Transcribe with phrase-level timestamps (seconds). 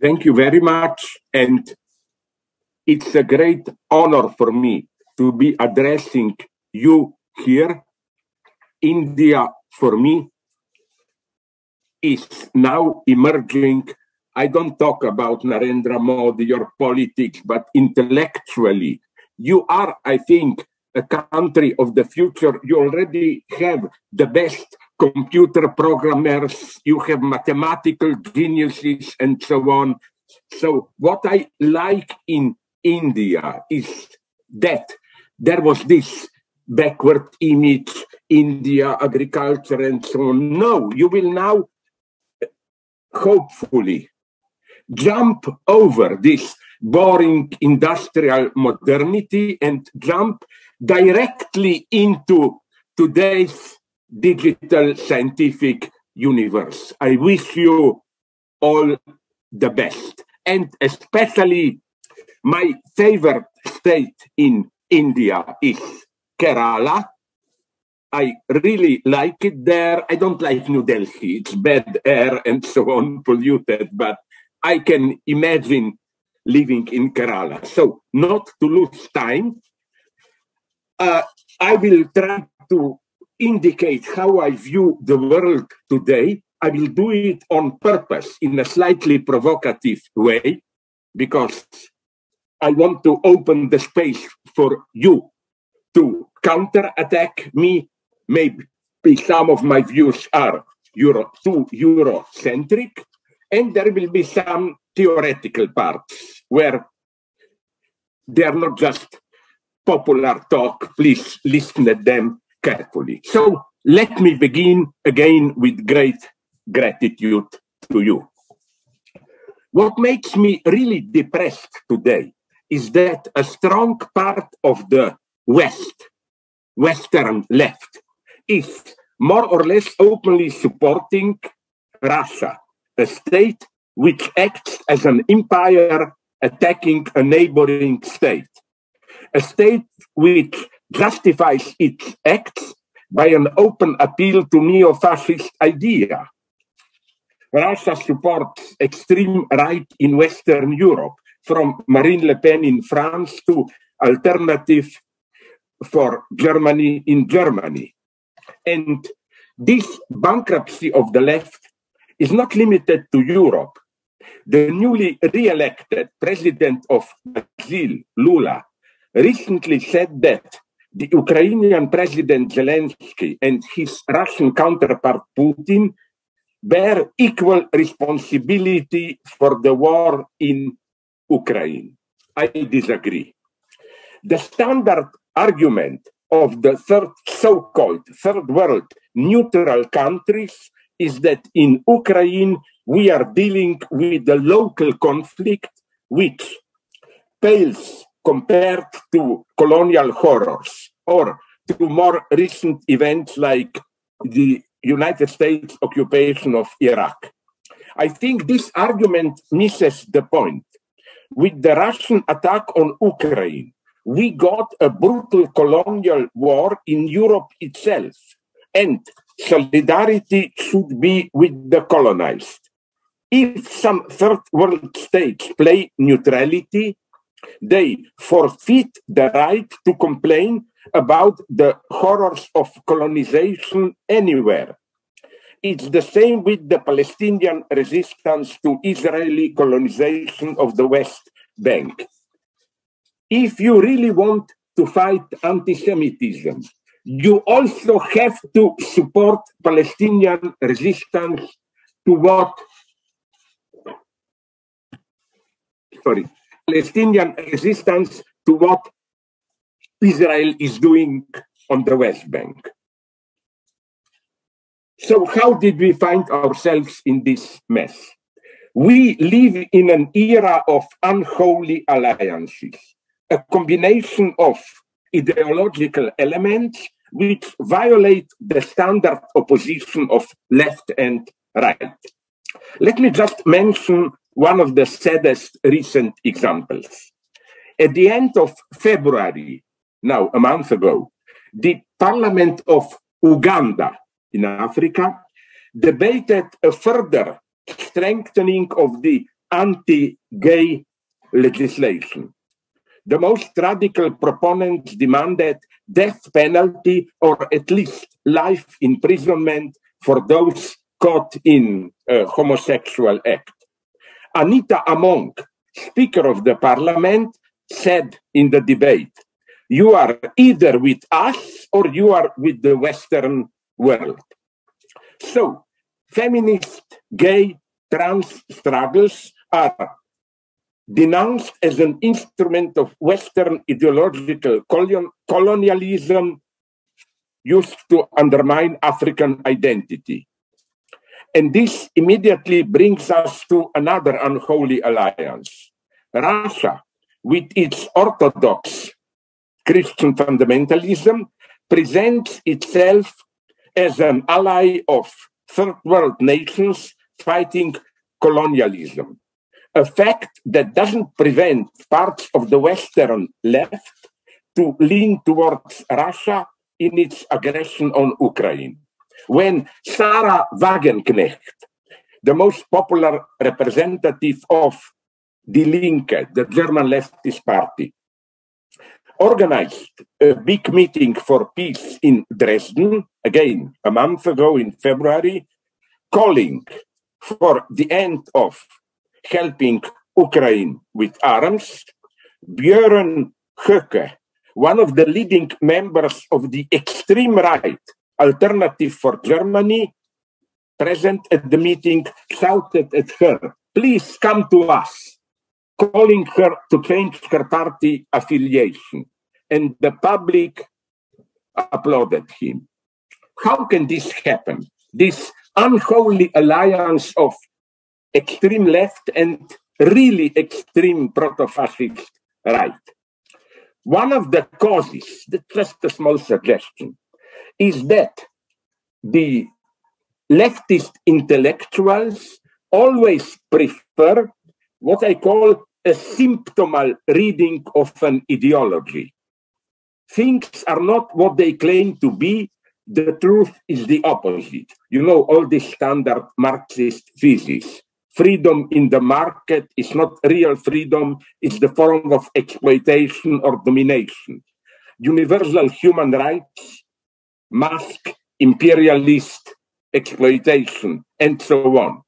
[0.00, 1.18] Thank you very much.
[1.32, 1.72] And
[2.86, 6.36] it's a great honor for me to be addressing
[6.72, 7.82] you here.
[8.82, 10.28] India, for me,
[12.02, 13.88] is now emerging.
[14.36, 19.00] I don't talk about Narendra Modi or politics, but intellectually,
[19.38, 22.60] you are, I think, a country of the future.
[22.62, 29.96] You already have the best computer programmers, you have mathematical geniuses, and so on.
[30.52, 34.08] So, what I like in India is
[34.58, 34.90] that
[35.38, 36.28] there was this
[36.66, 37.92] backward image,
[38.28, 40.58] India, agriculture, and so on.
[40.58, 41.64] No, you will now,
[43.12, 44.10] hopefully,
[44.92, 50.44] jump over this boring industrial modernity and jump
[50.84, 52.60] directly into
[52.96, 53.76] today's
[54.18, 56.92] digital scientific universe.
[57.00, 58.02] I wish you
[58.60, 58.96] all
[59.52, 60.22] the best.
[60.46, 61.80] And especially
[62.42, 65.80] my favorite state in India is
[66.40, 67.04] Kerala.
[68.12, 70.04] I really like it there.
[70.08, 71.42] I don't like New Delhi.
[71.42, 74.18] It's bad air and so on, polluted, but
[74.62, 75.98] I can imagine
[76.46, 77.66] living in Kerala.
[77.66, 79.60] So, not to lose time,
[80.98, 81.22] uh,
[81.60, 83.00] I will try to
[83.38, 86.42] indicate how I view the world today.
[86.62, 90.62] I will do it on purpose in a slightly provocative way
[91.14, 91.66] because
[92.60, 95.30] I want to open the space for you
[95.94, 97.90] to counterattack me.
[98.28, 98.66] Maybe
[99.16, 103.02] some of my views are Euro, too Eurocentric,
[103.50, 106.86] and there will be some theoretical parts where
[108.26, 109.20] they are not just
[109.84, 110.96] popular talk.
[110.96, 113.20] Please listen to them carefully.
[113.24, 116.20] So let me begin again with great
[116.70, 117.48] gratitude
[117.92, 118.28] to you.
[119.70, 122.32] What makes me really depressed today
[122.70, 125.96] is that a strong part of the West,
[126.76, 128.00] Western left,
[128.48, 128.82] is
[129.18, 131.38] more or less openly supporting
[132.02, 132.58] Russia,
[132.96, 138.48] a state which acts as an empire attacking a neighboring state
[139.34, 139.84] a state
[140.14, 140.56] which
[140.92, 142.74] justifies its acts
[143.10, 146.28] by an open appeal to neo-fascist idea.
[147.52, 153.66] Russia supports extreme right in Western Europe, from Marine Le Pen in France to
[154.02, 154.90] alternative
[155.84, 157.94] for Germany in Germany.
[158.66, 159.06] And
[159.56, 161.60] this bankruptcy of the left
[162.18, 163.78] is not limited to Europe.
[164.46, 168.64] The newly re-elected president of Brazil, Lula,
[169.14, 170.58] recently said that
[170.94, 175.90] the Ukrainian President Zelensky and his Russian counterpart Putin
[176.62, 180.72] bear equal responsibility for the war in
[181.28, 181.98] Ukraine.
[182.36, 183.34] I disagree.
[184.22, 192.56] The standard argument of the third, so-called third world neutral countries is that in Ukraine
[192.86, 195.70] we are dealing with a local conflict
[196.08, 196.42] which
[197.42, 203.78] pales compared to colonial horrors or to more recent events like
[204.22, 207.30] the United States occupation of Iraq.
[207.96, 210.64] I think this argument misses the point.
[211.34, 213.72] With the Russian attack on Ukraine,
[214.04, 218.14] we got a brutal colonial war in Europe itself,
[218.74, 219.00] and
[219.40, 222.60] solidarity should be with the colonized.
[223.30, 226.96] If some third world states play neutrality,
[227.60, 234.76] they forfeit the right to complain about the horrors of colonization anywhere.
[235.62, 242.04] It's the same with the Palestinian resistance to Israeli colonization of the West Bank.
[243.30, 246.62] If you really want to fight anti Semitism,
[247.04, 251.40] you also have to support Palestinian resistance
[252.06, 252.52] to what
[256.02, 256.26] sorry
[256.66, 258.80] Palestinian resistance to what
[260.02, 261.26] Israel is doing
[261.70, 262.68] on the West Bank.
[265.00, 267.98] So, how did we find ourselves in this mess?
[268.74, 272.74] We live in an era of unholy alliances,
[273.30, 274.58] a combination of
[275.14, 281.92] ideological elements which violate the standard opposition of left and right.
[282.80, 287.12] Let me just mention one of the saddest recent examples.
[287.78, 289.64] At the end of February,
[290.02, 291.10] now a month ago,
[291.52, 292.84] the parliament of
[293.22, 293.96] Uganda
[294.32, 295.20] in Africa
[295.78, 297.38] debated a further
[297.78, 300.84] strengthening of the anti-gay
[301.32, 302.34] legislation.
[303.06, 305.58] The most radical proponents demanded
[305.90, 313.53] death penalty or at least life imprisonment for those caught in a homosexual act.
[314.34, 315.34] Anita Among,
[315.72, 317.36] Speaker of the Parliament,
[317.70, 319.12] said in the debate,
[319.68, 323.48] you are either with us or you are with the Western
[323.78, 324.20] world.
[325.22, 325.64] So,
[326.08, 326.82] feminist,
[327.16, 327.58] gay,
[327.90, 329.96] trans struggles are
[330.92, 336.42] denounced as an instrument of Western ideological colonialism
[337.42, 340.26] used to undermine African identity.
[341.34, 345.72] And this immediately brings us to another unholy alliance.
[346.14, 346.82] Russia,
[347.22, 348.90] with its orthodox
[349.66, 351.26] Christian fundamentalism,
[351.68, 353.12] presents itself
[353.74, 355.10] as an ally of
[355.50, 357.74] third world nations fighting
[358.20, 359.18] colonialism
[359.74, 364.08] a fact that doesn't prevent parts of the Western left
[364.54, 366.46] to lean towards Russia
[366.78, 368.78] in its aggression on Ukraine.
[369.26, 371.56] When Sahra Wagenknecht,
[372.22, 374.80] the most popular representative of
[375.50, 377.92] Die Linke, the German leftist party,
[379.18, 385.46] organized a big meeting for peace in Dresden, again a month ago in February,
[386.10, 386.64] calling
[387.20, 388.58] for the end of
[389.30, 389.82] helping
[390.16, 391.84] Ukraine with arms.
[392.44, 394.16] Björn Höcke,
[394.54, 397.80] one of the leading members of the extreme right
[398.20, 399.92] Alternative for Germany,
[400.78, 405.18] present at the meeting, shouted at her, please come to us,
[405.78, 409.06] calling her to change her party affiliation.
[409.50, 410.66] And the public
[411.56, 412.68] applauded him.
[413.42, 414.66] How can this happen?
[414.92, 417.34] This unholy alliance of
[418.14, 422.10] extreme left and really extreme proto-fascist
[422.44, 422.72] right.
[423.82, 426.96] One of the causes, just a small suggestion,
[427.58, 428.18] is that
[429.02, 429.46] the
[430.30, 432.38] leftist intellectuals
[432.70, 434.28] always prefer
[434.80, 439.14] what I call a symptomal reading of an ideology.
[440.10, 442.50] Things are not what they claim to be,
[442.86, 444.72] the truth is the opposite.
[444.90, 447.80] You know, all this standard Marxist thesis
[448.14, 454.42] freedom in the market is not real freedom, it's the form of exploitation or domination.
[454.98, 456.83] Universal human rights
[457.54, 458.10] mask
[458.40, 459.54] imperialist
[459.94, 462.02] exploitation and so on.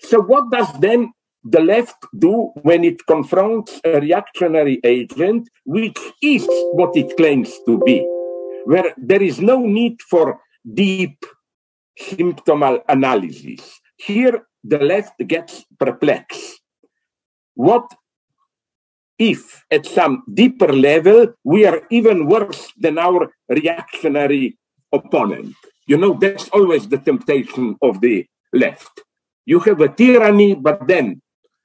[0.00, 1.12] So, what does then
[1.44, 7.78] the left do when it confronts a reactionary agent, which is what it claims to
[7.84, 8.00] be,
[8.64, 10.40] where there is no need for
[10.74, 11.22] deep
[12.00, 13.80] symptomal analysis?
[13.96, 16.60] Here, the left gets perplexed.
[17.54, 17.92] What
[19.18, 24.56] if at some deeper level we are even worse than our reactionary
[24.92, 25.54] opponent?
[25.86, 29.00] You know, that's always the temptation of the left.
[29.46, 31.20] You have a tyranny, but then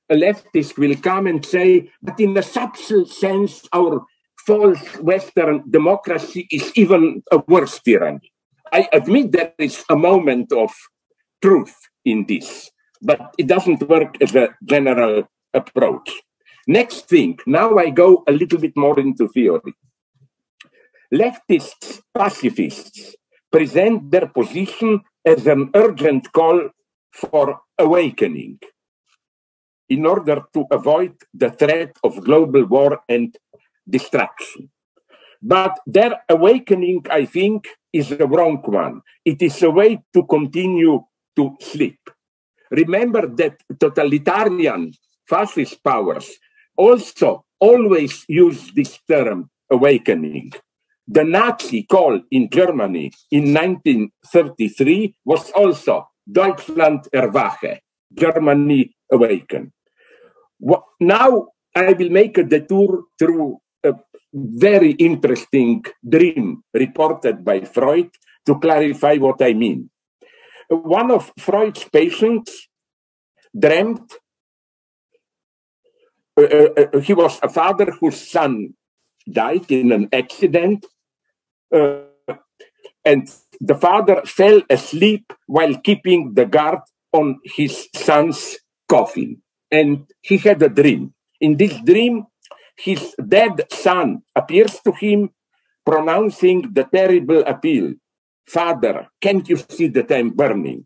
[0.09, 4.05] a leftist will come and say, but in a subtle sense, our
[4.45, 8.31] false Western democracy is even a worse tyranny.
[8.71, 10.73] I admit there is a moment of
[11.41, 11.75] truth
[12.05, 12.71] in this
[13.01, 15.23] but it doesn't work as a general
[15.53, 16.11] approach.
[16.67, 19.73] Next thing, now I go a little bit more into theory.
[21.13, 23.15] Leftists, pacifists,
[23.51, 26.69] present their position as an urgent call
[27.11, 28.59] for awakening
[29.89, 33.35] in order to avoid the threat of global war and
[33.89, 34.69] destruction.
[35.41, 39.01] But their awakening, I think, is the wrong one.
[39.23, 41.01] It is a way to continue
[41.35, 41.99] to sleep.
[42.71, 44.91] Remember that totalitarian
[45.27, 46.27] fascist powers
[46.75, 50.51] also always use this term awakening.
[51.07, 57.79] The Nazi call in Germany in 1933 was also Deutschland erwache,
[58.13, 59.71] Germany awaken.
[60.99, 63.93] Now I will make a detour through a
[64.33, 68.09] very interesting dream reported by Freud
[68.45, 69.89] to clarify what I mean.
[70.69, 72.67] One of Freud's patients
[73.57, 74.11] dreamt
[76.37, 78.73] uh, uh, uh, he was a father whose son
[79.27, 80.85] died in an accident,
[81.73, 82.01] uh,
[83.05, 83.29] and
[83.61, 86.79] the father fell asleep while keeping the guard
[87.13, 88.57] on his son's
[88.87, 89.41] coffin.
[89.71, 91.13] And he had a dream.
[91.39, 92.25] In this dream,
[92.77, 95.31] his dead son appears to him
[95.85, 97.93] pronouncing the terrible appeal
[98.47, 100.85] Father, can't you see that I'm burning?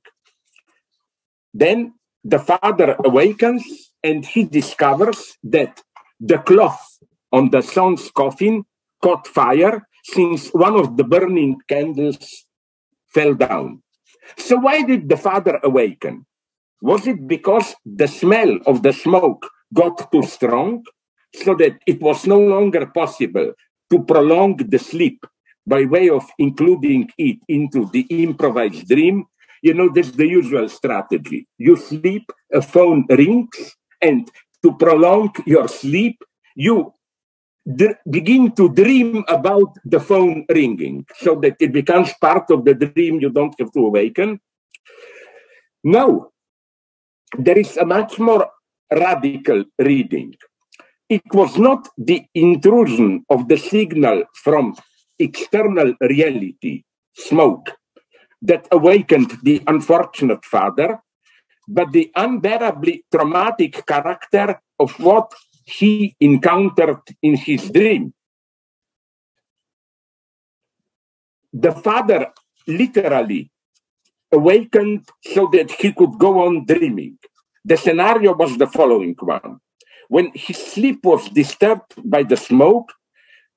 [1.54, 5.84] Then the father awakens and he discovers that
[6.20, 6.98] the cloth
[7.32, 8.66] on the son's coffin
[9.02, 12.46] caught fire since one of the burning candles
[13.14, 13.82] fell down.
[14.38, 16.26] So why did the father awaken?
[16.82, 20.84] Was it because the smell of the smoke got too strong
[21.36, 23.54] so that it was no longer possible
[23.92, 25.26] to prolong the sleep
[25.66, 29.26] by way of including it into the improvised dream?
[29.62, 31.48] You know, that's the usual strategy.
[31.60, 34.30] You sleep, a phone rings, and
[34.64, 36.24] to prolong your sleep,
[36.56, 36.94] you
[38.10, 43.22] begin to dream about the phone ringing so that it becomes part of the dream
[43.22, 44.40] you don't have to awaken.
[45.84, 46.32] No,
[47.38, 48.50] there is a much more
[48.92, 50.36] radical reading.
[51.10, 54.76] It was not the intrusion of the signal from
[55.20, 57.72] external reality, smoke,
[58.42, 61.00] that awakened the unfortunate father,
[61.68, 65.32] but the unbearably traumatic character of what
[65.66, 68.14] he encountered in his dream.
[71.54, 72.28] The father
[72.68, 73.52] literally
[74.32, 77.18] awakened so that he could go on dreaming.
[77.66, 79.60] The scenario was the following one.
[80.08, 82.92] When his sleep was disturbed by the smoke,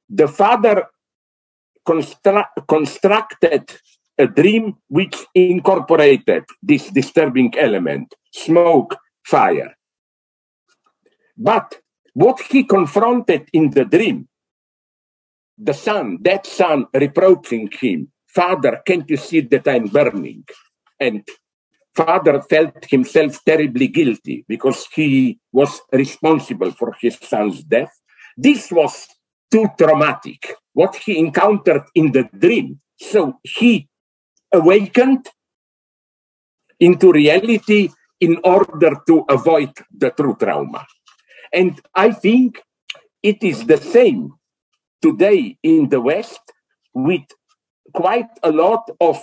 [0.09, 0.87] the father
[1.87, 3.71] constru- constructed
[4.19, 9.75] a dream which incorporated this disturbing element smoke, fire.
[11.37, 11.81] But
[12.15, 14.29] what he confronted in the dream,
[15.59, 20.45] the son, that son reproaching him, Father, can't you see that I'm burning?
[20.99, 21.27] And
[21.95, 27.93] father felt himself terribly guilty because he was responsible for his son's death.
[28.37, 29.07] This was
[29.51, 32.81] too traumatic, what he encountered in the dream.
[32.99, 33.89] So he
[34.53, 35.29] awakened
[36.81, 37.91] into reality
[38.21, 40.85] in order to avoid the true trauma.
[41.55, 42.61] And I think
[43.23, 44.33] it is the same
[45.01, 46.41] today in the West
[46.93, 47.23] with
[47.95, 49.23] quite a lot of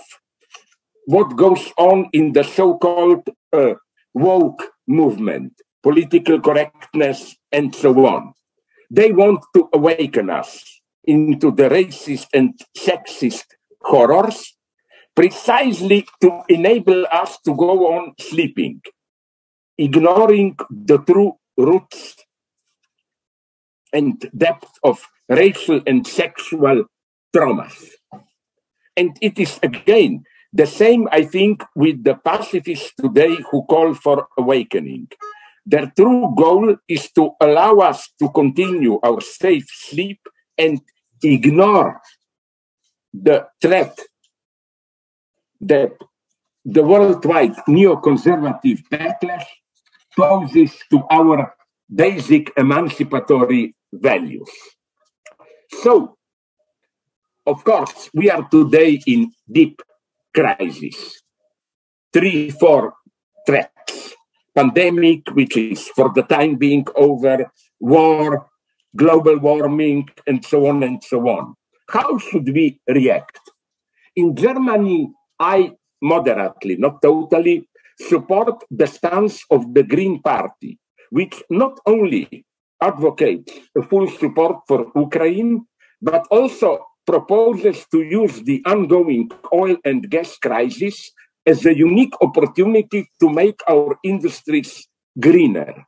[1.04, 3.74] what goes on in the so called uh,
[4.14, 8.32] woke movement, political correctness, and so on.
[8.90, 13.44] They want to awaken us into the racist and sexist
[13.82, 14.56] horrors
[15.14, 18.80] precisely to enable us to go on sleeping,
[19.76, 22.16] ignoring the true roots
[23.92, 26.84] and depth of racial and sexual
[27.34, 27.90] traumas.
[28.96, 34.28] And it is again the same, I think, with the pacifists today who call for
[34.36, 35.08] awakening.
[35.64, 40.20] Their true goal is to allow us to continue our safe sleep
[40.58, 40.80] and
[41.22, 42.00] ignore
[43.14, 43.98] the threat
[45.60, 45.92] that
[46.64, 49.46] the worldwide neoconservative backlash
[50.16, 51.54] poses to our
[51.94, 54.50] basic emancipatory values.
[55.82, 56.16] So,
[57.46, 59.82] of course, we are today in deep
[60.34, 61.22] crisis.
[62.12, 62.94] Three, four
[63.46, 64.14] threats.
[64.54, 68.48] Pandemic, which is for the time being over, war,
[68.94, 71.54] global warming, and so on and so on.
[71.88, 73.40] How should we react?
[74.14, 75.72] In Germany, I
[76.02, 77.68] moderately, not totally,
[77.98, 80.78] support the stance of the Green Party,
[81.10, 82.44] which not only
[82.82, 83.52] advocates
[83.88, 85.64] full support for Ukraine,
[86.00, 86.70] but also
[87.06, 90.96] proposes to use the ongoing oil and gas crisis
[91.46, 94.86] as a unique opportunity to make our industries
[95.18, 95.86] greener.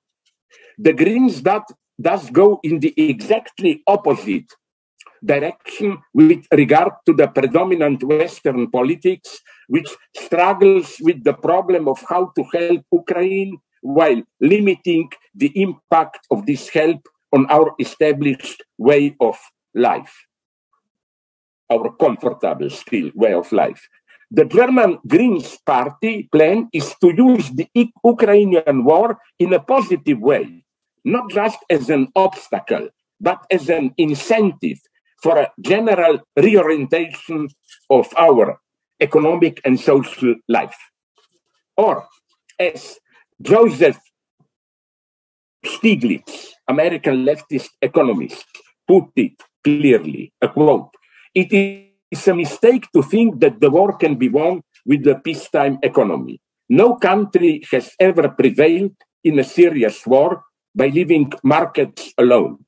[0.79, 1.63] The Greens that
[2.01, 4.51] does go in the exactly opposite
[5.25, 12.33] direction with regard to the predominant Western politics, which struggles with the problem of how
[12.37, 19.37] to help Ukraine while limiting the impact of this help on our established way of
[19.75, 20.15] life,
[21.71, 23.89] our comfortable still way of life.
[24.31, 27.69] The German Greens Party plan is to use the
[28.05, 30.65] Ukrainian war in a positive way,
[31.05, 32.89] not just as an obstacle,
[33.21, 34.79] but as an incentive
[35.23, 37.49] for a general reorientation
[37.91, 38.59] of our
[39.01, 40.77] economic and social life.
[41.77, 42.07] Or,
[42.59, 42.99] as
[43.43, 43.99] Joseph
[45.65, 48.45] Stiglitz, American leftist economist,
[48.87, 50.91] put it clearly, a quote,
[51.35, 51.53] it
[52.11, 56.41] is a mistake to think that the war can be won with the peacetime economy.
[56.69, 58.93] No country has ever prevailed
[59.23, 60.43] in a serious war
[60.75, 62.59] by leaving markets alone.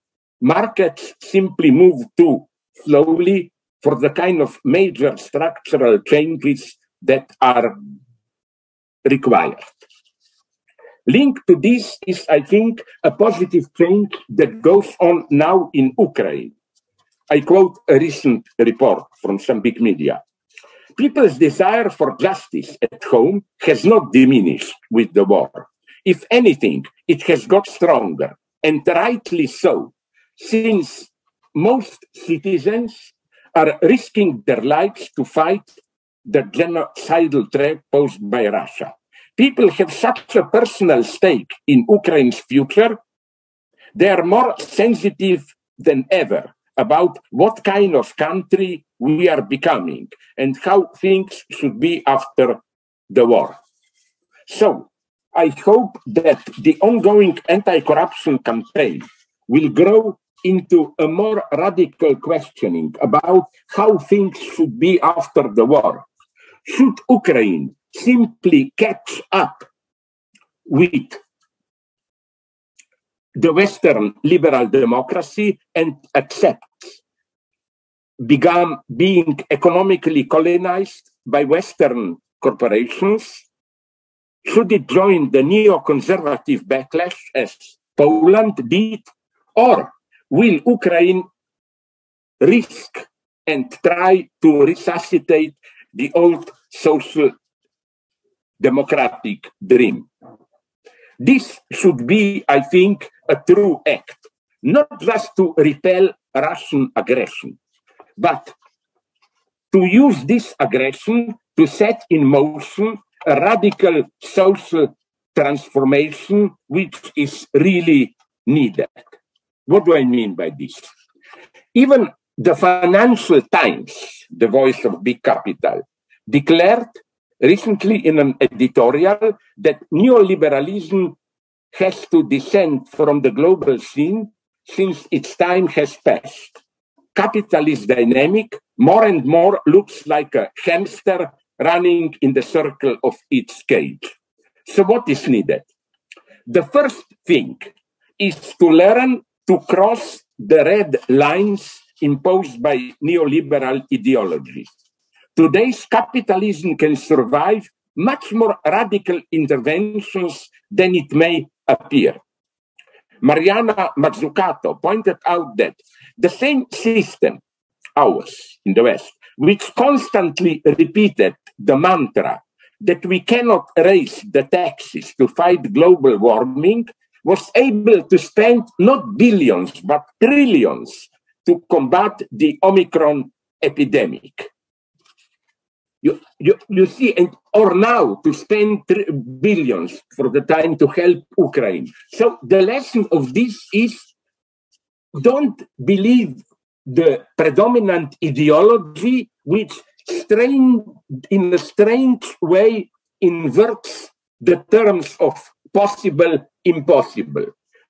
[0.40, 2.46] Markets simply move too
[2.84, 7.76] slowly for the kind of major structural changes that are
[9.08, 9.62] required.
[11.06, 16.52] Linked to this is, I think, a positive change that goes on now in Ukraine.
[17.30, 20.22] I quote a recent report from some big media.
[20.96, 25.68] People's desire for justice at home has not diminished with the war.
[26.04, 29.92] If anything, it has got stronger, and rightly so,
[30.36, 31.08] since
[31.54, 33.12] most citizens
[33.54, 35.70] are risking their lives to fight
[36.24, 38.94] the genocidal threat posed by Russia.
[39.36, 42.98] People have such a personal stake in Ukraine's future.
[43.94, 45.44] They are more sensitive
[45.78, 52.02] than ever about what kind of country we are becoming and how things should be
[52.06, 52.60] after
[53.10, 53.56] the war.
[54.46, 54.90] So
[55.34, 59.02] I hope that the ongoing anti-corruption campaign
[59.48, 66.04] will grow into a more radical questioning about how things should be after the war.
[66.64, 69.64] Should Ukraine simply catch up
[70.64, 71.10] with
[73.34, 76.62] the Western liberal democracy and accept
[78.24, 83.24] began being economically colonized by Western corporations?
[84.46, 87.56] Should it join the neoconservative backlash as
[87.96, 89.02] Poland did?
[89.56, 89.92] Or
[90.30, 91.24] will Ukraine
[92.40, 92.92] risk
[93.46, 95.54] and try to resuscitate
[95.92, 97.30] the old social
[98.60, 100.08] democratic dream?
[101.18, 104.28] This should be, I think, a true act,
[104.62, 107.58] not just to repel Russian aggression,
[108.16, 108.52] but
[109.72, 114.94] to use this aggression to set in motion a radical social
[115.34, 118.14] transformation which is really
[118.46, 118.88] needed.
[119.66, 120.80] What do I mean by this?
[121.74, 122.08] Even
[122.38, 123.92] the Financial Times,
[124.30, 125.82] the voice of big capital,
[126.28, 126.88] declared
[127.40, 131.14] recently in an editorial that neoliberalism
[131.74, 134.32] has to descend from the global scene
[134.64, 136.62] since its time has passed
[137.16, 143.62] capitalist dynamic more and more looks like a hamster running in the circle of its
[143.62, 144.06] cage.
[144.68, 145.62] So, what is needed?
[146.46, 147.58] The first thing
[148.18, 154.66] is to learn to cross the red lines imposed by neoliberal ideology.
[155.36, 162.16] Today's capitalism can survive much more radical interventions than it may appear.
[163.20, 165.76] Mariana Mazzucato pointed out that
[166.16, 167.38] the same system,
[167.94, 172.40] ours in the West, which constantly repeated the mantra
[172.80, 176.88] that we cannot raise the taxes to fight global warming,
[177.24, 181.10] was able to spend not billions, but trillions
[181.44, 183.30] to combat the Omicron
[183.62, 184.55] epidemic.
[186.02, 188.82] You, you, you see, and or now to spend
[189.40, 191.92] billions for the time to help Ukraine.
[192.12, 193.98] So the lesson of this is
[195.20, 196.42] don't believe
[196.84, 199.72] the predominant ideology which
[200.08, 200.84] strain,
[201.30, 205.34] in a strange way inverts the terms of
[205.72, 207.46] possible impossible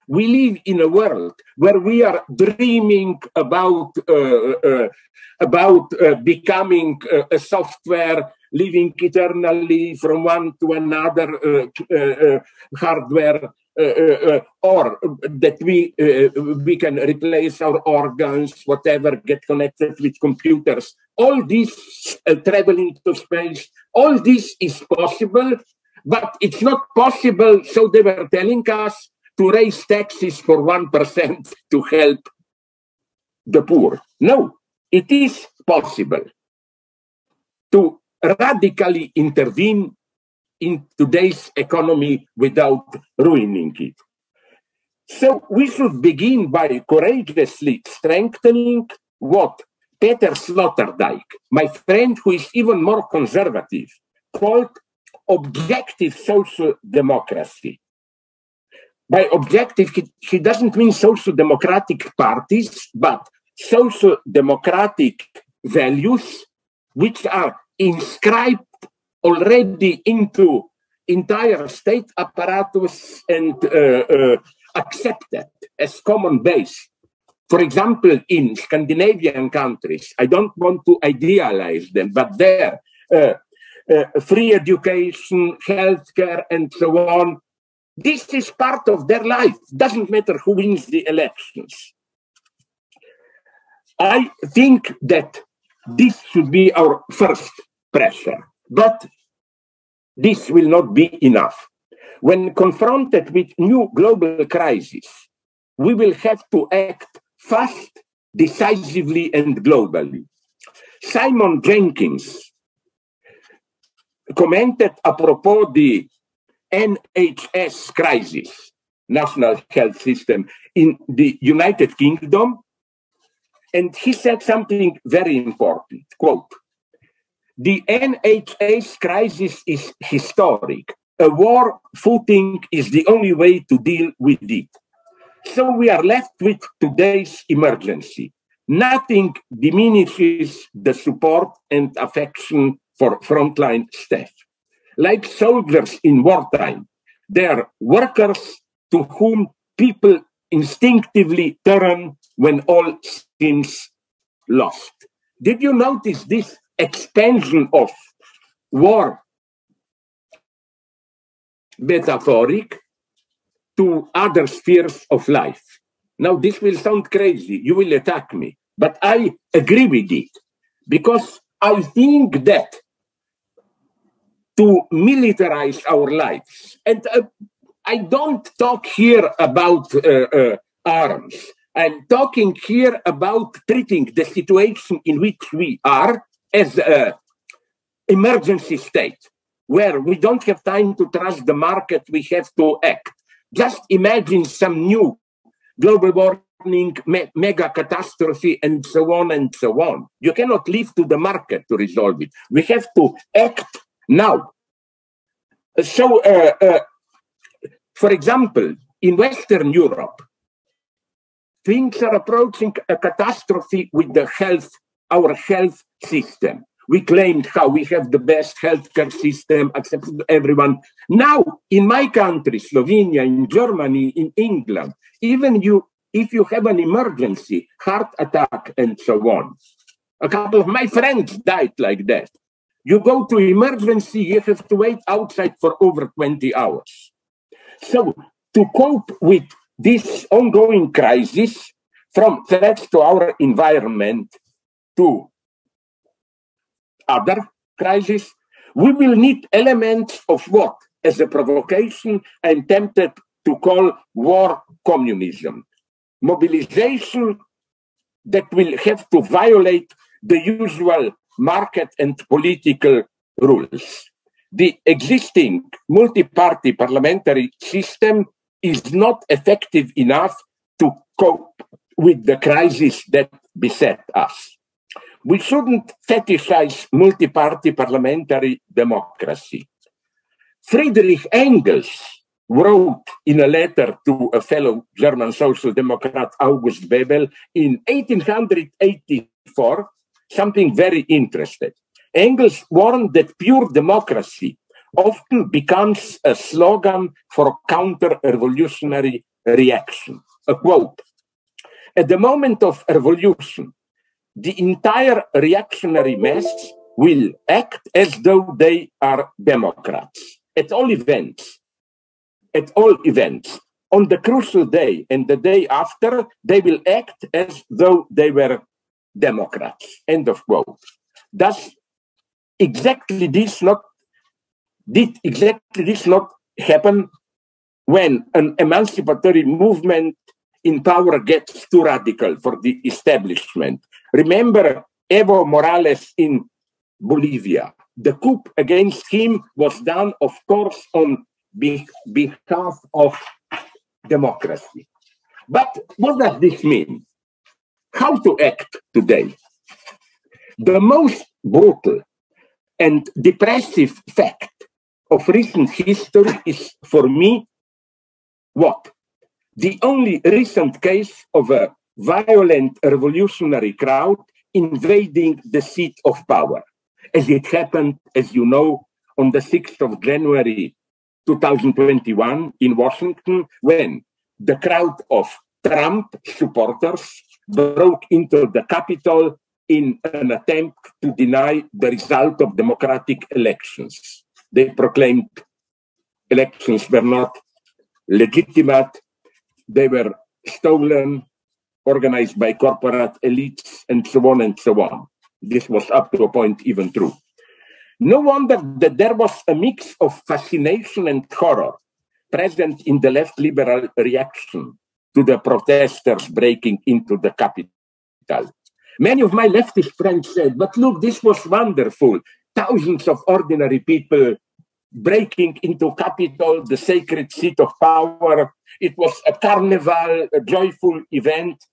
[0.08, 4.88] we live in a world where we are dreaming about uh, uh,
[5.40, 12.38] about uh, becoming uh, a software living eternally from one to another uh, uh,
[12.76, 13.50] hardware
[14.62, 15.92] or that we
[16.64, 20.94] we can replace our organs whatever get connected with computers.
[21.18, 25.52] All this traveling to space all this is possible
[26.04, 31.82] but it's not possible so they were telling us to raise taxes for 1% to
[31.82, 32.28] help
[33.44, 34.00] the poor.
[34.20, 34.54] No,
[34.90, 36.24] it is possible
[37.72, 39.94] to radically intervene
[40.60, 42.86] in today's economy without
[43.18, 43.94] ruining it.
[45.08, 49.62] So we should begin by courageously strengthening what
[50.00, 53.88] Peter Sloterdijk, my friend who is even more conservative,
[54.34, 54.70] called
[55.28, 57.80] objective social democracy
[59.08, 65.24] by objective, he, he doesn't mean social democratic parties, but social democratic
[65.64, 66.44] values
[66.94, 68.64] which are inscribed
[69.22, 70.64] already into
[71.08, 74.36] entire state apparatus and uh, uh,
[74.74, 75.46] accepted
[75.78, 76.88] as common base.
[77.48, 82.80] For example, in Scandinavian countries, I don't want to idealize them, but there,
[83.14, 83.34] uh,
[83.88, 87.38] uh free education, healthcare, and so on
[87.96, 89.56] this is part of their life.
[89.74, 91.94] Doesn't matter who wins the elections.
[93.98, 95.40] I think that
[95.86, 97.52] this should be our first
[97.92, 99.06] pressure, but
[100.16, 101.66] this will not be enough.
[102.20, 105.06] When confronted with new global crises,
[105.78, 108.00] we will have to act fast,
[108.34, 110.26] decisively, and globally.
[111.02, 112.52] Simon Jenkins
[114.34, 116.08] commented apropos the
[116.72, 118.72] NHS crisis,
[119.08, 122.58] National Health System, in the United Kingdom,
[123.72, 126.04] and he said something very important.
[126.18, 126.50] Quote,
[127.58, 130.94] the NHS crisis is historic.
[131.18, 134.68] A war footing is the only way to deal with it.
[135.54, 138.32] So we are left with today's emergency.
[138.68, 144.30] Nothing diminishes the support and affection for frontline staff.
[144.96, 146.88] Like soldiers in wartime,
[147.28, 152.98] they are workers to whom people instinctively turn when all
[153.40, 153.90] seems
[154.48, 154.92] lost.
[155.42, 157.90] Did you notice this expansion of
[158.70, 159.20] war
[161.78, 162.78] metaphoric
[163.76, 165.62] to other spheres of life?
[166.18, 167.60] Now, this will sound crazy.
[167.62, 170.30] You will attack me, but I agree with it
[170.88, 172.76] because I think that
[174.56, 177.22] to militarize our lives, and uh,
[177.84, 180.00] I don't talk here about uh,
[180.32, 181.34] uh, arms.
[181.74, 187.12] I'm talking here about treating the situation in which we are as an
[188.08, 189.18] emergency state,
[189.66, 193.12] where we don't have time to trust the market, we have to act.
[193.52, 195.18] Just imagine some new
[195.80, 200.06] global warming, me- mega catastrophe, and so on and so on.
[200.20, 202.30] You cannot leave to the market to resolve it.
[202.50, 204.52] We have to act now.
[205.82, 206.80] So, uh, uh,
[207.94, 210.22] for example, in Western Europe,
[211.64, 214.70] things are approaching a catastrophe with the health,
[215.10, 216.64] our health system.
[216.88, 220.78] We claimed how we have the best healthcare system, accepted everyone.
[221.08, 226.78] Now, in my country, Slovenia, in Germany, in England, even you, if you have an
[226.78, 229.56] emergency, heart attack, and so on.
[230.20, 232.30] A couple of my friends died like that.
[232.86, 237.10] You go to emergency, you have to wait outside for over 20 hours.
[237.82, 238.14] So,
[238.54, 239.42] to cope with
[239.76, 241.72] this ongoing crisis,
[242.14, 244.36] from threats to our environment
[244.96, 245.28] to
[247.08, 247.38] other
[247.76, 248.32] crises,
[248.76, 253.10] we will need elements of what, as a provocation, I'm tempted
[253.46, 255.66] to call war communism.
[256.22, 257.40] Mobilization
[258.26, 263.02] that will have to violate the usual market and political
[263.40, 264.10] rules.
[264.52, 268.26] The existing multi party parliamentary system
[268.62, 270.36] is not effective enough
[270.78, 271.62] to cope
[271.96, 274.56] with the crisis that beset us.
[275.24, 279.68] We shouldn't fetishize multi party parliamentary democracy.
[280.62, 281.90] Friedrich Engels
[282.48, 289.88] wrote in a letter to a fellow German social democrat, August Bebel, in 1884
[290.30, 291.72] something very interesting.
[292.14, 294.58] Engels warned that pure democracy
[294.96, 300.20] often becomes a slogan for counter revolutionary reaction.
[300.48, 301.00] A quote
[301.96, 303.72] At the moment of revolution,
[304.34, 306.46] the entire reactionary mass
[306.96, 310.38] will act as though they are Democrats.
[310.56, 311.60] At all events,
[312.54, 313.60] at all events,
[313.90, 318.62] on the crucial day and the day after, they will act as though they were
[319.16, 320.02] Democrats.
[320.06, 320.78] End of quote.
[321.34, 321.74] Does
[322.58, 323.82] exactly this not
[324.90, 327.08] did exactly this not happen
[327.86, 330.16] when an emancipatory movement
[330.64, 333.80] in power gets too radical for the establishment?
[334.12, 336.44] Remember Evo Morales in
[337.00, 337.74] Bolivia.
[337.96, 341.24] The coup against him was done, of course, on
[341.56, 343.18] be- behalf of
[344.08, 344.88] democracy.
[345.48, 347.06] But what does this mean?
[347.96, 349.34] How to act today.
[350.58, 352.02] The most brutal
[352.78, 354.52] and depressive fact
[355.10, 357.46] of recent history is for me
[358.52, 358.90] what?
[359.56, 364.18] The only recent case of a violent revolutionary crowd
[364.52, 366.62] invading the seat of power,
[367.14, 368.86] as it happened, as you know,
[369.18, 370.74] on the 6th of January
[371.26, 374.02] 2021 in Washington, when
[374.38, 375.26] the crowd of
[375.66, 383.26] Trump supporters broke into the Capitol in an attempt to deny the result of democratic
[383.30, 384.24] elections.
[384.52, 385.30] They proclaimed
[386.30, 387.36] elections were not
[388.08, 389.00] legitimate,
[389.68, 390.14] they were
[390.46, 391.24] stolen,
[391.84, 395.06] organized by corporate elites, and so on and so on.
[395.42, 397.12] This was up to a point even true.
[397.98, 401.72] No wonder that there was a mix of fascination and horror
[402.30, 404.78] present in the left liberal reaction
[405.16, 408.52] to the protesters breaking into the Capitol.
[409.00, 412.20] Many of my leftist friends said, but look, this was wonderful.
[412.54, 414.36] Thousands of ordinary people
[414.92, 418.52] breaking into Capitol, the sacred seat of power.
[418.78, 421.64] It was a carnival, a joyful event.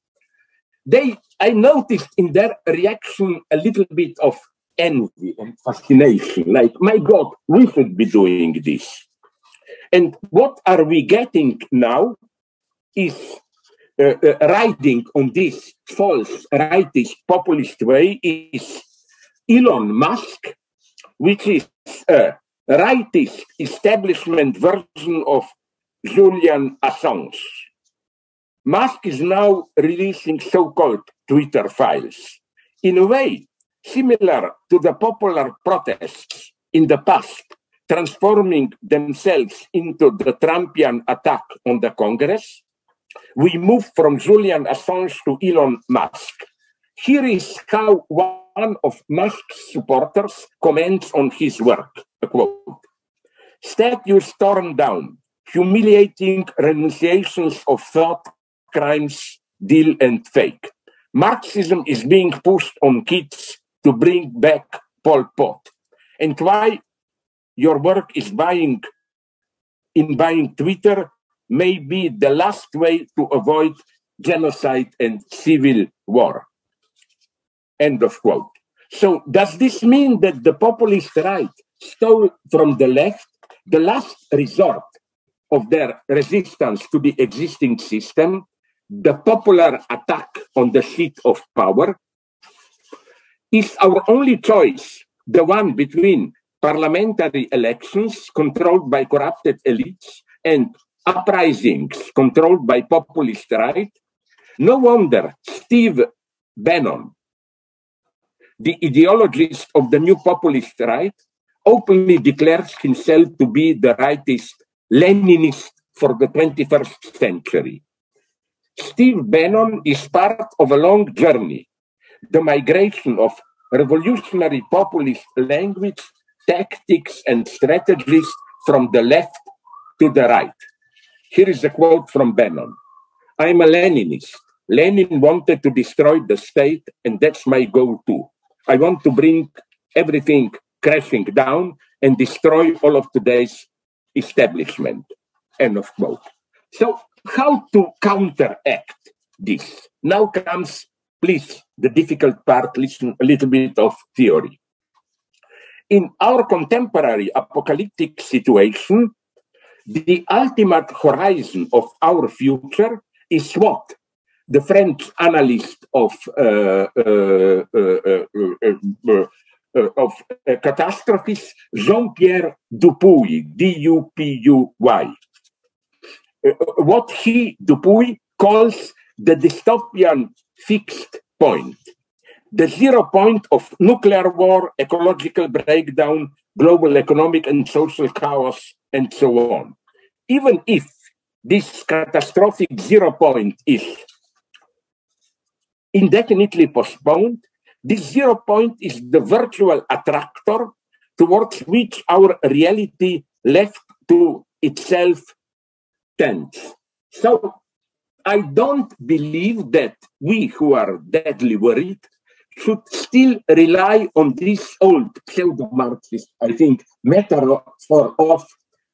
[0.85, 4.39] They, I noticed in their reaction a little bit of
[4.77, 6.51] envy and fascination.
[6.51, 9.05] Like, my God, we should be doing this.
[9.91, 12.15] And what are we getting now
[12.95, 13.15] is
[13.99, 18.81] uh, uh, riding on this false rightist populist way is
[19.49, 20.47] Elon Musk,
[21.17, 21.67] which is
[22.09, 22.33] a
[22.69, 25.45] rightist establishment version of
[26.05, 27.37] Julian Assange.
[28.65, 32.39] Musk is now releasing so-called Twitter files.
[32.81, 33.47] In a way,
[33.85, 37.43] similar to the popular protests in the past,
[37.87, 42.62] transforming themselves into the Trumpian attack on the Congress,
[43.35, 46.33] we move from Julian Assange to Elon Musk.
[46.95, 51.89] Here is how one of Musk's supporters comments on his work.
[52.21, 52.81] A quote.
[53.61, 55.17] Statues torn down,
[55.51, 58.27] humiliating renunciations of thought,
[58.73, 60.69] crimes, deal, and fake.
[61.13, 64.65] Marxism is being pushed on kids to bring back
[65.03, 65.69] Pol Pot.
[66.19, 66.79] And why
[67.55, 68.83] your work is buying
[69.95, 71.11] in buying Twitter
[71.53, 73.73] may be the last way to avoid
[74.19, 76.45] genocide and civil war.
[77.79, 78.49] End of quote.
[78.91, 83.27] So does this mean that the populist right stole from the left
[83.65, 84.83] the last resort
[85.51, 88.45] of their resistance to the existing system,
[88.89, 91.97] the popular attack on the seat of power,
[93.51, 102.11] is our only choice the one between parliamentary elections controlled by corrupted elites and uprisings
[102.15, 103.91] controlled by populist right?
[104.59, 106.03] No wonder Steve
[106.55, 107.11] Bannon,
[108.59, 111.15] the ideologist of the new populist right,
[111.65, 114.53] openly declares himself to be the rightist
[114.91, 117.81] Leninist for the 21st century.
[118.79, 121.67] Steve Bannon is part of a long journey
[122.31, 123.31] the migration of
[123.71, 126.01] revolutionary populist language,
[126.47, 128.29] tactics, and strategies
[128.65, 129.35] from the left
[129.99, 130.53] to the right.
[131.33, 132.75] Here is a quote from Bannon
[133.39, 134.29] I'm a Leninist.
[134.69, 138.25] Lenin wanted to destroy the state, and that's my goal too.
[138.67, 139.49] I want to bring
[139.95, 140.51] everything
[140.83, 143.67] crashing down and destroy all of today's
[144.15, 145.05] establishment.
[145.59, 146.21] End of quote.
[146.71, 149.87] So, how to counteract this?
[150.03, 150.85] Now comes
[151.19, 154.61] please, the difficult part, listen a little bit of theory.
[155.89, 159.09] In our contemporary apocalyptic situation,
[159.85, 163.93] the ultimate horizon of our future is what
[164.47, 167.63] the French analyst of uh, uh,
[169.75, 170.13] uh, of
[170.61, 175.13] catastrophes, Jean-Pierre Dupuy, D-U-P-U-Y.
[176.77, 180.29] what he, Dupuy, calls the dystopian
[180.67, 181.77] fixed point.
[182.55, 189.51] The zero point of nuclear war, ecological breakdown, global economic and social chaos, and so
[189.51, 189.73] on.
[190.29, 190.85] Even if
[191.43, 193.83] this catastrophic zero point is
[195.93, 197.39] indefinitely postponed,
[197.83, 200.67] this zero point is the virtual attractor
[201.17, 205.19] towards which our reality left to itself
[206.19, 206.75] tends.
[207.09, 207.55] So
[208.25, 211.99] I don't believe that we who are deadly worried
[212.57, 217.63] should still rely on this old pseudo-Marxist, I think, metaphor
[218.19, 218.45] of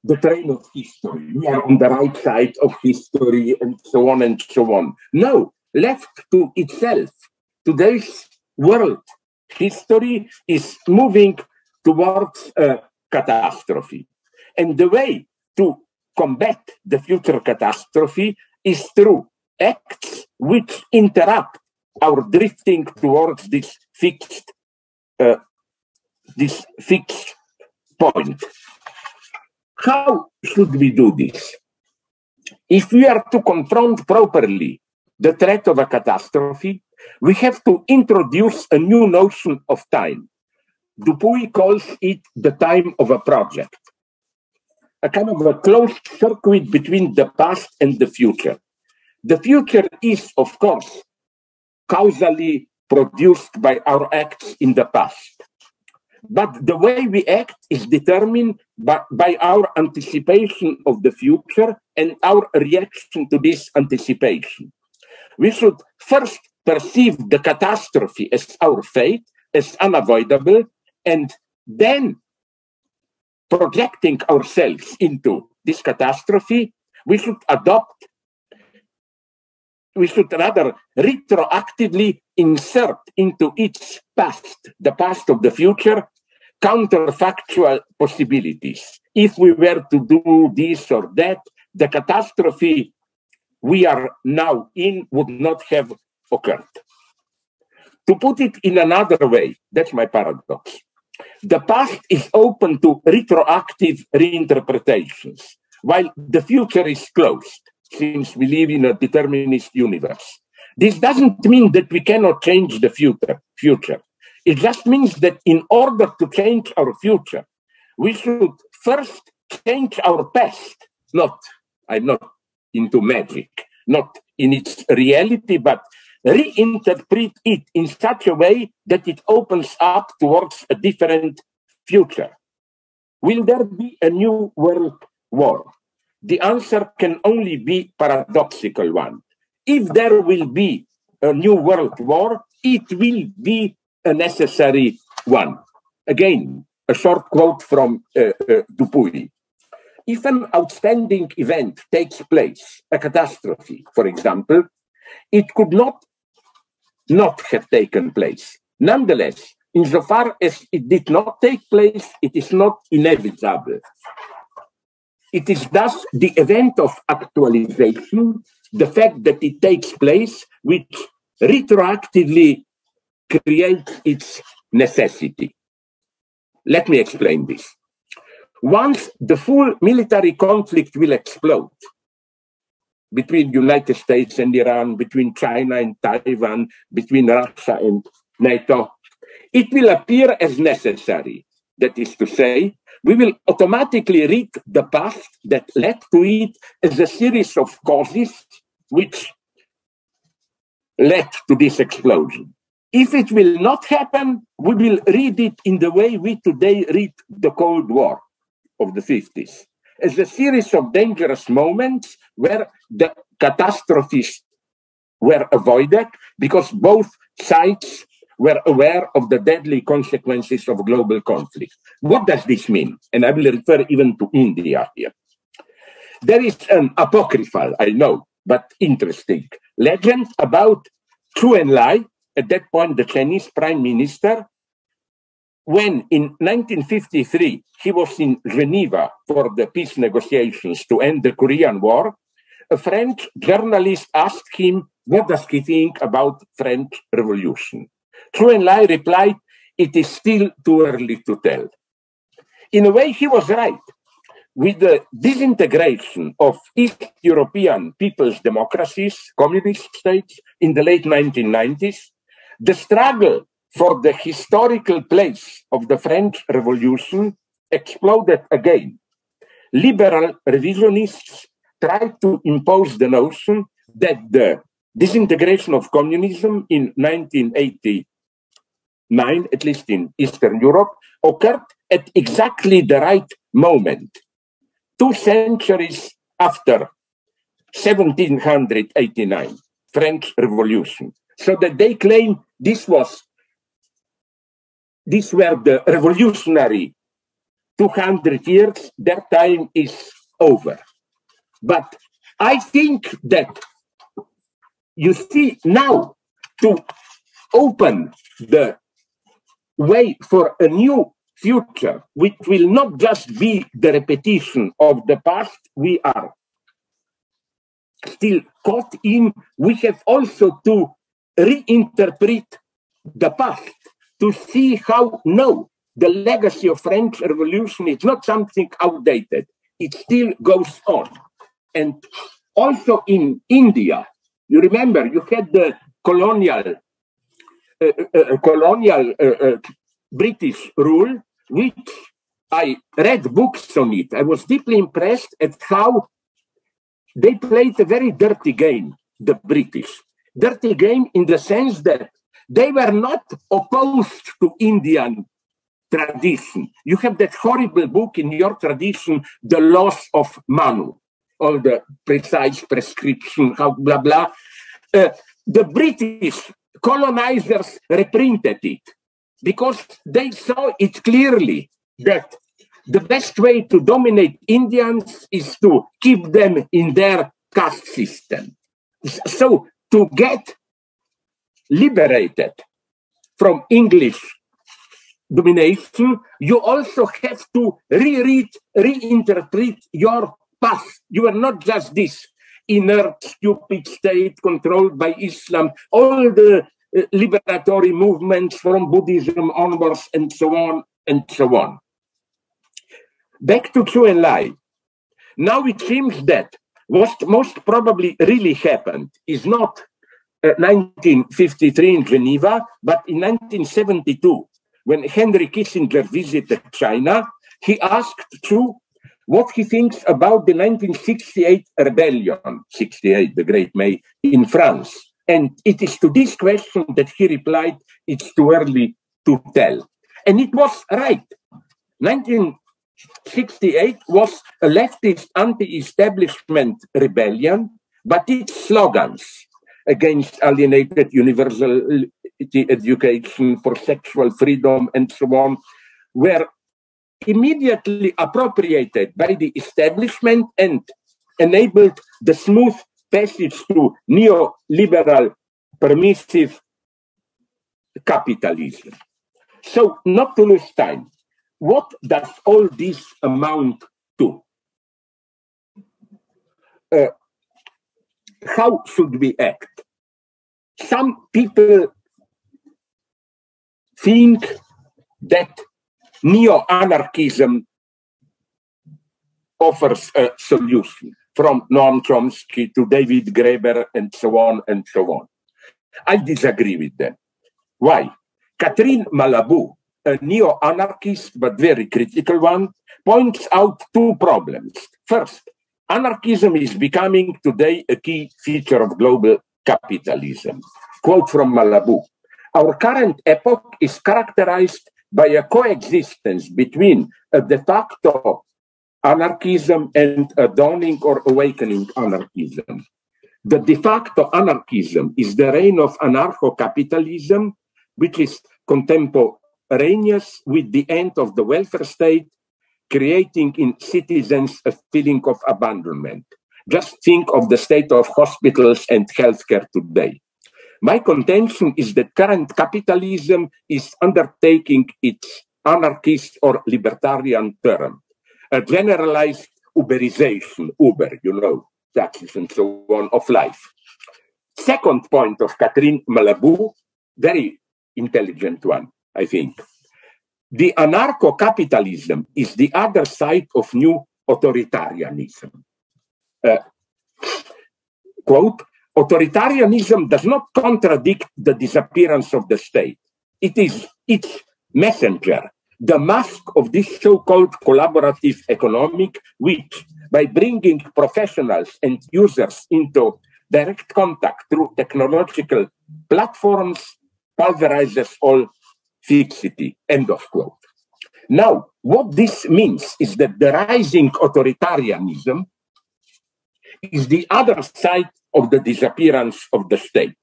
[0.03, 1.33] the train of history.
[1.35, 4.93] We are on the right side of history and so on and so on.
[5.13, 7.09] No, left to itself,
[7.65, 8.99] today's world
[9.49, 11.37] history is moving
[11.83, 12.79] towards a
[13.11, 14.07] catastrophe.
[14.57, 15.75] And the way to
[16.17, 19.27] combat the future catastrophe is through
[19.59, 21.59] acts which interrupt
[22.01, 24.51] our drifting towards this fixed
[25.19, 25.37] uh,
[26.35, 27.35] this fixed
[27.99, 28.43] point.
[29.75, 31.55] How should we do this?
[32.69, 34.81] If we are to confront properly
[35.19, 36.83] the threat of a catastrophe,
[37.21, 40.29] we have to introduce a new notion of time.
[40.97, 43.75] Dupuy calls it the time of a project
[45.01, 48.57] a kind of a closed circuit between the past and the future.
[49.23, 51.03] The future is, of course,
[51.89, 55.41] causally produced by our acts in the past.
[56.29, 62.15] But the way we act is determined by, by our anticipation of the future and
[62.23, 64.71] our reaction to this anticipation.
[65.37, 69.23] We should first perceive the catastrophe as our fate,
[69.53, 70.63] as unavoidable,
[71.05, 71.31] and
[71.65, 72.17] then
[73.49, 76.73] projecting ourselves into this catastrophe,
[77.05, 78.07] we should adopt,
[79.95, 86.07] we should rather retroactively insert into its past, the past of the future,
[86.61, 88.99] counterfactual possibilities.
[89.15, 91.39] If we were to do this or that,
[91.73, 92.93] the catastrophe
[93.61, 95.93] we are now in would not have
[96.31, 96.63] occurred.
[98.07, 100.77] To put it in another way, that's my paradox.
[101.43, 105.43] The past is open to retroactive reinterpretations,
[105.81, 110.39] while the future is closed, since we live in a determinist universe.
[110.77, 113.41] This doesn't mean that we cannot change the future.
[113.57, 114.01] future.
[114.45, 117.45] It just means that in order to change our future,
[117.97, 119.21] we should first
[119.65, 120.87] change our past.
[121.13, 121.37] Not,
[121.89, 122.31] I'm not
[122.73, 123.49] into magic,
[123.87, 125.81] not in its reality, but
[126.25, 131.41] reinterpret it in such a way that it opens up towards a different
[131.87, 132.31] future.
[133.21, 135.65] Will there be a new world war?
[136.21, 139.21] The answer can only be paradoxical one.
[139.65, 140.85] If there will be
[141.21, 145.59] a new world war, it will be a necessary one.
[146.07, 149.29] Again, a short quote from uh, uh, Dupuy.
[150.07, 154.63] If an outstanding event takes place, a catastrophe, for example,
[155.31, 156.03] it could not
[157.09, 158.57] not have taken place.
[158.79, 163.79] Nonetheless, insofar as it did not take place, it is not inevitable.
[165.31, 170.95] It is thus the event of actualization, the fact that it takes place, which
[171.41, 172.63] retroactively
[173.29, 175.55] creates its necessity.
[176.65, 177.75] Let me explain this.
[178.61, 181.69] Once the full military conflict will explode,
[183.11, 188.05] between United States and Iran, between China and Taiwan, between Russia and
[188.39, 188.91] NATO,
[189.51, 191.45] it will appear as necessary.
[191.77, 196.99] That is to say, we will automatically read the path that led to it as
[196.99, 198.45] a series of causes
[198.89, 199.31] which
[200.97, 202.53] led to this explosion.
[202.91, 207.13] If it will not happen, we will read it in the way we today read
[207.29, 208.19] the Cold War
[208.79, 209.65] of the 50s
[210.01, 214.41] as a series of dangerous moments where the catastrophes
[215.19, 216.07] were avoided
[216.37, 217.09] because both
[217.41, 218.05] sides
[218.39, 221.75] were aware of the deadly consequences of global conflict.
[222.01, 222.97] What does this mean?
[223.13, 225.11] And I will refer even to India here.
[226.21, 229.47] There is an apocryphal, I know, but interesting
[229.77, 230.87] legend about
[231.37, 234.45] Zhou Enlai, at that point the Chinese prime minister,
[235.65, 241.79] when in 1953 he was in Geneva for the peace negotiations to end the Korean
[241.79, 242.15] War,
[242.71, 247.87] a French journalist asked him what does he think about French Revolution.
[248.35, 249.35] Zhou Enlai replied,
[249.77, 251.67] it is still too early to tell.
[252.71, 253.79] In a way, he was right.
[254.55, 261.97] With the disintegration of East European people's democracies, communist states, in the late 1990s,
[262.59, 267.37] the struggle for the historical place of the French Revolution
[267.71, 268.99] exploded again.
[269.71, 271.45] Liberal revisionists
[271.81, 274.61] tried to impose the notion that the
[274.99, 280.89] disintegration of communism in 1989, at least in Eastern Europe,
[281.23, 284.17] occurred at exactly the right moment,
[284.99, 286.89] two centuries after
[287.73, 289.57] 1789
[289.93, 291.13] French Revolution.
[291.37, 293.23] So that they claim this was
[295.05, 296.93] these were the revolutionary
[297.79, 300.77] 200 years, their time is over.
[301.63, 301.95] But
[302.39, 303.59] I think that
[304.99, 306.13] you see now
[306.59, 306.77] to
[307.53, 308.77] open the
[309.77, 315.57] way for a new future, which will not just be the repetition of the past
[315.77, 316.33] we are
[318.07, 320.91] still caught in, we have also to
[321.39, 322.45] reinterpret
[323.15, 323.71] the past
[324.19, 329.47] to see how no, the legacy of French Revolution is not something outdated.
[329.79, 331.09] It still goes on.
[331.73, 332.03] And
[332.53, 334.05] also in India,
[334.49, 336.75] you remember you had the colonial
[337.81, 339.57] uh, uh, uh colonial uh, uh,
[340.11, 341.89] British rule, which
[342.51, 344.13] I read books on it.
[344.13, 346.07] I was deeply impressed at how
[347.15, 349.91] they played a very dirty game, the British.
[350.37, 352.09] Dirty game in the sense that
[352.47, 355.25] they were not opposed to Indian
[355.91, 356.69] tradition.
[356.85, 360.93] You have that horrible book in your tradition, The Laws of Manu,
[361.39, 364.27] all the precise prescription, how blah blah.
[364.93, 365.09] Uh,
[365.45, 368.81] the British colonizers reprinted it
[369.41, 371.69] because they saw it clearly
[371.99, 372.35] that
[372.85, 378.55] the best way to dominate Indians is to keep them in their caste system.
[379.27, 380.55] So to get
[381.69, 382.53] liberated
[383.37, 384.19] from English
[385.31, 391.01] domination, you also have to reread, reinterpret your past.
[391.09, 392.25] You are not just this
[392.67, 395.71] inert, stupid state controlled by Islam.
[395.91, 396.63] All the
[396.97, 401.79] uh, liberatory movements from Buddhism onwards and so on and so on.
[403.41, 404.55] Back to Zhou Enlai.
[405.37, 406.55] Now it seems that
[406.87, 409.79] what most probably really happened is not
[410.43, 414.47] uh, 1953 in Geneva, but in 1972,
[414.85, 417.27] when Henry Kissinger visited China,
[417.61, 418.75] he asked Zhou
[419.29, 422.39] what he thinks about the 1968 rebellion,
[422.71, 424.91] 68, the Great May, in France.
[425.27, 427.77] And it is to this question that he replied,
[428.07, 429.87] it's too early to tell.
[430.25, 431.21] And it was right.
[431.99, 437.69] 1968 was a leftist anti-establishment rebellion,
[438.03, 439.45] but its slogans
[439.87, 442.05] against alienated universal uh,
[442.67, 445.57] education for sexual freedom and so on
[446.15, 446.47] were
[447.27, 450.81] immediately appropriated by the establishment and
[451.39, 452.75] enabled the smooth
[453.11, 455.33] passage to neoliberal
[455.79, 456.61] permissive
[458.05, 458.93] capitalism.
[459.63, 461.11] So, not to lose time,
[461.59, 463.83] what does all this amount
[464.17, 464.43] to?
[466.91, 467.07] Uh,
[468.45, 469.83] how should we act?
[470.81, 471.93] Some people
[474.01, 474.45] think
[475.21, 475.59] that
[476.23, 477.65] neo-anarchism
[479.59, 485.27] offers a solution from Noam Chomsky to David Graeber and so on and so on.
[486.07, 487.15] I disagree with them.
[487.77, 488.09] Why?
[488.57, 492.69] Catherine Malabou, a neo-anarchist but very critical one,
[493.05, 494.73] points out two problems.
[495.07, 495.49] First,
[495.89, 500.61] anarchism is becoming today a key feature of global capitalism.
[501.01, 502.01] Quote from Malabou.
[502.55, 508.45] Our current epoch is characterized by a coexistence between a de facto
[509.03, 512.85] anarchism and a dawning or awakening anarchism.
[513.43, 517.53] The de facto anarchism is the reign of anarcho capitalism,
[517.95, 522.27] which is contemporaneous with the end of the welfare state,
[522.91, 526.25] creating in citizens a feeling of abandonment.
[526.69, 530.21] Just think of the state of hospitals and healthcare today.
[530.81, 538.01] My contention is that current capitalism is undertaking its anarchist or libertarian term,
[538.51, 543.59] a generalized Uberization, Uber, you know, taxes and so on, of life.
[544.57, 546.71] Second point of Catherine Malabou,
[547.17, 547.59] very
[547.95, 549.61] intelligent one, I think.
[550.51, 555.51] The anarcho capitalism is the other side of new authoritarianism.
[556.43, 556.57] Uh,
[558.25, 558.63] quote,
[558.99, 562.99] authoritarianism does not contradict the disappearance of the state.
[563.39, 564.29] It is its
[564.73, 565.41] messenger,
[565.79, 573.19] the mask of this so-called collaborative economic, which, by bringing professionals and users into
[573.49, 575.67] direct contact through technological
[576.09, 576.79] platforms,
[577.39, 578.47] pulverizes all
[579.01, 579.77] fixity.
[579.87, 580.59] End of quote.
[581.29, 585.45] Now, what this means is that the rising authoritarianism
[586.81, 590.17] is the other side of the disappearance of the state.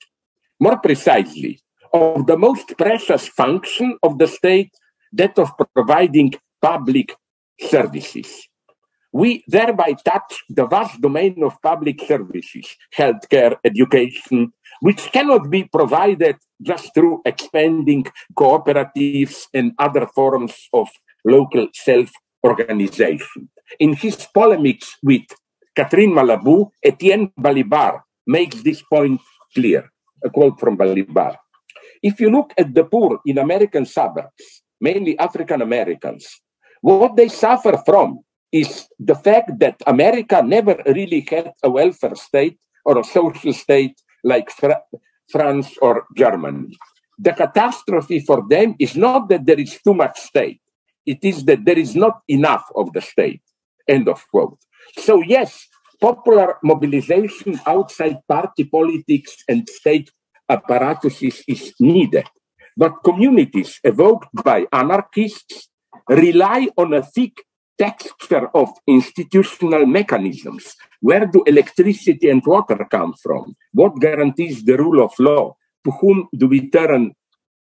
[0.61, 1.61] More precisely,
[1.93, 4.73] of the most precious function of the state,
[5.13, 7.15] that of providing public
[7.61, 8.49] services.
[9.13, 16.37] We thereby touch the vast domain of public services, healthcare, education, which cannot be provided
[16.61, 20.89] just through expanding cooperatives and other forms of
[21.25, 22.11] local self
[22.45, 23.49] organization.
[23.81, 25.25] In his polemics with
[25.77, 29.21] Catherine Malabou, Etienne Balibar makes this point
[29.55, 29.93] clear.
[30.25, 31.37] A quote from Balibar.
[32.03, 36.27] If you look at the poor in American suburbs, mainly African Americans,
[36.81, 38.21] what they suffer from
[38.51, 44.01] is the fact that America never really had a welfare state or a social state
[44.25, 44.83] like Fra-
[45.31, 46.75] France or Germany.
[47.19, 50.61] The catastrophe for them is not that there is too much state,
[51.05, 53.43] it is that there is not enough of the state.
[53.87, 54.59] End of quote.
[54.99, 55.67] So, yes,
[56.01, 60.11] popular mobilization outside party politics and state
[60.49, 62.27] apparatuses is needed.
[62.77, 65.69] but communities evoked by anarchists
[66.09, 67.43] rely on a thick
[67.79, 70.77] texture of institutional mechanisms.
[71.01, 73.57] Where do electricity and water come from?
[73.73, 75.57] What guarantees the rule of law?
[75.85, 77.13] To whom do we turn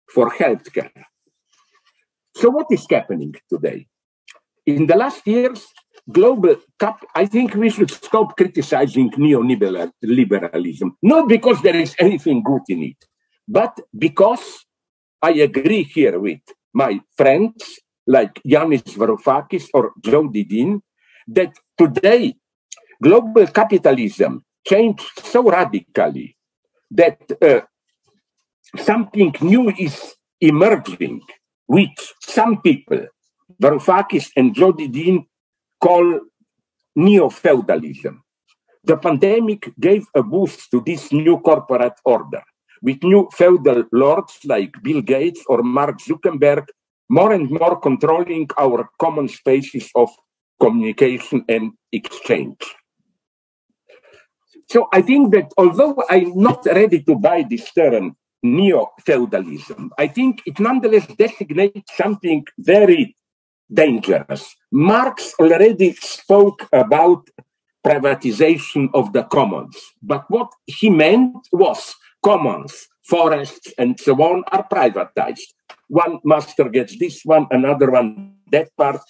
[0.09, 0.93] for healthcare?
[2.37, 3.87] So, what is happening today?
[4.65, 5.67] In the last years,
[6.11, 12.63] global cap, I think we should stop criticizing neoliberalism, not because there is anything good
[12.69, 13.05] in it,
[13.47, 14.67] but because
[15.21, 16.41] I agree here with
[16.75, 20.83] my friends like Yanis Varoufakis or Jodi Dean
[21.29, 22.35] that today
[23.01, 26.37] global capitalism changed so radically
[26.91, 27.61] that uh,
[28.77, 31.21] something new is emerging,
[31.67, 33.07] which some people,
[33.61, 35.27] Varoufakis and Jodi Dean,
[35.83, 36.21] call
[36.95, 38.23] neo-feudalism.
[38.85, 42.43] The pandemic gave a boost to this new corporate order,
[42.83, 46.67] with new feudal lords like Bill Gates or Mark Zuckerberg
[47.09, 50.09] more and more controlling our common spaces of
[50.59, 52.63] communication and exchange.
[54.71, 60.41] So I think that although I'm not ready to buy this term neo-feudalism, I think
[60.47, 63.17] it nonetheless designates something very
[63.73, 64.55] dangerous.
[64.71, 67.29] Marx already spoke about
[67.87, 74.67] privatization of the commons, but what he meant was commons, forests, and so on are
[74.69, 75.53] privatized
[75.93, 79.01] one master gets this one, another one that part.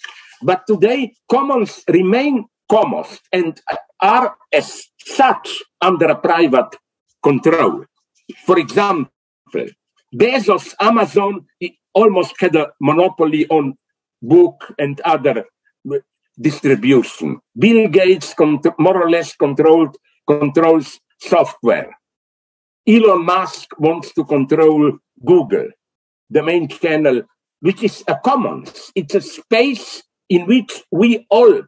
[0.41, 3.59] But today, commons remain commons and
[4.01, 6.75] are as such under a private
[7.23, 7.85] control.
[8.45, 9.07] For example,
[10.13, 11.45] Bezos, Amazon
[11.93, 13.77] almost had a monopoly on
[14.23, 15.45] book and other
[16.39, 17.39] distribution.
[17.57, 18.33] Bill Gates
[18.79, 21.95] more or less controls software.
[22.87, 25.67] Elon Musk wants to control Google
[26.29, 27.21] the main channel,
[27.59, 28.91] which is a commons.
[28.95, 31.61] It's a space in which we all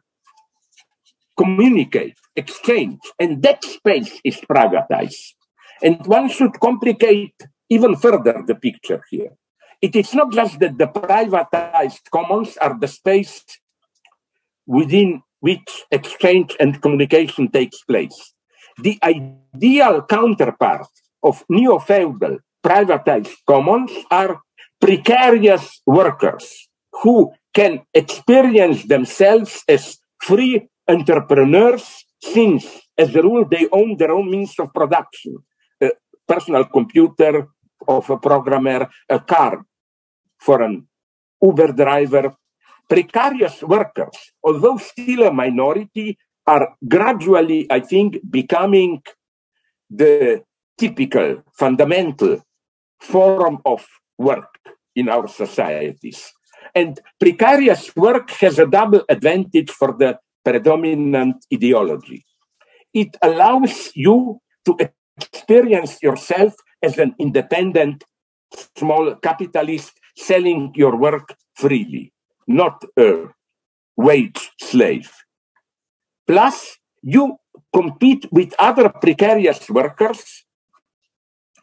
[1.38, 5.34] communicate, exchange, and that space is privatized.
[5.82, 7.34] And one should complicate
[7.68, 9.32] even further the picture here.
[9.82, 13.44] It is not just that the privatized commons are the space
[14.66, 18.34] within which exchange and communication takes place.
[18.78, 20.88] The ideal counterpart
[21.22, 24.40] of neo feudal privatized commons are
[24.80, 26.68] precarious workers
[27.02, 32.66] who can experience themselves as free entrepreneurs since,
[32.98, 35.36] as a rule, they own their own means of production
[36.26, 37.48] personal computer
[37.86, 39.64] of a programmer, a car
[40.38, 40.86] for an
[41.42, 42.34] Uber driver.
[42.88, 46.16] Precarious workers, although still a minority,
[46.46, 49.02] are gradually, I think, becoming
[49.90, 50.44] the
[50.78, 52.42] typical, fundamental
[53.00, 53.84] form of
[54.18, 54.58] work
[54.94, 56.32] in our societies.
[56.74, 62.24] And precarious work has a double advantage for the predominant ideology.
[62.94, 64.76] It allows you to
[65.18, 68.04] experience yourself as an independent
[68.76, 72.12] small capitalist selling your work freely,
[72.46, 73.24] not a
[73.96, 75.10] wage slave.
[76.26, 77.36] Plus, you
[77.72, 80.44] compete with other precarious workers,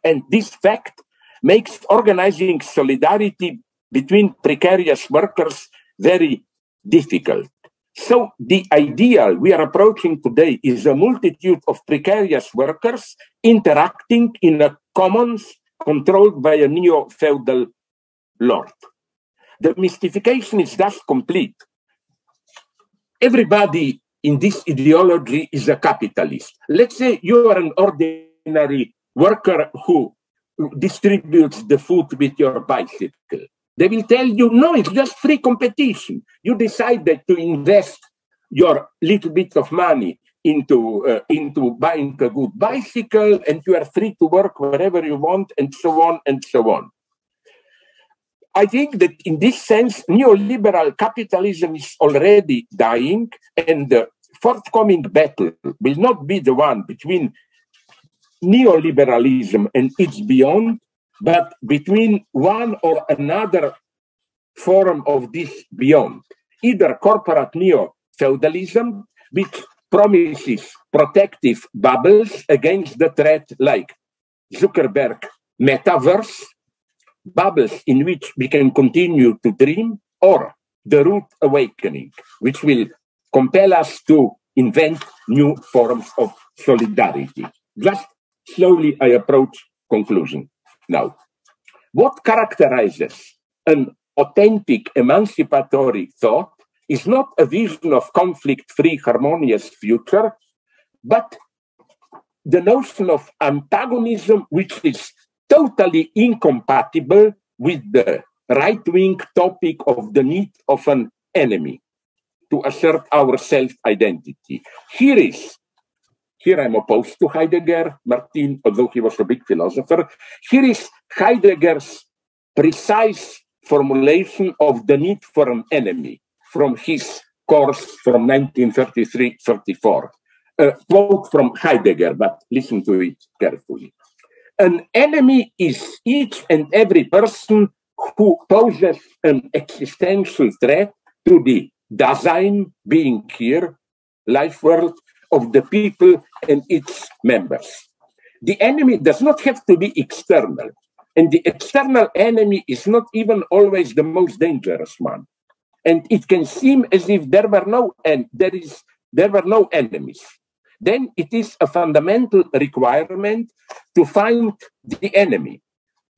[0.04, 1.02] and this fact
[1.42, 3.60] makes organizing solidarity
[3.92, 6.44] between precarious workers very
[6.88, 7.48] difficult.
[7.96, 14.62] So the ideal we are approaching today is a multitude of precarious workers interacting in
[14.62, 17.68] a commons controlled by a neo-feudal
[18.40, 18.72] lord.
[19.60, 21.56] The mystification is thus complete.
[23.22, 26.58] Everybody in this ideology is a capitalist.
[26.68, 30.16] Let's say you are an ordinary worker who
[30.80, 33.46] distributes the food with your bicycle.
[33.76, 36.24] They will tell you, no, it's just free competition.
[36.44, 38.00] You decided to invest
[38.50, 43.86] your little bit of money into uh, into buying a good bicycle, and you are
[43.86, 46.92] free to work wherever you want, and so on and so on.
[48.54, 54.10] I think that in this sense, neoliberal capitalism is already dying, and the
[54.42, 57.34] forthcoming battle will not be the one between
[58.44, 60.80] neoliberalism and its beyond,
[61.22, 63.74] but between one or another
[64.56, 66.22] form of this beyond,
[66.64, 73.94] either corporate neo feudalism, which promises protective bubbles against the threat like
[74.54, 75.24] Zuckerberg
[75.62, 76.44] metaverse,
[77.26, 80.54] bubbles in which we can continue to dream, or
[80.86, 82.88] the root awakening, which will
[83.32, 87.46] compel us to invent new forms of solidarity.
[87.78, 88.06] Just
[88.48, 89.58] slowly I approach
[89.90, 90.50] conclusion
[90.90, 91.16] now.
[91.92, 93.22] What characterizes
[93.66, 96.52] an authentic emancipatory thought
[96.90, 100.34] is not a vision of conflict-free harmonious future,
[101.04, 101.38] but
[102.46, 105.12] the notion of antagonism which is
[105.50, 111.82] totally incompatible with the right-wing topic of the need of an enemy
[112.52, 114.62] to assert our self-identity.
[114.92, 115.56] Here is,
[116.44, 120.10] here I'm opposed to Heidegger, Martin, although he was a big philosopher.
[120.50, 122.06] Here is Heidegger's
[122.56, 126.22] precise formulation of the need for an enemy
[126.52, 130.10] from his course from 1933-34.
[130.60, 133.94] A quote from Heidegger, but listen to it carefully.
[134.60, 137.70] An enemy is each and every person
[138.18, 140.94] who poses an existential threat
[141.26, 143.80] to the Dasein being here,
[144.28, 144.94] life world
[145.34, 147.90] of the people and its members.
[148.42, 150.70] The enemy does not have to be external.
[151.16, 155.26] And the external enemy is not even always the most dangerous one.
[155.86, 159.70] And it can seem as if there were no and there is there were no
[159.72, 160.22] enemies.
[160.82, 163.54] Then it is a fundamental requirement
[163.96, 164.54] to find
[164.84, 165.62] the enemy,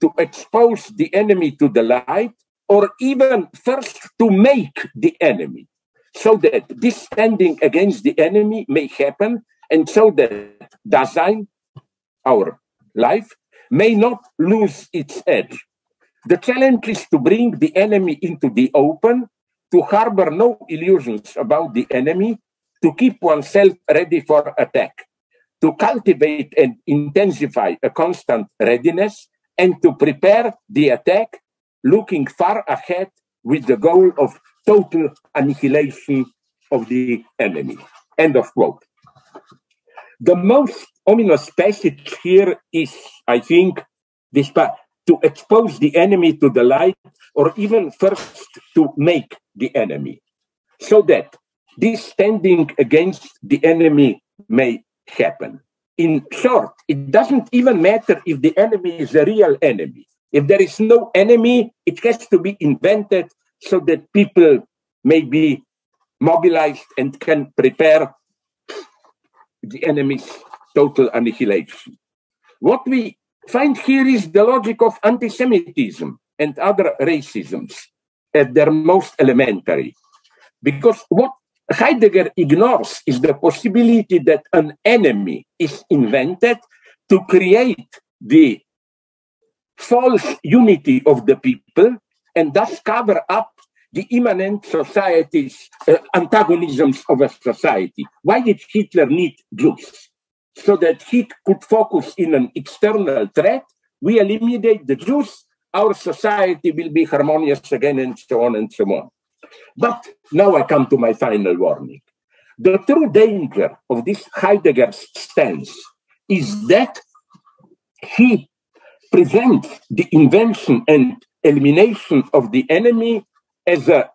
[0.02, 2.34] to expose the enemy to the light,
[2.68, 5.68] or even first to make the enemy,
[6.16, 11.48] so that this standing against the enemy may happen, and so that Dasein,
[12.26, 12.60] our
[12.96, 13.36] life,
[13.70, 15.66] may not lose its edge.
[16.26, 19.28] The challenge is to bring the enemy into the open,
[19.72, 22.40] to harbor no illusions about the enemy,
[22.82, 25.06] to keep oneself ready for attack,
[25.62, 31.42] to cultivate and intensify a constant readiness, and to prepare the attack
[31.84, 33.10] looking far ahead
[33.44, 36.26] with the goal of total annihilation
[36.72, 37.78] of the enemy.
[38.18, 38.84] End of quote.
[40.20, 42.96] The most ominous passage here is,
[43.28, 43.84] I think,
[44.32, 44.52] this
[45.08, 46.98] to expose the enemy to the light,
[47.36, 50.22] or even first to make the enemy,
[50.82, 51.36] so that
[51.78, 55.60] this standing against the enemy may happen.
[55.98, 60.08] In short, it doesn't even matter if the enemy is a real enemy.
[60.32, 63.32] If there is no enemy, it has to be invented
[63.66, 64.62] so that people
[65.04, 65.64] may be
[66.22, 68.14] mobilized and can prepare
[69.62, 70.26] the enemy's
[70.76, 71.98] total annihilation.
[72.60, 73.18] What we
[73.50, 77.74] find here is the logic of anti Semitism and other racisms
[78.34, 79.96] at their most elementary.
[80.62, 81.32] Because what
[81.72, 86.58] Heidegger ignores is the possibility that an enemy is invented
[87.10, 87.90] to create
[88.22, 88.62] the
[89.78, 91.98] false unity of the people
[92.36, 93.55] and thus cover up
[93.96, 98.06] the immanent society's uh, antagonisms of a society.
[98.22, 100.10] Why did Hitler need Jews?
[100.56, 103.64] so that he could focus in an external threat.
[104.02, 108.86] We eliminate the Jews, our society will be harmonious again, and so on and so
[108.86, 109.10] on.
[109.78, 112.02] But now I come to my final warning.
[112.58, 115.76] The true danger of this Heidegger stance
[116.30, 117.00] is that
[118.02, 118.50] he
[119.12, 123.26] presents the invention and elimination of the enemy
[123.66, 124.10] as a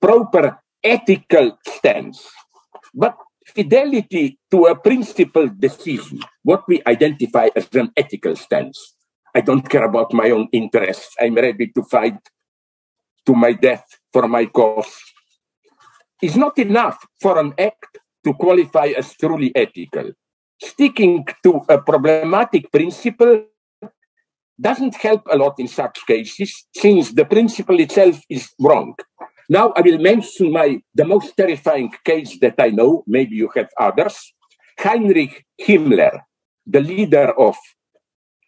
[0.00, 2.28] proper ethical stance.
[2.94, 3.16] But
[3.46, 8.94] fidelity to a principled decision, what we identify as an ethical stance.
[9.34, 11.14] I don't care about my own interests.
[11.20, 12.16] I'm ready to fight
[13.26, 14.96] to my death for my cause.
[16.22, 20.12] Is not enough for an act to qualify as truly ethical.
[20.62, 23.44] Sticking to a problematic principle
[24.60, 28.94] doesn't help a lot in such cases, since the principle itself is wrong.
[29.48, 33.04] Now I will mention my the most terrifying case that I know.
[33.06, 34.32] Maybe you have others.
[34.78, 36.20] Heinrich Himmler,
[36.66, 37.56] the leader of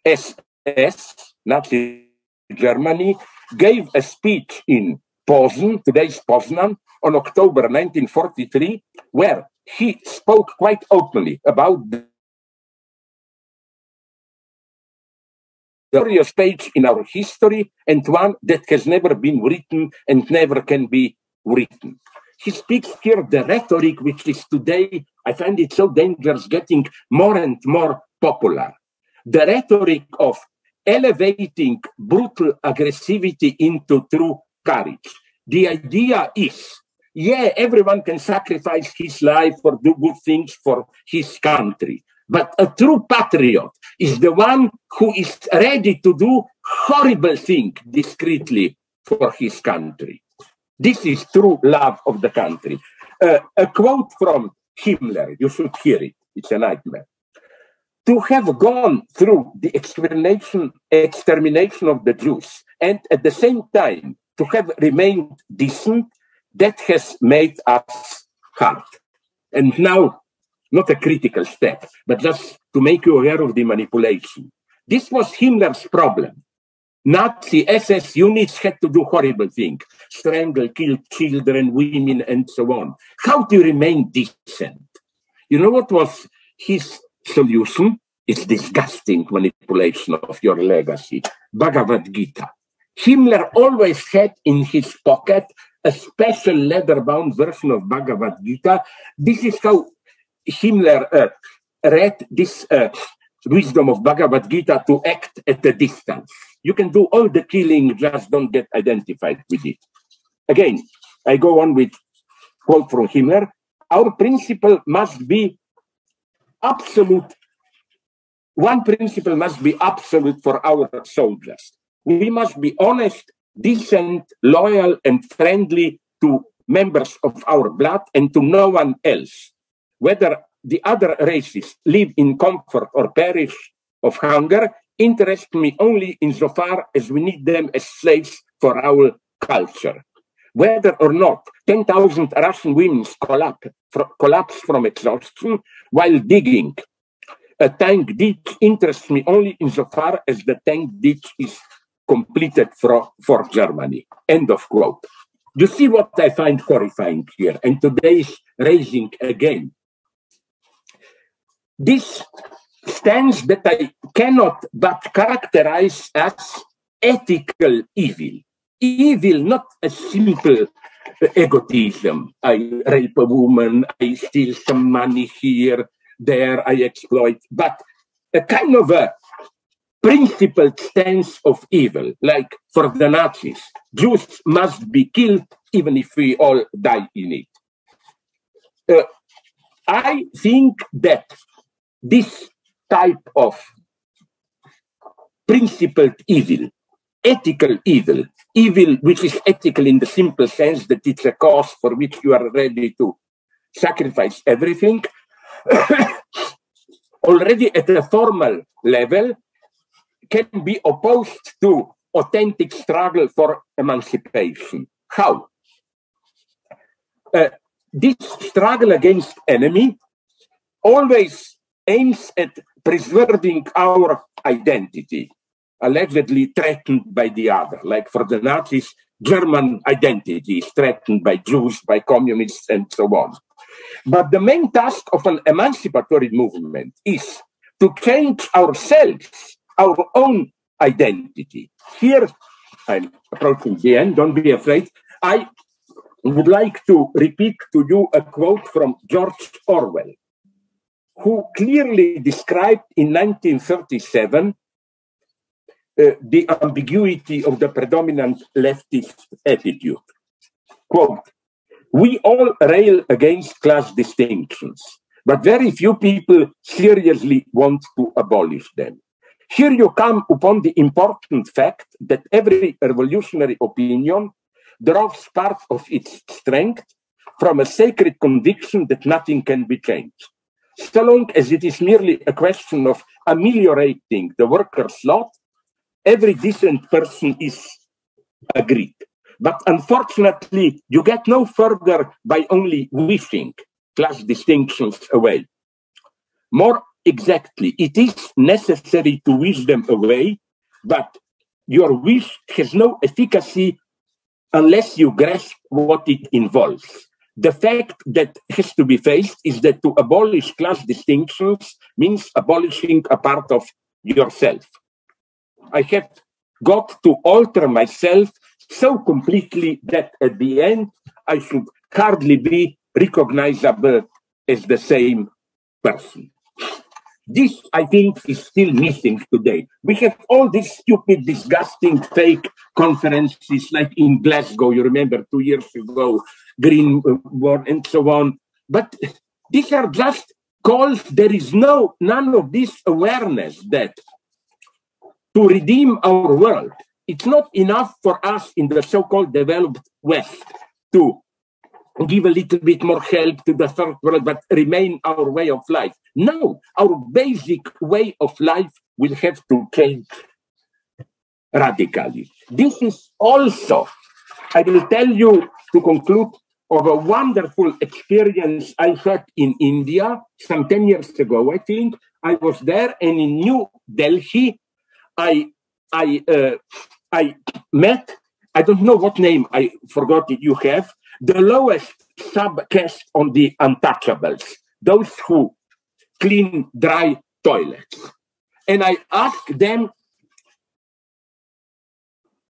[0.05, 2.09] SS, Nazi
[2.53, 3.17] Germany,
[3.57, 11.39] gave a speech in Posen, today's Poznan, on October 1943, where he spoke quite openly
[11.45, 11.89] about
[15.91, 20.87] glorious page in our history and one that has never been written and never can
[20.87, 21.99] be written.
[22.39, 27.37] He speaks here the rhetoric which is today, I find it so dangerous, getting more
[27.37, 28.73] and more popular.
[29.25, 30.37] The rhetoric of
[30.85, 35.09] elevating brutal aggressivity into true courage.
[35.45, 36.79] The idea is,
[37.13, 42.03] yeah, everyone can sacrifice his life or do good things for his country.
[42.29, 48.77] But a true patriot is the one who is ready to do horrible things discreetly
[49.03, 50.21] for his country.
[50.77, 52.79] This is true love of the country.
[53.21, 56.15] Uh, a quote from Himmler, you should hear it.
[56.35, 57.07] It's a nightmare.
[58.09, 64.17] to have gone through the extermination, extermination of the Jews and at the same time
[64.37, 66.07] to have remained decent,
[66.55, 68.25] that has made us
[68.55, 68.81] hard.
[69.53, 70.21] And now,
[70.71, 74.51] not a critical step, but just to make you aware of the manipulation.
[74.87, 76.43] This was Himmler's problem.
[77.05, 82.95] Nazi SS units had to do horrible things, strangle, kill children, women, and so on.
[83.23, 84.81] How to remain decent?
[85.49, 87.99] You know what was his solution?
[88.27, 91.23] It's disgusting manipulation of your legacy.
[91.51, 92.49] Bhagavad Gita.
[92.99, 95.45] Himmler always had in his pocket
[95.83, 98.83] a special leather-bound version of Bhagavad Gita.
[99.17, 99.85] This is how
[100.49, 101.29] Himmler uh,
[101.83, 102.89] read this uh,
[103.45, 106.31] wisdom of Bhagavad Gita to act at a distance.
[106.63, 109.77] You can do all the killing, just don't get identified with it.
[110.47, 110.83] Again,
[111.25, 111.91] I go on with
[112.65, 113.47] quote from Himmler.
[113.91, 115.57] Our principle must be
[116.61, 117.33] absolute.
[118.55, 121.73] One principle must be absolute for our soldiers.
[122.03, 128.41] We must be honest, decent, loyal, and friendly to members of our blood and to
[128.43, 129.53] no one else.
[129.99, 133.55] Whether the other races live in comfort or perish
[134.03, 140.03] of hunger interest me only insofar as we need them as slaves for our culture.
[140.53, 143.69] Whether or not 10,000 Russian women collapse,
[144.19, 145.59] collapse from exhaustion
[145.91, 146.75] while digging
[147.59, 151.57] a tank ditch interests me only insofar as the tank ditch is
[152.07, 154.07] completed for, for Germany.
[154.27, 155.03] End of quote.
[155.55, 159.71] You see what I find horrifying here, and today is raising again
[161.79, 162.21] this
[162.85, 166.35] stands that I cannot but characterize as
[167.01, 168.41] ethical evil.
[168.81, 170.67] Evil, not a simple
[171.35, 172.33] egotism.
[172.43, 177.81] I rape a woman, I steal some money here, there, I exploit, but
[178.33, 179.13] a kind of a
[180.01, 183.61] principled stance of evil, like for the Nazis,
[183.93, 187.47] Jews must be killed even if we all die in it.
[188.89, 189.03] Uh,
[189.87, 191.25] I think that
[192.01, 192.49] this
[192.89, 193.59] type of
[195.47, 196.69] principled evil,
[197.23, 198.23] ethical evil,
[198.55, 202.33] evil which is ethical in the simple sense that it's a cause for which you
[202.33, 203.15] are ready to
[203.75, 205.03] sacrifice everything,
[207.23, 209.33] already at a formal level
[210.29, 214.87] can be opposed to authentic struggle for emancipation.
[215.07, 215.47] How?
[217.33, 217.49] Uh,
[217.91, 219.97] this struggle against enemy
[220.83, 221.57] always
[221.89, 225.31] aims at preserving our identity,
[225.81, 227.79] allegedly threatened by the other.
[227.83, 233.33] Like for the Nazis, German identity is threatened by Jews, by communists, and so on.
[234.05, 237.41] But the main task of an emancipatory movement is
[237.79, 241.71] to change ourselves, our own identity.
[241.99, 242.29] Here,
[242.87, 244.89] I'm approaching the end, don't be afraid.
[245.21, 245.47] I
[246.23, 250.11] would like to repeat to you a quote from George Orwell
[251.21, 254.55] who clearly described in 1937
[255.99, 259.97] uh, the ambiguity of the predominant leftist attitude.
[260.89, 261.29] Quote,
[261.91, 264.81] we all rail against class distinctions,
[265.25, 269.01] but very few people seriously want to abolish them.
[269.51, 274.29] Here you come upon the important fact that every revolutionary opinion
[274.81, 276.83] draws part of its strength
[277.39, 280.29] from a sacred conviction that nothing can be changed
[280.79, 285.29] so long as it is merely a question of ameliorating the worker's lot,
[286.05, 287.67] every decent person is
[288.55, 288.95] agreed.
[289.39, 293.53] But unfortunately, you get no further by only wishing
[293.95, 295.45] class distinctions away.
[296.51, 300.39] More exactly, it is necessary to wish them away,
[300.83, 301.15] but
[301.67, 303.77] your wish has no efficacy
[304.53, 307.08] unless you grasp what it involves.
[307.39, 313.05] The fact that has to be faced is that to abolish class distinctions means abolishing
[313.09, 313.63] a part of
[314.03, 314.67] yourself.
[315.71, 316.09] I have
[316.61, 318.29] got to alter myself
[318.69, 320.87] so completely that at the end
[321.27, 321.63] I should
[321.93, 324.01] hardly be recognizable
[324.45, 325.29] as the same
[325.81, 326.31] person.
[327.31, 329.67] This, I think, is still missing today.
[329.83, 335.67] We have all these stupid, disgusting, fake conferences like in Glasgow, you remember two years
[335.75, 336.23] ago,
[336.59, 338.39] Green uh, World, and so on.
[338.67, 338.95] But
[339.51, 341.03] these are just calls.
[341.03, 343.93] There is no, none of this awareness that
[345.35, 346.71] to redeem our world,
[347.07, 350.43] it's not enough for us in the so called developed West
[350.93, 351.21] to
[352.07, 355.61] give a little bit more help to the third world, but remain our way of
[355.69, 355.95] life.
[356.15, 360.07] No, our basic way of life will have to change
[361.53, 362.31] radically.
[362.49, 363.87] This is also,
[364.53, 366.29] I will tell you to conclude,
[366.71, 371.95] of a wonderful experience I had in India some 10 years ago, I think.
[372.23, 374.59] I was there and in New Delhi,
[375.17, 375.47] I,
[375.91, 376.57] I, uh,
[377.11, 377.35] I
[377.73, 378.15] met,
[378.53, 383.55] I don't know what name, I forgot it you have, the lowest subcaste on the
[383.61, 384.43] untouchables,
[384.81, 385.55] those who
[386.19, 388.11] clean dry toilets.
[388.67, 389.89] And I asked them,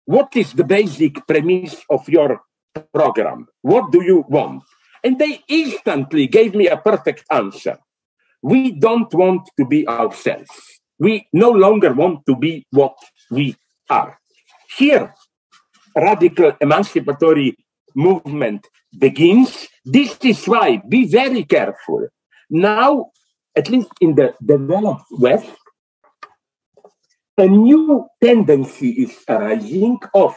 [0.04, 2.42] what is the basic premise of your
[2.92, 3.46] program?
[3.62, 4.62] What do you want?
[5.04, 7.78] And they instantly gave me a perfect answer.
[8.42, 10.80] We don't want to be ourselves.
[10.98, 12.96] We no longer want to be what
[13.30, 13.56] we
[13.88, 14.18] are.
[14.76, 15.14] Here,
[15.96, 17.56] radical emancipatory
[17.94, 18.66] movement
[18.98, 19.68] begins.
[19.84, 22.08] This is why, be very careful.
[22.50, 23.10] Now,
[23.56, 25.50] at least in the developed West,
[27.38, 30.36] a new tendency is arising of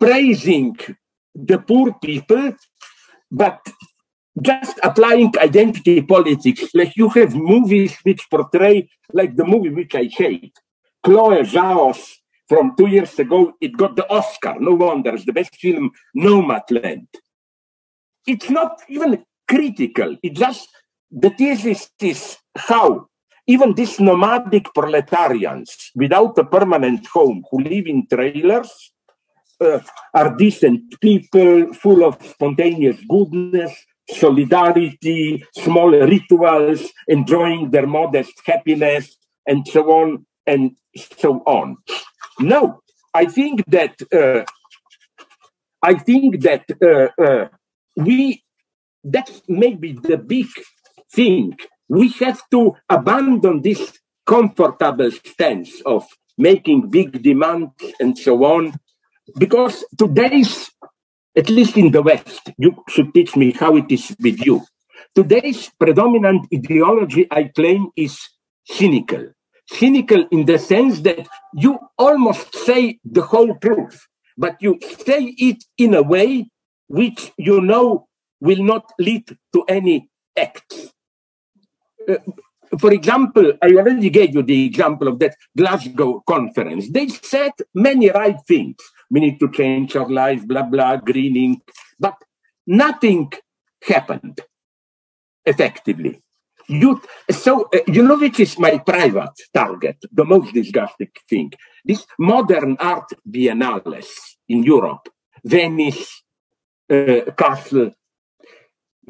[0.00, 0.76] praising
[1.34, 2.52] the poor people,
[3.30, 3.60] but
[4.40, 6.64] just applying identity politics.
[6.74, 10.52] Like you have movies which portray, like the movie which I hate,
[11.04, 12.17] Chloe Zhao's
[12.48, 14.56] from two years ago, it got the Oscar.
[14.58, 17.06] No wonder, it's the best film, Nomadland.
[18.26, 20.16] It's not even critical.
[20.22, 20.68] It just,
[21.10, 23.08] the thesis is how
[23.46, 28.92] even these nomadic proletarians without a permanent home who live in trailers
[29.60, 29.80] uh,
[30.14, 33.74] are decent people, full of spontaneous goodness,
[34.10, 40.72] solidarity, small rituals, enjoying their modest happiness, and so on and
[41.16, 41.76] so on.
[42.40, 42.80] No,
[43.14, 44.44] I think that uh,
[45.82, 47.48] I think that uh, uh,
[47.96, 48.42] we
[49.02, 50.46] that's maybe the big
[51.12, 51.56] thing.
[51.88, 58.74] We have to abandon this comfortable stance of making big demands and so on,
[59.38, 60.70] because today's,
[61.36, 64.62] at least in the West, you should teach me how it is with you.
[65.14, 68.20] Today's predominant ideology, I claim, is
[68.66, 69.32] cynical
[69.70, 74.06] cynical in the sense that you almost say the whole truth,
[74.36, 76.50] but you say it in a way
[76.88, 78.08] which you know
[78.40, 80.74] will not lead to any act.
[82.08, 82.16] Uh,
[82.78, 86.90] for example, I already gave you the example of that Glasgow conference.
[86.90, 88.76] They said many right things.
[89.10, 91.62] We need to change our life, blah, blah, greening,
[91.98, 92.16] but
[92.66, 93.32] nothing
[93.82, 94.40] happened
[95.46, 96.22] effectively.
[96.68, 97.00] You,
[97.30, 101.52] so, uh, you know which is my private target, the most disgusting thing?
[101.82, 105.08] These modern art biennales in Europe,
[105.42, 106.24] Venice,
[106.90, 107.94] uh, Kassel.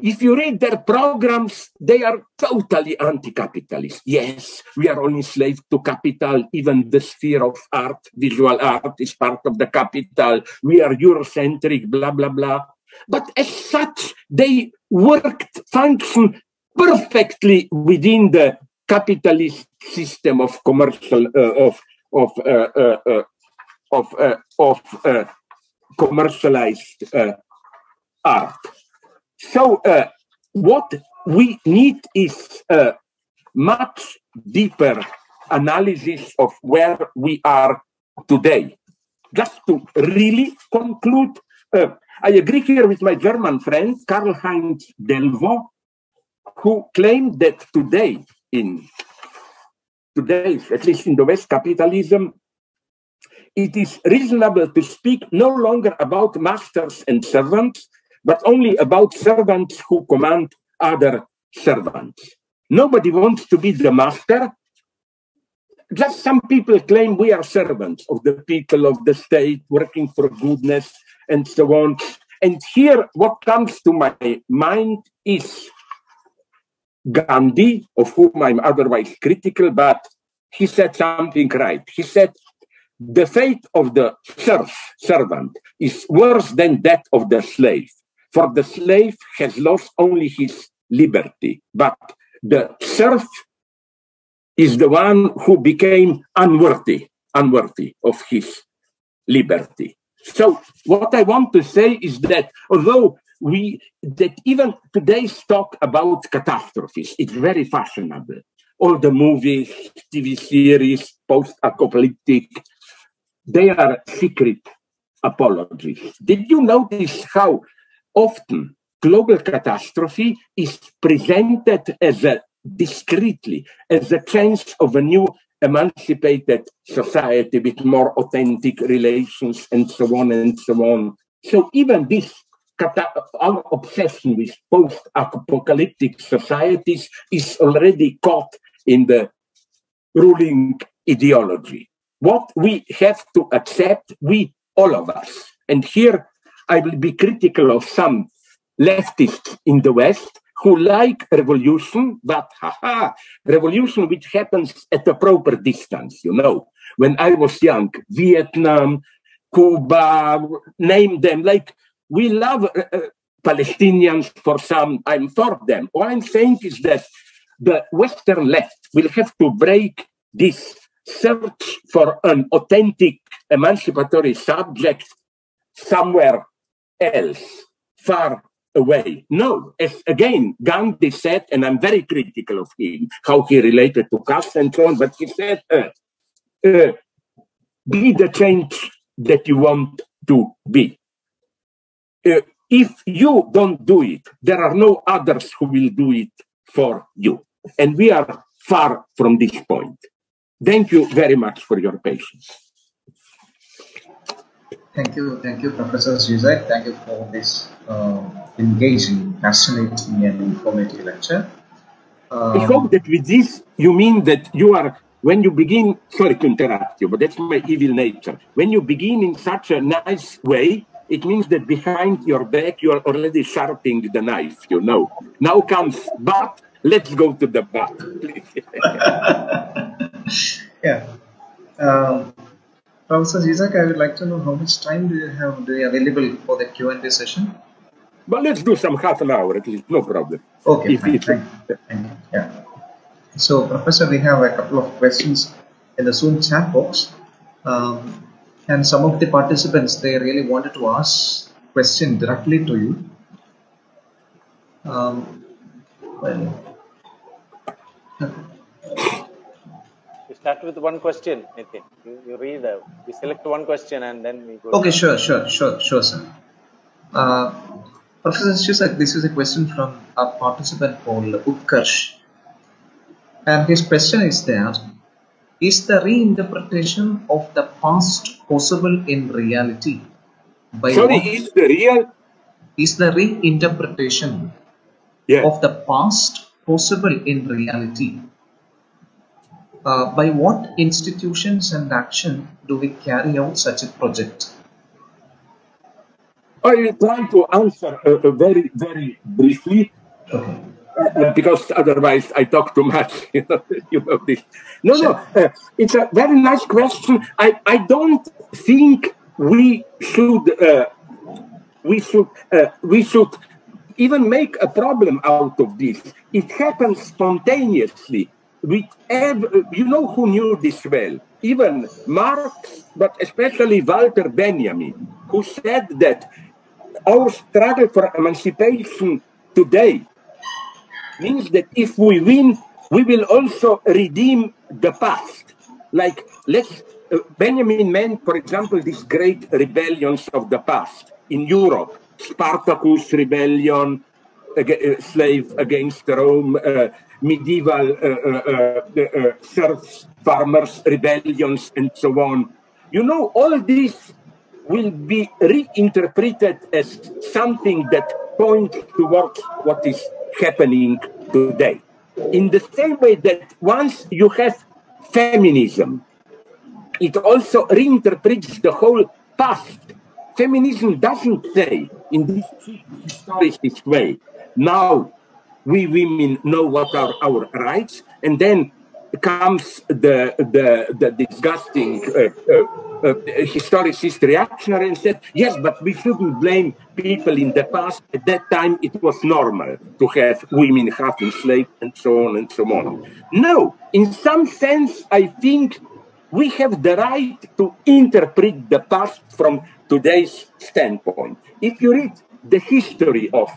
[0.01, 4.03] If you read their programs, they are totally anti-capitalist.
[4.05, 6.45] Yes, we are all enslaved to capital.
[6.53, 10.41] Even the sphere of art, visual art, is part of the capital.
[10.63, 12.61] We are Eurocentric, blah, blah, blah.
[13.09, 16.41] But as such, they worked, function
[16.79, 18.57] perfectly within the
[18.87, 21.75] capitalist system of commercial uh, of
[22.13, 23.23] of uh, uh, uh
[23.91, 24.79] of uh, of
[25.97, 27.03] commercialized
[28.23, 28.63] art.
[29.37, 29.81] So
[30.53, 30.93] what
[31.25, 32.63] we need is
[33.53, 34.17] much
[34.49, 35.03] deeper
[35.51, 37.81] analysis of where we are
[38.27, 38.77] today.
[39.35, 41.39] Just to really conclude,
[41.73, 45.67] I agree here with my German friend Karl Heinz Dellwo
[46.57, 48.87] who claimed that today, in
[50.15, 52.33] today, at least in the West capitalism,
[53.55, 57.89] it is reasonable to speak no longer about masters and servants,
[58.23, 61.23] but only about servants who command other
[61.53, 62.35] servants.
[62.69, 64.51] Nobody wants to be the master.
[65.93, 70.29] Just some people claim we are servants of the people of the state, working for
[70.29, 70.93] goodness
[71.27, 71.97] and so on.
[72.41, 74.15] And here, what comes to my
[74.47, 75.67] mind is
[77.11, 80.05] Gandhi, of whom I'm otherwise critical, but
[80.51, 81.81] he said something right.
[81.93, 82.33] He said,
[82.99, 87.89] the fate of the serf, servant, is worse than that of the slave.
[88.33, 91.97] For the slave has lost only his liberty, but
[92.43, 93.25] the serf
[94.57, 98.61] is the one who became unworthy, unworthy of his
[99.27, 99.97] liberty.
[100.23, 106.29] So what I want to say is that although we that even today's talk about
[106.31, 108.41] catastrophes is very fashionable.
[108.77, 109.69] All the movies,
[110.13, 112.47] TV series, post-apocalyptic,
[113.45, 114.59] they are secret
[115.23, 116.13] apologies.
[116.23, 117.61] Did you notice how
[118.13, 122.41] often global catastrophe is presented as a
[122.75, 125.27] discreetly as a chance of a new
[125.61, 131.15] emancipated society with more authentic relations and so on and so on.
[131.45, 132.33] So even this
[132.81, 138.53] our obsession with post-apocalyptic societies is already caught
[138.85, 139.29] in the
[140.15, 141.89] ruling ideology.
[142.19, 145.31] What we have to accept, we, all of us,
[145.67, 146.27] and here
[146.67, 148.29] I will be critical of some
[148.79, 153.13] leftists in the West who like revolution, but haha,
[153.45, 156.67] revolution which happens at a proper distance, you know.
[156.97, 159.01] When I was young, Vietnam,
[159.53, 160.45] Cuba,
[160.77, 161.73] name them, like
[162.09, 162.99] we love uh, uh,
[163.43, 165.89] Palestinians for some, I'm for them.
[165.93, 167.05] All I'm saying is that
[167.59, 170.75] the Western left will have to break this
[171.07, 175.05] search for an authentic emancipatory subject
[175.75, 176.45] somewhere
[176.99, 177.43] else,
[177.97, 178.43] far
[178.75, 179.25] away.
[179.29, 184.23] No, as again, Gandhi said, and I'm very critical of him, how he related to
[184.27, 185.89] caste and so on, but he said, uh,
[186.65, 186.91] uh,
[187.89, 190.98] be the change that you want to be.
[192.25, 196.31] Uh, if you don't do it, there are no others who will do it
[196.65, 197.45] for you.
[197.77, 199.97] And we are far from this point.
[200.63, 202.51] Thank you very much for your patience.
[204.93, 206.67] Thank you, thank you, Professor Zizek.
[206.67, 208.21] Thank you for this uh,
[208.57, 211.49] engaging, fascinating, and informative lecture.
[212.29, 216.35] Um, I hope that with this you mean that you are, when you begin, sorry
[216.35, 218.37] to interrupt you, but that's my evil nature.
[218.53, 222.91] When you begin in such a nice way, it means that behind your back you
[222.91, 225.11] are already sharpening the knife, you know.
[225.39, 227.95] Now comes but, let's go to the but,
[230.83, 231.07] yeah.
[231.79, 232.33] Um,
[233.07, 235.87] Professor Zizek, I would like to know how much time do you have do you
[235.87, 237.55] available for the Q&A session?
[238.27, 240.43] But let's do some half an hour at least, no problem.
[240.65, 241.77] Okay, fine, thank, you.
[241.87, 242.11] thank you.
[242.31, 242.51] Yeah.
[243.35, 245.55] So, Professor, we have a couple of questions
[245.97, 247.11] in the Zoom chat box.
[247.65, 248.28] Um,
[248.69, 253.09] and some of the participants, they really wanted to ask question directly to you.
[254.85, 255.43] Um,
[256.21, 256.63] well,
[260.29, 261.83] we start with one question, Nitin.
[262.05, 264.69] You, you read, uh, we select one question and then we go.
[264.79, 266.21] Okay, sure, sure, sure, sure, sir.
[267.13, 267.51] Uh,
[268.21, 272.15] Professor this is a question from a participant called Utkarsh.
[273.47, 274.79] And his question is that,
[275.61, 280.01] is the reinterpretation of the past possible in reality?
[280.73, 282.11] By Sorry, what, is the real?
[282.77, 284.51] Is the reinterpretation
[285.27, 285.43] yeah.
[285.43, 288.19] of the past possible in reality?
[289.85, 294.51] Uh, by what institutions and action do we carry out such a project?
[296.63, 299.91] I will try to answer uh, uh, very, very briefly.
[300.31, 300.59] Okay.
[301.35, 303.27] Because otherwise I talk too much.
[303.33, 303.61] You know,
[303.91, 304.43] you know this.
[304.83, 307.25] No, no, uh, it's a very nice question.
[307.37, 310.85] I, I don't think we should uh,
[311.83, 313.31] we should uh, we should
[313.97, 316.01] even make a problem out of this.
[316.33, 318.29] It happens spontaneously.
[318.61, 321.19] With every, you know who knew this well?
[321.41, 326.29] Even Marx, but especially Walter Benjamin, who said that
[327.07, 329.21] our struggle for emancipation
[329.55, 330.05] today
[331.19, 332.57] means that if we win,
[332.91, 335.53] we will also redeem the past.
[335.91, 341.99] Like, let's, uh, Benjamin meant, for example, these great rebellions of the past in Europe
[342.19, 344.03] Spartacus rebellion,
[344.57, 344.63] uh,
[344.99, 346.89] slave against Rome, uh,
[347.21, 352.53] medieval uh, uh, uh, serfs, farmers rebellions, and so on.
[352.91, 354.13] You know, all these
[354.67, 356.99] will be reinterpreted as
[357.31, 360.03] something that points towards what is
[360.39, 360.99] happening
[361.31, 361.81] today.
[362.31, 364.63] In the same way that once you have
[365.11, 366.03] feminism,
[366.99, 369.79] it also reinterprets the whole past.
[370.35, 372.45] Feminism doesn't say in this
[373.05, 374.19] historicist way,
[374.55, 375.11] now
[375.65, 378.71] we women know what are our rights, and then
[379.21, 383.13] comes the the, the disgusting uh, uh, uh,
[383.47, 388.03] historicist reactionary and said, yes, but we shouldn't blame people in the past.
[388.13, 392.51] At that time, it was normal to have women half enslaved and so on and
[392.51, 393.09] so on.
[393.31, 395.79] No, in some sense, I think
[396.31, 401.37] we have the right to interpret the past from today's standpoint.
[401.61, 403.49] If you read the history of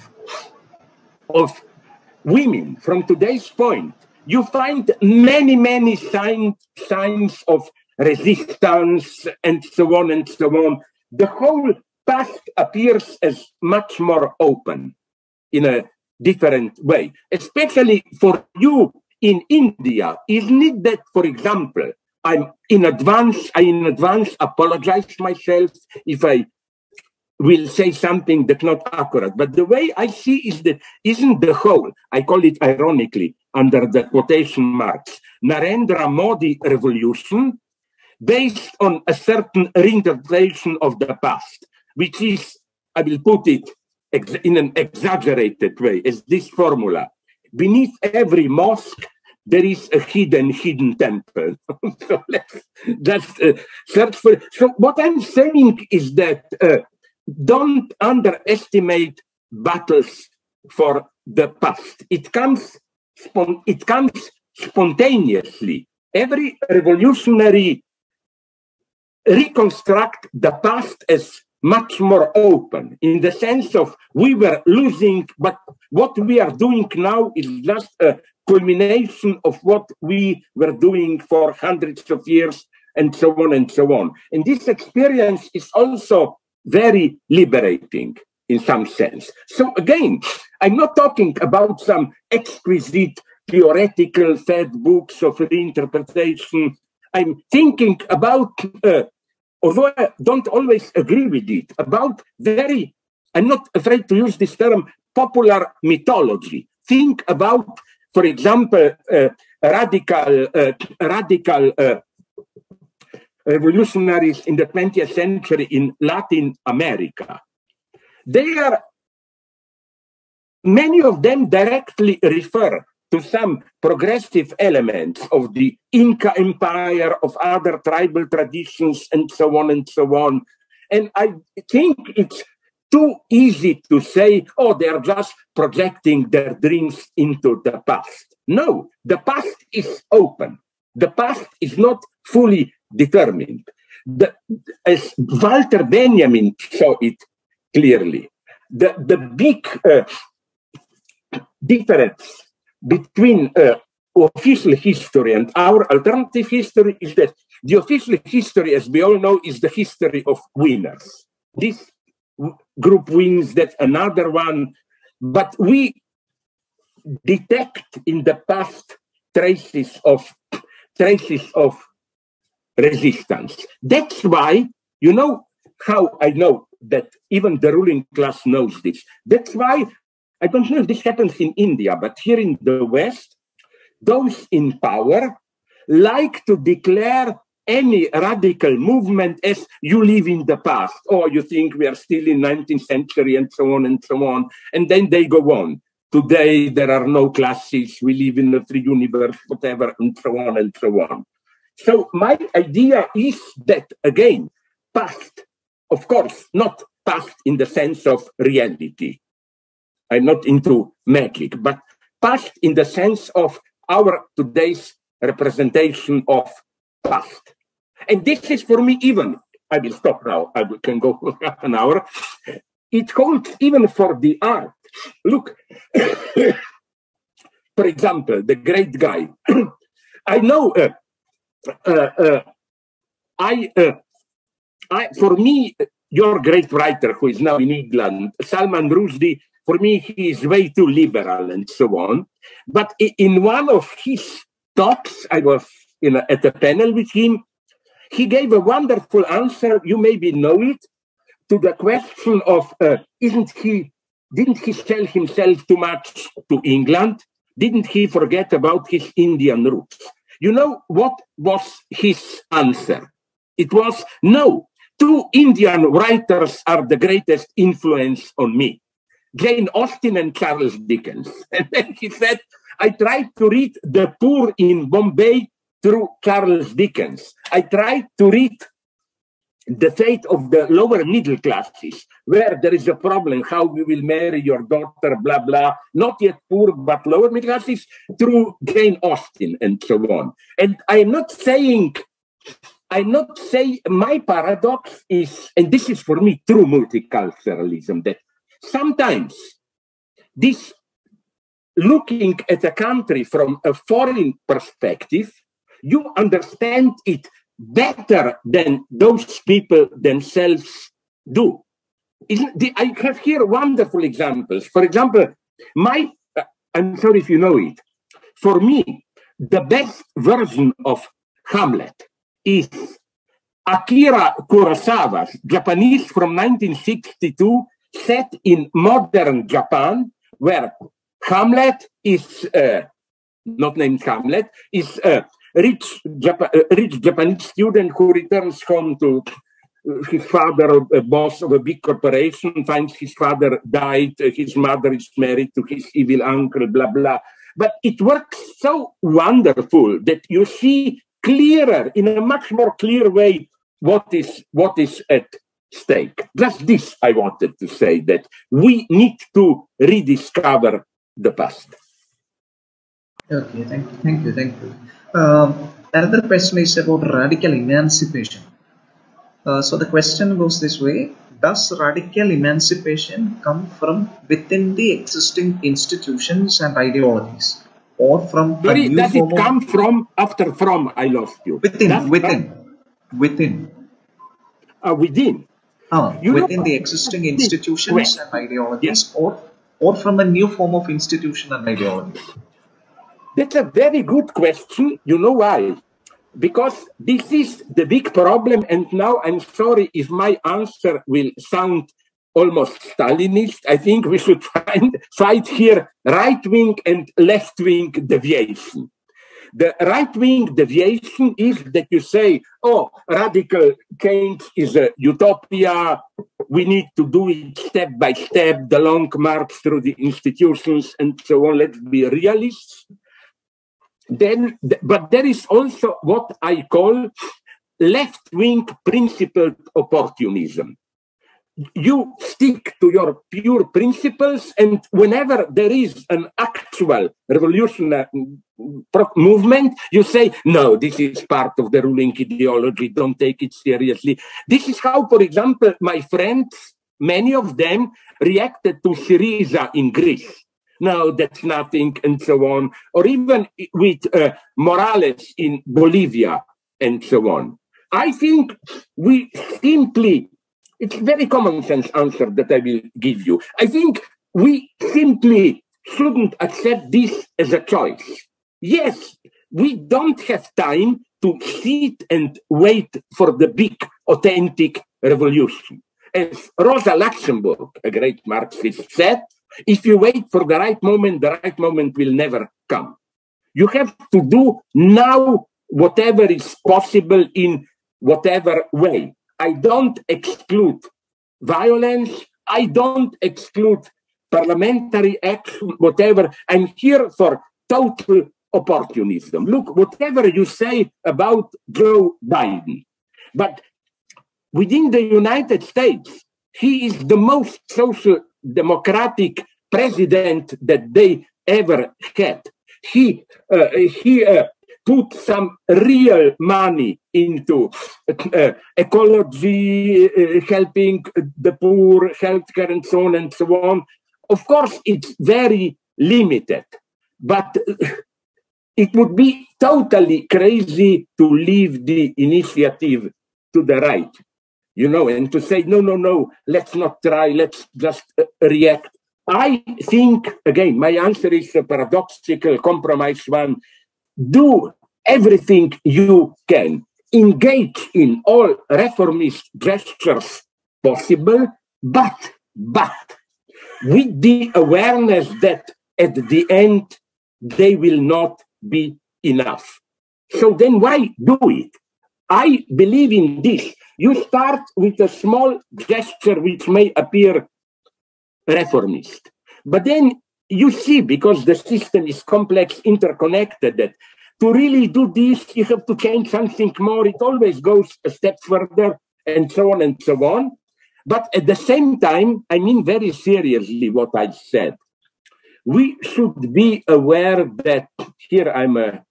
[1.28, 1.62] of
[2.24, 3.94] women from today's point,
[4.26, 6.54] you find many, many sign,
[6.88, 7.68] signs of
[7.98, 10.80] resistance and so on and so on.
[11.10, 11.74] The whole
[12.06, 14.94] past appears as much more open
[15.52, 15.84] in a
[16.20, 20.16] different way, especially for you in India.
[20.28, 21.92] Isn't it that, for example,
[22.24, 25.72] I'm in advance, I in advance apologize myself
[26.06, 26.46] if I
[27.38, 29.36] will say something that's not accurate.
[29.36, 33.86] But the way I see is that isn't the whole, I call it ironically under
[33.86, 37.59] the quotation marks, Narendra Modi revolution
[38.24, 42.59] based on a certain reinterpretation of the past, which is,
[42.94, 43.68] I will put it
[44.44, 47.09] in an exaggerated way, as this formula.
[47.55, 49.05] Beneath every mosque,
[49.44, 51.57] there is a hidden, hidden temple.
[52.09, 52.61] so let's
[53.03, 53.55] just uh,
[53.88, 54.40] search for.
[54.53, 56.78] So what I'm saying is that uh,
[57.44, 60.28] don't underestimate battles
[60.70, 62.05] for the past.
[62.09, 62.78] It comes,
[63.66, 65.88] it comes spontaneously.
[66.14, 67.82] Every revolutionary
[69.26, 75.56] reconstruct the past as much more open in the sense of we were losing, but
[75.90, 81.52] what we are doing now is just a culmination of what we were doing for
[81.52, 84.12] hundreds of years and so on and so on.
[84.32, 88.16] And this experience is also very liberating
[88.49, 89.30] in some sense.
[89.49, 90.20] So again,
[90.61, 93.20] I'm not talking about some exquisite
[93.51, 96.76] theoretical fed books of reinterpretation.
[97.14, 98.53] I'm thinking about,
[98.84, 99.05] uh,
[99.62, 102.95] although I don't always agree with it, about very,
[103.34, 106.68] I'm not afraid to use this term, popular mythology.
[106.86, 107.80] Think about,
[108.14, 109.28] for example, uh,
[109.62, 111.97] radical, uh, radical uh,
[113.47, 117.40] revolutionaries in the 20th century in Latin America.
[118.26, 118.82] They are,
[120.64, 127.78] many of them directly refer to some progressive elements of the Inca Empire, of other
[127.84, 130.42] tribal traditions, and so on and so on.
[130.90, 131.34] And I
[131.70, 132.42] think it's
[132.90, 138.36] too easy to say, oh, they're just projecting their dreams into the past.
[138.46, 140.58] No, the past is open.
[140.94, 143.66] The past is not fully determined.
[144.04, 144.34] The,
[144.84, 147.16] as Walter Benjamin saw it
[147.74, 148.28] clearly,
[148.70, 150.04] the, the big uh,
[151.64, 152.42] difference
[152.86, 153.74] between uh,
[154.16, 159.40] official history and our alternative history is that the official history, as we all know,
[159.44, 161.26] is the history of winners.
[161.54, 161.90] This
[162.80, 164.74] group wins, that another one.
[165.20, 165.94] But we
[167.24, 168.96] detect in the past
[169.34, 170.28] traces of
[170.96, 171.80] traces of
[172.76, 173.64] resistance.
[173.82, 174.68] That's why,
[175.00, 175.46] you know
[175.86, 179.02] how I know that even the ruling class knows this.
[179.26, 179.86] That's why,
[180.40, 183.36] I don't know if this happens in India, but here in the West,
[184.00, 185.36] those in power
[185.88, 191.74] like to declare any radical movement as you live in the past, or you think
[191.74, 194.48] we are still in 19th century and so on and so on.
[194.72, 195.80] And then they go on.
[196.10, 200.58] Today there are no classes, we live in a free universe, whatever, and so on
[200.58, 201.24] and so on.
[201.78, 204.50] So my idea is that again,
[204.92, 205.44] past,
[205.93, 209.20] of course, not past in the sense of reality.
[210.11, 211.78] I'm not into magic, but
[212.20, 216.51] past in the sense of our today's representation of
[217.05, 217.55] past.
[218.09, 219.36] And this is for me even,
[219.70, 222.07] I will stop now, I can go for half an hour.
[222.90, 224.72] It holds even for the art.
[225.24, 225.57] Look,
[227.76, 229.28] for example, the great guy.
[230.26, 230.90] I know uh,
[231.86, 232.43] uh, uh,
[233.38, 233.93] I, uh,
[234.90, 235.76] I, for me,
[236.10, 240.68] your great writer who is now in England, Salman Rushdie, for me, he is way
[240.68, 242.26] too liberal and so on.
[242.66, 244.42] But in one of his
[244.74, 245.66] talks, I was
[246.00, 247.44] in a, at a panel with him,
[248.10, 249.80] he gave a wonderful answer.
[249.84, 250.84] You maybe know it
[251.48, 253.92] to the question of uh, isn't he
[254.34, 257.22] didn't he sell himself too much to England?
[257.59, 259.98] Didn't he forget about his Indian roots?
[260.40, 263.12] You know what was his answer?
[263.59, 264.68] It was no,
[265.02, 268.80] two Indian writers are the greatest influence on me
[269.34, 271.28] Jane Austen and Charles Dickens.
[271.56, 272.38] And then he said,
[272.78, 275.48] I tried to read The Poor in Bombay
[275.82, 277.34] through Charles Dickens.
[277.50, 278.56] I tried to read
[279.66, 284.02] the fate of the lower middle classes, where there is a problem how we will
[284.02, 287.86] marry your daughter, blah, blah, not yet poor, but lower middle classes,
[288.18, 290.32] through Jane Austen and so on.
[290.58, 291.96] And I'm not saying,
[292.93, 298.19] I'm not saying, my paradox is, and this is for me true multiculturalism, that
[298.62, 299.35] sometimes
[300.36, 300.74] this
[301.74, 305.32] looking at a country from a foreign perspective,
[305.82, 307.27] you understand it
[307.59, 310.90] better than those people themselves
[311.40, 311.62] do.
[312.31, 314.66] I have here wonderful examples.
[314.66, 315.28] For example,
[315.74, 316.43] my, uh,
[316.74, 317.81] I'm sorry if you know it,
[318.36, 319.06] for me,
[319.39, 321.09] the best version of
[321.47, 321.94] Hamlet
[322.44, 322.69] is
[323.66, 327.64] Akira Kurosawa's Japanese from 1962,
[327.94, 330.73] set in modern Japan, where
[331.24, 332.82] Hamlet is uh,
[333.44, 335.24] not named Hamlet, is a
[335.55, 339.23] rich, Jap- rich Japanese student who returns home to
[339.89, 344.56] uh, his father, a boss of a big corporation, finds his father died, uh, his
[344.56, 347.19] mother is married to his evil uncle, blah, blah.
[347.56, 353.49] But it works so wonderful that you see clearer, in a much more clear way,
[353.81, 355.27] what is, what is at
[355.73, 356.28] stake.
[356.36, 360.86] Just this I wanted to say that we need to rediscover
[361.16, 361.69] the past.
[363.31, 364.74] Okay, thank you, thank you, thank you.
[365.15, 368.43] Um, another question is about radical emancipation.
[369.44, 375.61] Uh, so the question goes this way: Does radical emancipation come from within the existing
[375.62, 377.61] institutions and ideologies,
[378.02, 380.92] or from Sorry, does it come from after from?
[380.96, 381.56] I lost you.
[381.62, 382.40] Within, within,
[383.16, 383.54] within.
[384.82, 385.46] Uh, within.
[385.92, 389.14] Uh, within know, the existing institutions and ideologies, yes.
[389.14, 389.38] or
[389.78, 392.20] or from a new form of institution and ideology?
[393.36, 394.98] That's a very good question.
[395.04, 395.76] You know why?
[396.38, 398.64] Because this is the big problem.
[398.68, 401.92] And now I'm sorry if my answer will sound
[402.34, 403.60] almost Stalinist.
[403.68, 408.90] I think we should find, fight here right wing and left wing deviation.
[409.54, 416.00] The right wing deviation is that you say, oh, radical change is a utopia.
[416.48, 421.20] We need to do it step by step, the long march through the institutions and
[421.22, 421.59] so on.
[421.59, 422.86] Let's be realists.
[424.09, 427.10] Then, but there is also what I call
[427.78, 430.76] left wing principled opportunism
[431.74, 438.06] you stick to your pure principles, and whenever there is an actual revolutionary
[439.16, 444.18] movement, you say, no, this is part of the ruling ideology, don't take it seriously.
[444.47, 447.90] This is how, for example, my friends, many of them
[448.20, 450.44] reacted to Syriza in Greece.
[450.80, 452.70] No, that's nothing, and so on.
[452.93, 456.44] Or even with uh, Morales in Bolivia,
[456.80, 457.59] and so on.
[457.93, 458.56] I think
[458.97, 459.30] we
[459.60, 460.30] simply
[460.82, 463.40] it's very common sense answer that I will give you.
[463.59, 464.02] I think
[464.34, 468.02] we simply shouldn't accept this as a choice.
[468.60, 469.16] Yes,
[469.52, 473.76] we don't have time to sit and wait for the big,
[474.09, 475.82] authentic revolution.
[476.12, 479.22] As Rosa Luxemburg, a great Marxist, said,
[479.64, 482.96] if you wait for the right moment, the right moment will never come.
[483.54, 487.68] You have to do now whatever is possible in
[488.00, 489.14] whatever way.
[489.38, 490.80] I don't exclude
[491.40, 492.10] violence.
[492.48, 493.88] I don't exclude
[494.30, 496.30] parliamentary action, whatever.
[496.48, 499.44] I'm here for total opportunism.
[499.44, 502.84] Look, whatever you say about Joe Biden,
[503.34, 503.60] but
[504.52, 508.20] within the United States, he is the most social
[508.52, 512.42] democratic president that they ever had.
[512.82, 513.68] He uh,
[514.02, 514.44] he uh,
[514.84, 517.70] put some real money into
[518.09, 521.04] uh, ecology, uh, helping
[521.38, 523.84] the poor, healthcare, and so on and so on.
[524.28, 526.64] Of course, it's very limited,
[527.20, 527.56] but
[528.76, 533.12] it would be totally crazy to leave the initiative
[533.52, 534.10] to the right,
[534.74, 538.88] you know, and to say, no, no, no, let's not try, let's just uh, react.
[539.28, 543.56] I think, again, my answer is a paradoxical compromise one
[544.30, 544.72] do
[545.06, 550.43] everything you can, engage in all reformist gestures
[550.82, 551.47] possible,
[551.82, 552.93] but, but
[553.84, 556.98] with the awareness that at the end
[557.40, 559.80] they will not be enough.
[560.30, 561.70] So then why do it?
[562.30, 563.74] I believe in this.
[563.98, 567.47] You start with a small gesture which may appear
[568.47, 569.30] reformist,
[569.66, 570.12] but then
[570.52, 573.94] you see, because the system is complex, interconnected, that
[574.40, 577.06] to really do this, you have to change something more.
[577.06, 580.50] It always goes a step further, and so on and so on.
[581.06, 584.76] But at the same time, I mean very seriously what I said.
[585.64, 587.88] We should be aware that
[588.28, 589.04] here I'm a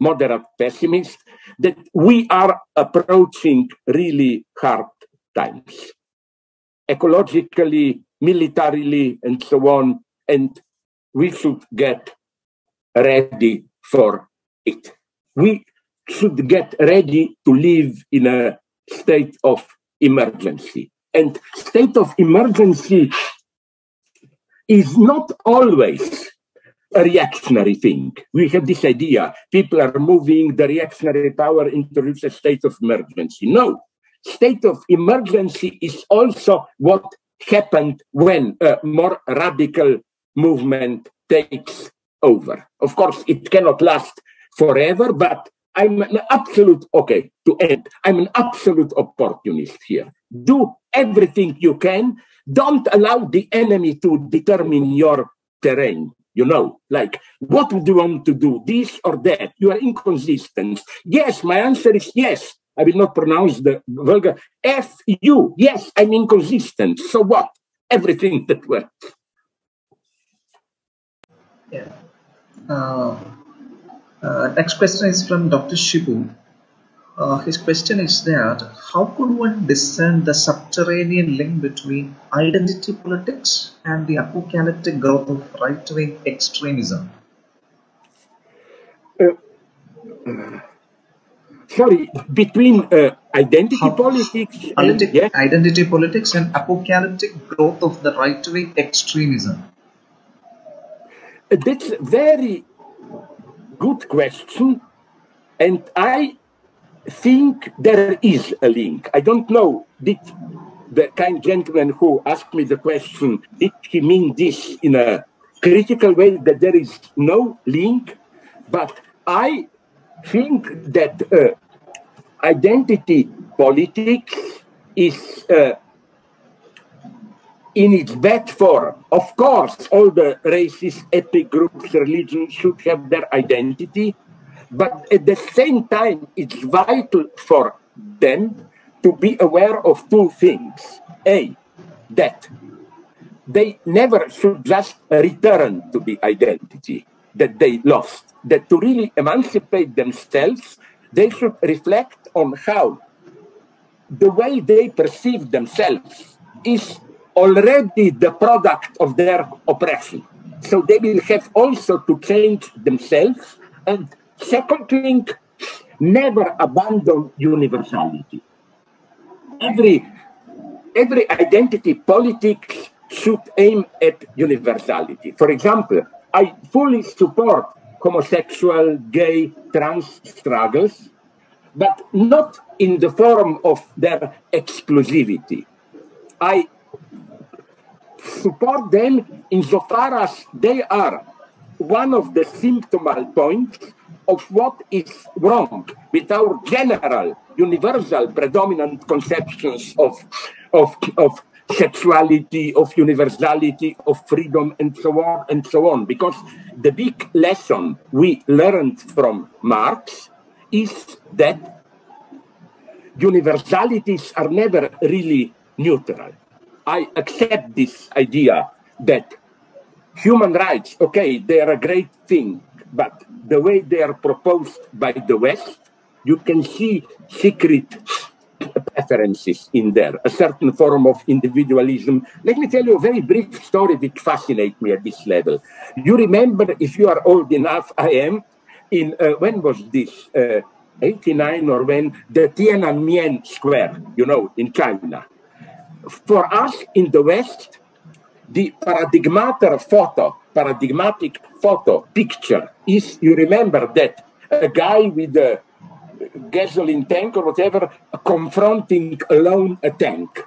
[0.00, 1.18] moderate pessimist,
[1.60, 4.86] that we are approaching really hard
[5.36, 5.92] times,
[6.90, 10.00] ecologically, militarily, and so on.
[10.26, 10.58] And
[11.14, 12.10] we should get
[12.96, 14.28] ready for
[14.64, 14.92] it.
[15.36, 15.64] We
[16.08, 18.58] should get ready to live in a
[18.90, 19.66] state of
[20.00, 20.90] emergency.
[21.14, 23.10] And state of emergency
[24.68, 26.30] is not always
[26.94, 28.12] a reactionary thing.
[28.32, 33.46] We have this idea people are moving the reactionary power into a state of emergency.
[33.46, 33.80] No,
[34.26, 37.04] state of emergency is also what
[37.48, 39.98] happened when a more radical
[40.34, 41.90] movement takes
[42.22, 42.68] over.
[42.80, 44.20] Of course, it cannot last
[44.56, 50.12] forever, but I'm an absolute, okay, to end, I'm an absolute opportunist here.
[50.30, 52.16] Do everything you can.
[52.50, 55.30] Don't allow the enemy to determine your
[55.62, 56.12] terrain.
[56.34, 59.52] You know, like, what would you want to do, this or that?
[59.58, 60.80] You are inconsistent.
[61.04, 62.54] Yes, my answer is yes.
[62.76, 65.54] I will not pronounce the vulgar F you.
[65.58, 66.98] Yes, I'm inconsistent.
[67.00, 67.50] So what?
[67.90, 69.12] Everything that works.
[71.70, 71.80] Yeah.
[71.80, 72.00] Uh, uh,
[74.56, 75.76] next question is from Dr.
[75.76, 76.34] Shibu.
[77.16, 78.62] Uh, his question is that
[78.92, 85.54] how could one discern the subterranean link between identity politics and the apocalyptic growth of
[85.60, 87.10] right-wing extremism?
[89.20, 89.34] Uh,
[90.26, 90.60] uh,
[91.68, 95.28] sorry, between uh, identity how, politics and, yeah?
[95.34, 99.62] identity politics and apocalyptic growth of the right-wing extremism.
[101.52, 102.64] That's a very
[103.78, 104.80] good question,
[105.60, 106.38] and I
[107.10, 109.10] think there is a link.
[109.12, 110.18] I don't know, did
[110.90, 115.26] the kind gentleman who asked me the question, did he mean this in a
[115.60, 118.16] critical way that there is no link?
[118.70, 119.68] But I
[120.24, 121.54] think that uh,
[122.42, 124.34] identity politics
[124.96, 125.74] is uh,
[127.74, 129.04] in its bad form.
[129.10, 134.14] Of course, all the racist ethnic groups, religions should have their identity,
[134.70, 138.68] but at the same time, it's vital for them
[139.02, 141.00] to be aware of two things.
[141.26, 141.56] A,
[142.10, 142.48] that
[143.46, 149.96] they never should just return to the identity that they lost, that to really emancipate
[149.96, 150.78] themselves,
[151.12, 152.98] they should reflect on how
[154.10, 157.00] the way they perceive themselves is
[157.36, 160.24] already the product of their oppression.
[160.60, 163.56] So they will have also to change themselves
[163.86, 164.08] and
[164.42, 165.28] Second thing,
[166.00, 168.42] never abandon universality.
[169.60, 170.04] Every,
[170.96, 175.32] every identity politics should aim at universality.
[175.38, 176.02] For example,
[176.34, 177.66] I fully support
[178.00, 181.10] homosexual, gay, trans struggles,
[181.76, 185.66] but not in the form of their exclusivity.
[186.40, 186.66] I
[188.22, 191.26] support them insofar as they are
[191.78, 193.92] one of the symptomal points
[194.28, 200.14] of what is wrong with our general, universal, predominant conceptions of,
[200.72, 201.42] of, of
[201.72, 206.04] sexuality, of universality, of freedom, and so on and so on.
[206.04, 206.36] Because
[206.76, 210.30] the big lesson we learned from Marx
[210.70, 211.82] is that
[213.18, 216.32] universalities are never really neutral.
[216.86, 219.34] I accept this idea that
[220.16, 225.12] human rights, okay, they are a great thing, but the way they are proposed by
[225.12, 225.78] the West,
[226.24, 227.86] you can see secret
[228.94, 232.26] preferences in there, a certain form of individualism.
[232.44, 235.62] Let me tell you a very brief story which fascinates me at this level.
[235.96, 238.42] You remember, if you are old enough, I am,
[238.90, 240.28] in uh, when was this?
[240.34, 240.60] Uh,
[241.00, 245.26] 89 or when the Tiananmen Square, you know, in China.
[246.08, 247.78] For us in the West,
[248.48, 255.60] the paradigmatic photo, paradigmatic photo picture is you remember that a guy with a
[256.50, 257.90] gasoline tank or whatever
[258.24, 260.44] confronting alone a tank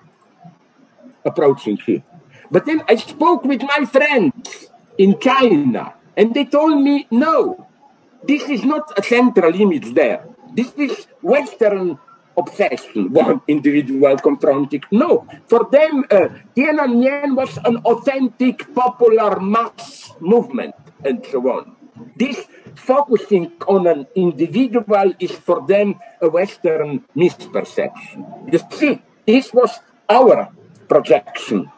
[1.24, 2.04] approaching him.
[2.52, 7.68] But then I spoke with my friends in China and they told me, no,
[8.24, 10.28] this is not a central image there.
[10.54, 11.98] This is Western
[12.38, 14.84] obsession, one individual confronting.
[14.92, 21.76] No, for them, uh, Tiananmen was an authentic popular mass movement and so on.
[22.16, 22.44] This
[22.76, 28.52] focusing on an individual is for them a Western misperception.
[28.52, 29.80] You see, this was
[30.10, 30.52] our
[30.88, 31.72] projection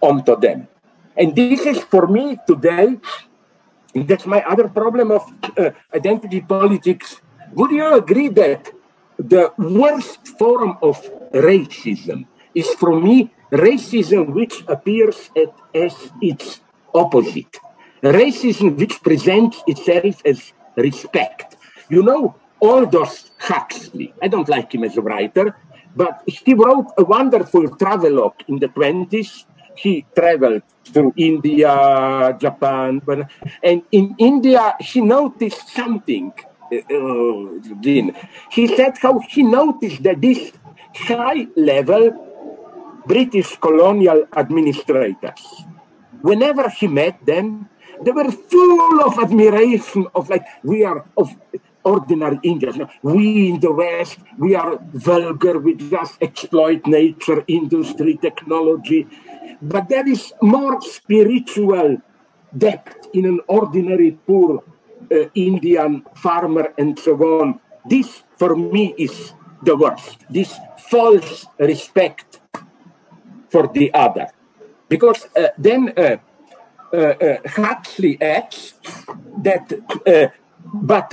[0.00, 0.68] onto them.
[1.16, 2.98] And this is for me today,
[3.94, 5.22] that's my other problem of
[5.56, 7.20] uh, identity politics.
[7.54, 8.72] Would you agree that
[9.22, 10.98] the worst form of
[11.32, 16.60] racism is for me racism which appears at, as its
[16.94, 17.56] opposite.
[18.02, 21.56] Racism which presents itself as respect.
[21.88, 25.54] You know, Aldous Huxley, I don't like him as a writer,
[25.94, 29.44] But he wrote a wonderful travelogue in the 20s.
[29.76, 33.00] He traveled through India, Japan,
[33.62, 36.32] and in India he noticed something.
[36.72, 37.60] Uh,
[38.50, 40.52] he said how he noticed that this
[40.94, 45.64] high level British colonial administrators,
[46.22, 47.68] whenever he met them,
[48.00, 51.36] they were full of admiration of like we are of
[51.84, 52.78] ordinary Indians.
[53.02, 59.06] We in the West, we are vulgar, we just exploit nature, industry, technology.
[59.60, 61.98] But there is more spiritual
[62.56, 64.64] depth in an ordinary poor
[65.12, 67.60] uh, Indian farmer and so on.
[67.84, 70.24] This, for me, is the worst.
[70.30, 70.58] This
[70.90, 72.40] false respect
[73.48, 74.28] for the other.
[74.88, 76.16] Because uh, then uh,
[76.92, 78.74] uh, uh Huxley adds
[79.42, 79.72] that,
[80.06, 80.28] uh,
[80.74, 81.12] but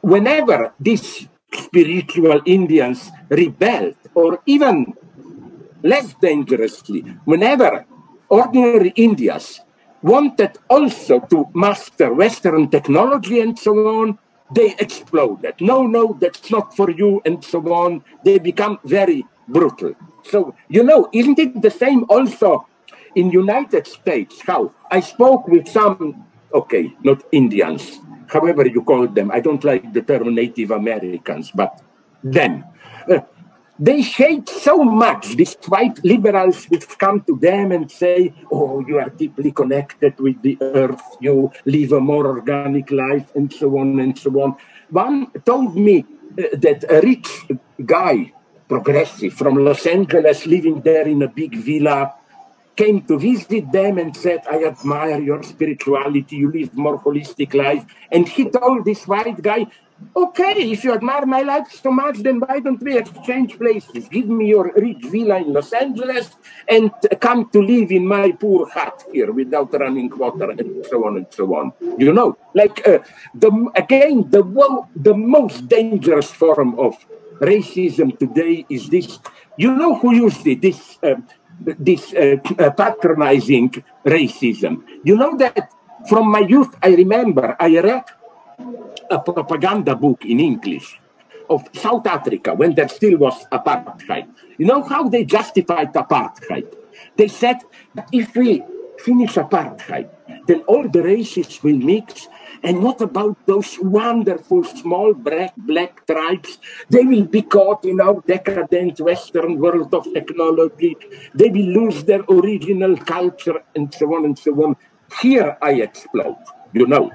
[0.00, 4.94] whenever these spiritual Indians rebelled, or even
[5.82, 7.84] less dangerously, whenever
[8.28, 9.60] ordinary Indians
[10.02, 14.18] wanted also to master Western technology and so on,
[14.54, 15.54] they exploded.
[15.60, 18.02] No, no, that's not for you, and so on.
[18.24, 19.94] They become very brutal.
[20.24, 22.66] So, you know, isn't it the same also
[23.14, 24.40] in United States?
[24.42, 29.30] How I spoke with some, okay, not Indians, however you call them.
[29.30, 31.80] I don't like the term Native Americans, but
[32.22, 32.64] them.
[33.08, 33.20] Uh,
[33.80, 38.98] they hate so much these white liberals which come to them and say, Oh, you
[38.98, 43.98] are deeply connected with the earth, you live a more organic life, and so on
[43.98, 44.56] and so on.
[44.90, 47.46] One told me uh, that a rich
[47.84, 48.32] guy,
[48.68, 52.12] progressive, from Los Angeles, living there in a big villa,
[52.76, 57.84] came to visit them and said, I admire your spirituality, you live more holistic life.
[58.10, 59.66] And he told this white guy,
[60.16, 64.08] okay, if you admire my life so much, then why don't we exchange places?
[64.08, 66.30] Give me your rich villa in Los Angeles
[66.68, 66.90] and
[67.20, 71.26] come to live in my poor hut here without running water and so on and
[71.30, 71.72] so on.
[71.98, 72.98] You know, like uh,
[73.34, 74.42] the again, the
[74.96, 76.96] the most dangerous form of
[77.40, 79.18] racism today is this.
[79.56, 80.62] You know who used it?
[80.62, 81.16] This uh,
[81.60, 83.70] this uh, uh, patronizing
[84.04, 84.84] racism.
[85.04, 85.72] You know that
[86.08, 88.04] from my youth, I remember I read
[89.10, 91.00] a propaganda book in English
[91.48, 94.28] of South Africa when there still was apartheid.
[94.56, 96.72] You know how they justified apartheid?
[97.16, 97.58] They said
[98.12, 98.62] if we
[98.98, 100.08] finish apartheid,
[100.46, 102.28] then all the races will mix
[102.62, 106.58] and what about those wonderful small black, black tribes?
[106.90, 110.96] They will be caught in our decadent Western world of technology.
[111.34, 114.76] They will lose their original culture and so on and so on.
[115.22, 116.36] Here I explode,
[116.72, 117.10] you know.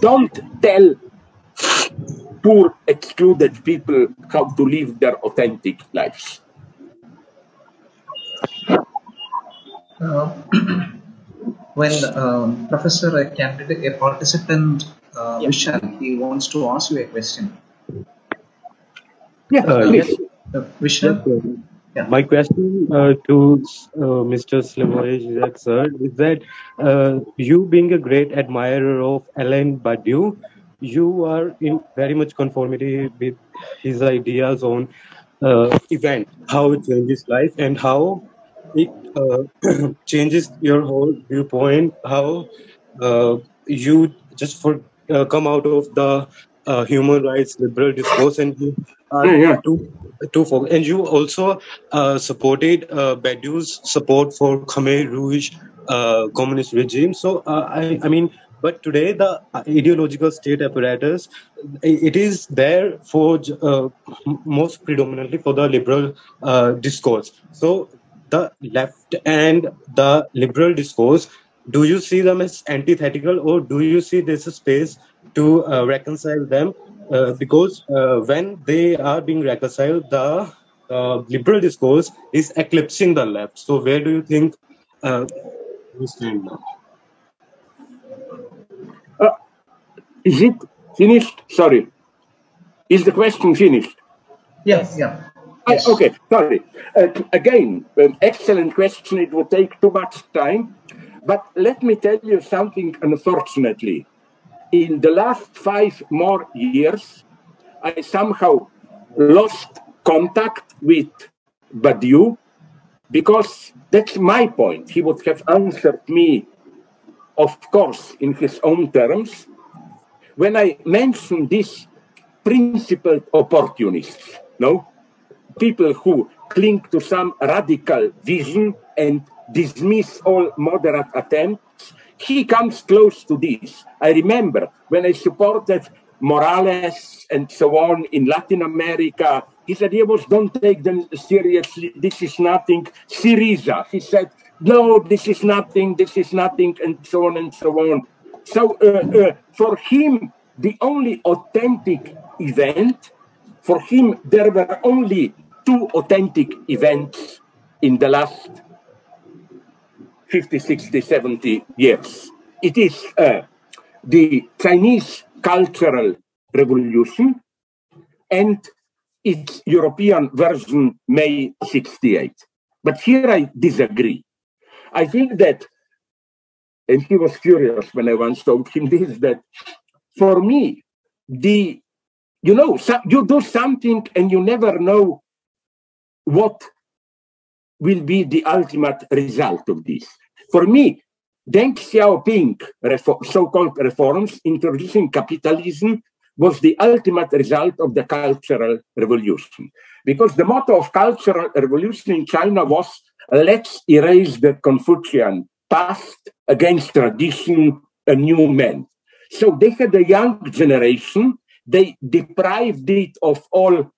[0.00, 0.94] Don't tell
[2.42, 6.40] poor excluded people how to live their authentic lives.
[10.00, 10.34] Uh,
[11.74, 14.84] when um, Professor, a candidate, a participant,
[15.16, 15.48] uh, yeah.
[15.48, 17.56] Vishal, he wants to ask you a question.
[19.50, 20.12] Yeah, uh, yes.
[20.54, 21.62] Uh, Vishal?
[21.94, 22.06] Yeah.
[22.06, 23.62] My question uh, to
[23.96, 24.64] uh, Mr.
[24.64, 26.40] Slavoj sir is that
[26.78, 30.38] uh, you being a great admirer of Alain Badiou,
[30.82, 33.36] you are in very much conformity with
[33.80, 34.88] his ideas on
[35.42, 38.22] uh, event, how it changes life, and how
[38.74, 42.48] it uh, changes your whole viewpoint how
[43.00, 43.36] uh,
[43.66, 44.80] you just for
[45.10, 46.28] uh, come out of the
[46.66, 48.74] uh, human rights liberal discourse and you
[49.10, 49.60] are yeah, yeah.
[49.64, 49.92] too
[50.32, 51.60] too and you also
[51.90, 55.50] uh, supported uh, Badiou's support for Khmer Rouge
[55.88, 58.30] uh, communist regime so I, I mean
[58.66, 61.28] but today the ideological state apparatus
[61.82, 63.40] it is there for
[64.60, 66.14] most predominantly for the liberal
[66.88, 67.32] discourse
[67.62, 67.88] so
[68.32, 71.28] the left and the liberal discourse,
[71.70, 74.98] do you see them as antithetical or do you see this space
[75.34, 76.72] to uh, reconcile them?
[77.10, 80.50] Uh, because uh, when they are being reconciled, the
[80.90, 83.58] uh, liberal discourse is eclipsing the left.
[83.58, 84.54] So where do you think
[85.02, 85.26] uh,
[85.98, 86.58] we stand now?
[89.20, 89.30] Uh,
[90.24, 90.54] is it
[90.96, 91.42] finished?
[91.48, 91.88] Sorry.
[92.88, 93.96] Is the question finished?
[94.64, 95.30] Yes, yeah.
[95.66, 96.62] I, okay, sorry.
[96.96, 99.18] Uh, again, um, excellent question.
[99.18, 100.76] It would take too much time.
[101.24, 104.06] But let me tell you something, unfortunately.
[104.72, 107.24] In the last five more years,
[107.82, 108.68] I somehow
[109.16, 111.10] lost contact with
[111.74, 112.36] Badiou
[113.10, 114.90] because that's my point.
[114.90, 116.46] He would have answered me,
[117.36, 119.46] of course, in his own terms.
[120.36, 121.86] When I mention this
[122.44, 124.88] principled opportunists, no?
[125.58, 129.22] people who cling to some radical vision and
[129.52, 131.92] dismiss all moderate attempts.
[132.18, 133.84] He comes close to this.
[134.00, 135.88] I remember when I supported
[136.20, 141.92] Morales and so on in Latin America, he said, "He was don't take them seriously.
[141.96, 142.86] This is nothing.
[143.08, 144.30] Syriza, he said,
[144.60, 148.02] no, this is nothing, this is nothing, and so on and so on.
[148.44, 153.10] So uh, uh, for him, the only authentic event,
[153.62, 157.40] for him, there were only two authentic events
[157.80, 158.50] in the last
[160.28, 162.30] 50, 60, 70 years.
[162.62, 163.42] It is uh,
[164.04, 166.14] the Chinese Cultural
[166.54, 167.40] Revolution
[168.30, 168.58] and
[169.24, 172.32] its European version, May 68.
[172.82, 174.24] But here I disagree.
[174.92, 175.66] I think that,
[176.92, 179.40] and he was curious when I once told him this, that
[180.18, 180.84] for me,
[181.28, 181.80] the
[182.42, 185.22] you know, so you do something and you never know
[186.24, 186.60] what
[187.78, 190.06] will be the ultimate result of this.
[190.50, 191.02] For me,
[191.48, 192.60] Deng Xiaoping
[193.24, 196.02] so-called reforms introducing capitalism
[196.36, 199.70] was the ultimate result of the Cultural Revolution.
[200.04, 202.88] Because the motto of Cultural Revolution in China was
[203.30, 208.86] let's erase the Confucian past against tradition, a new man.
[209.30, 213.90] So they had a young generation, they deprived it of all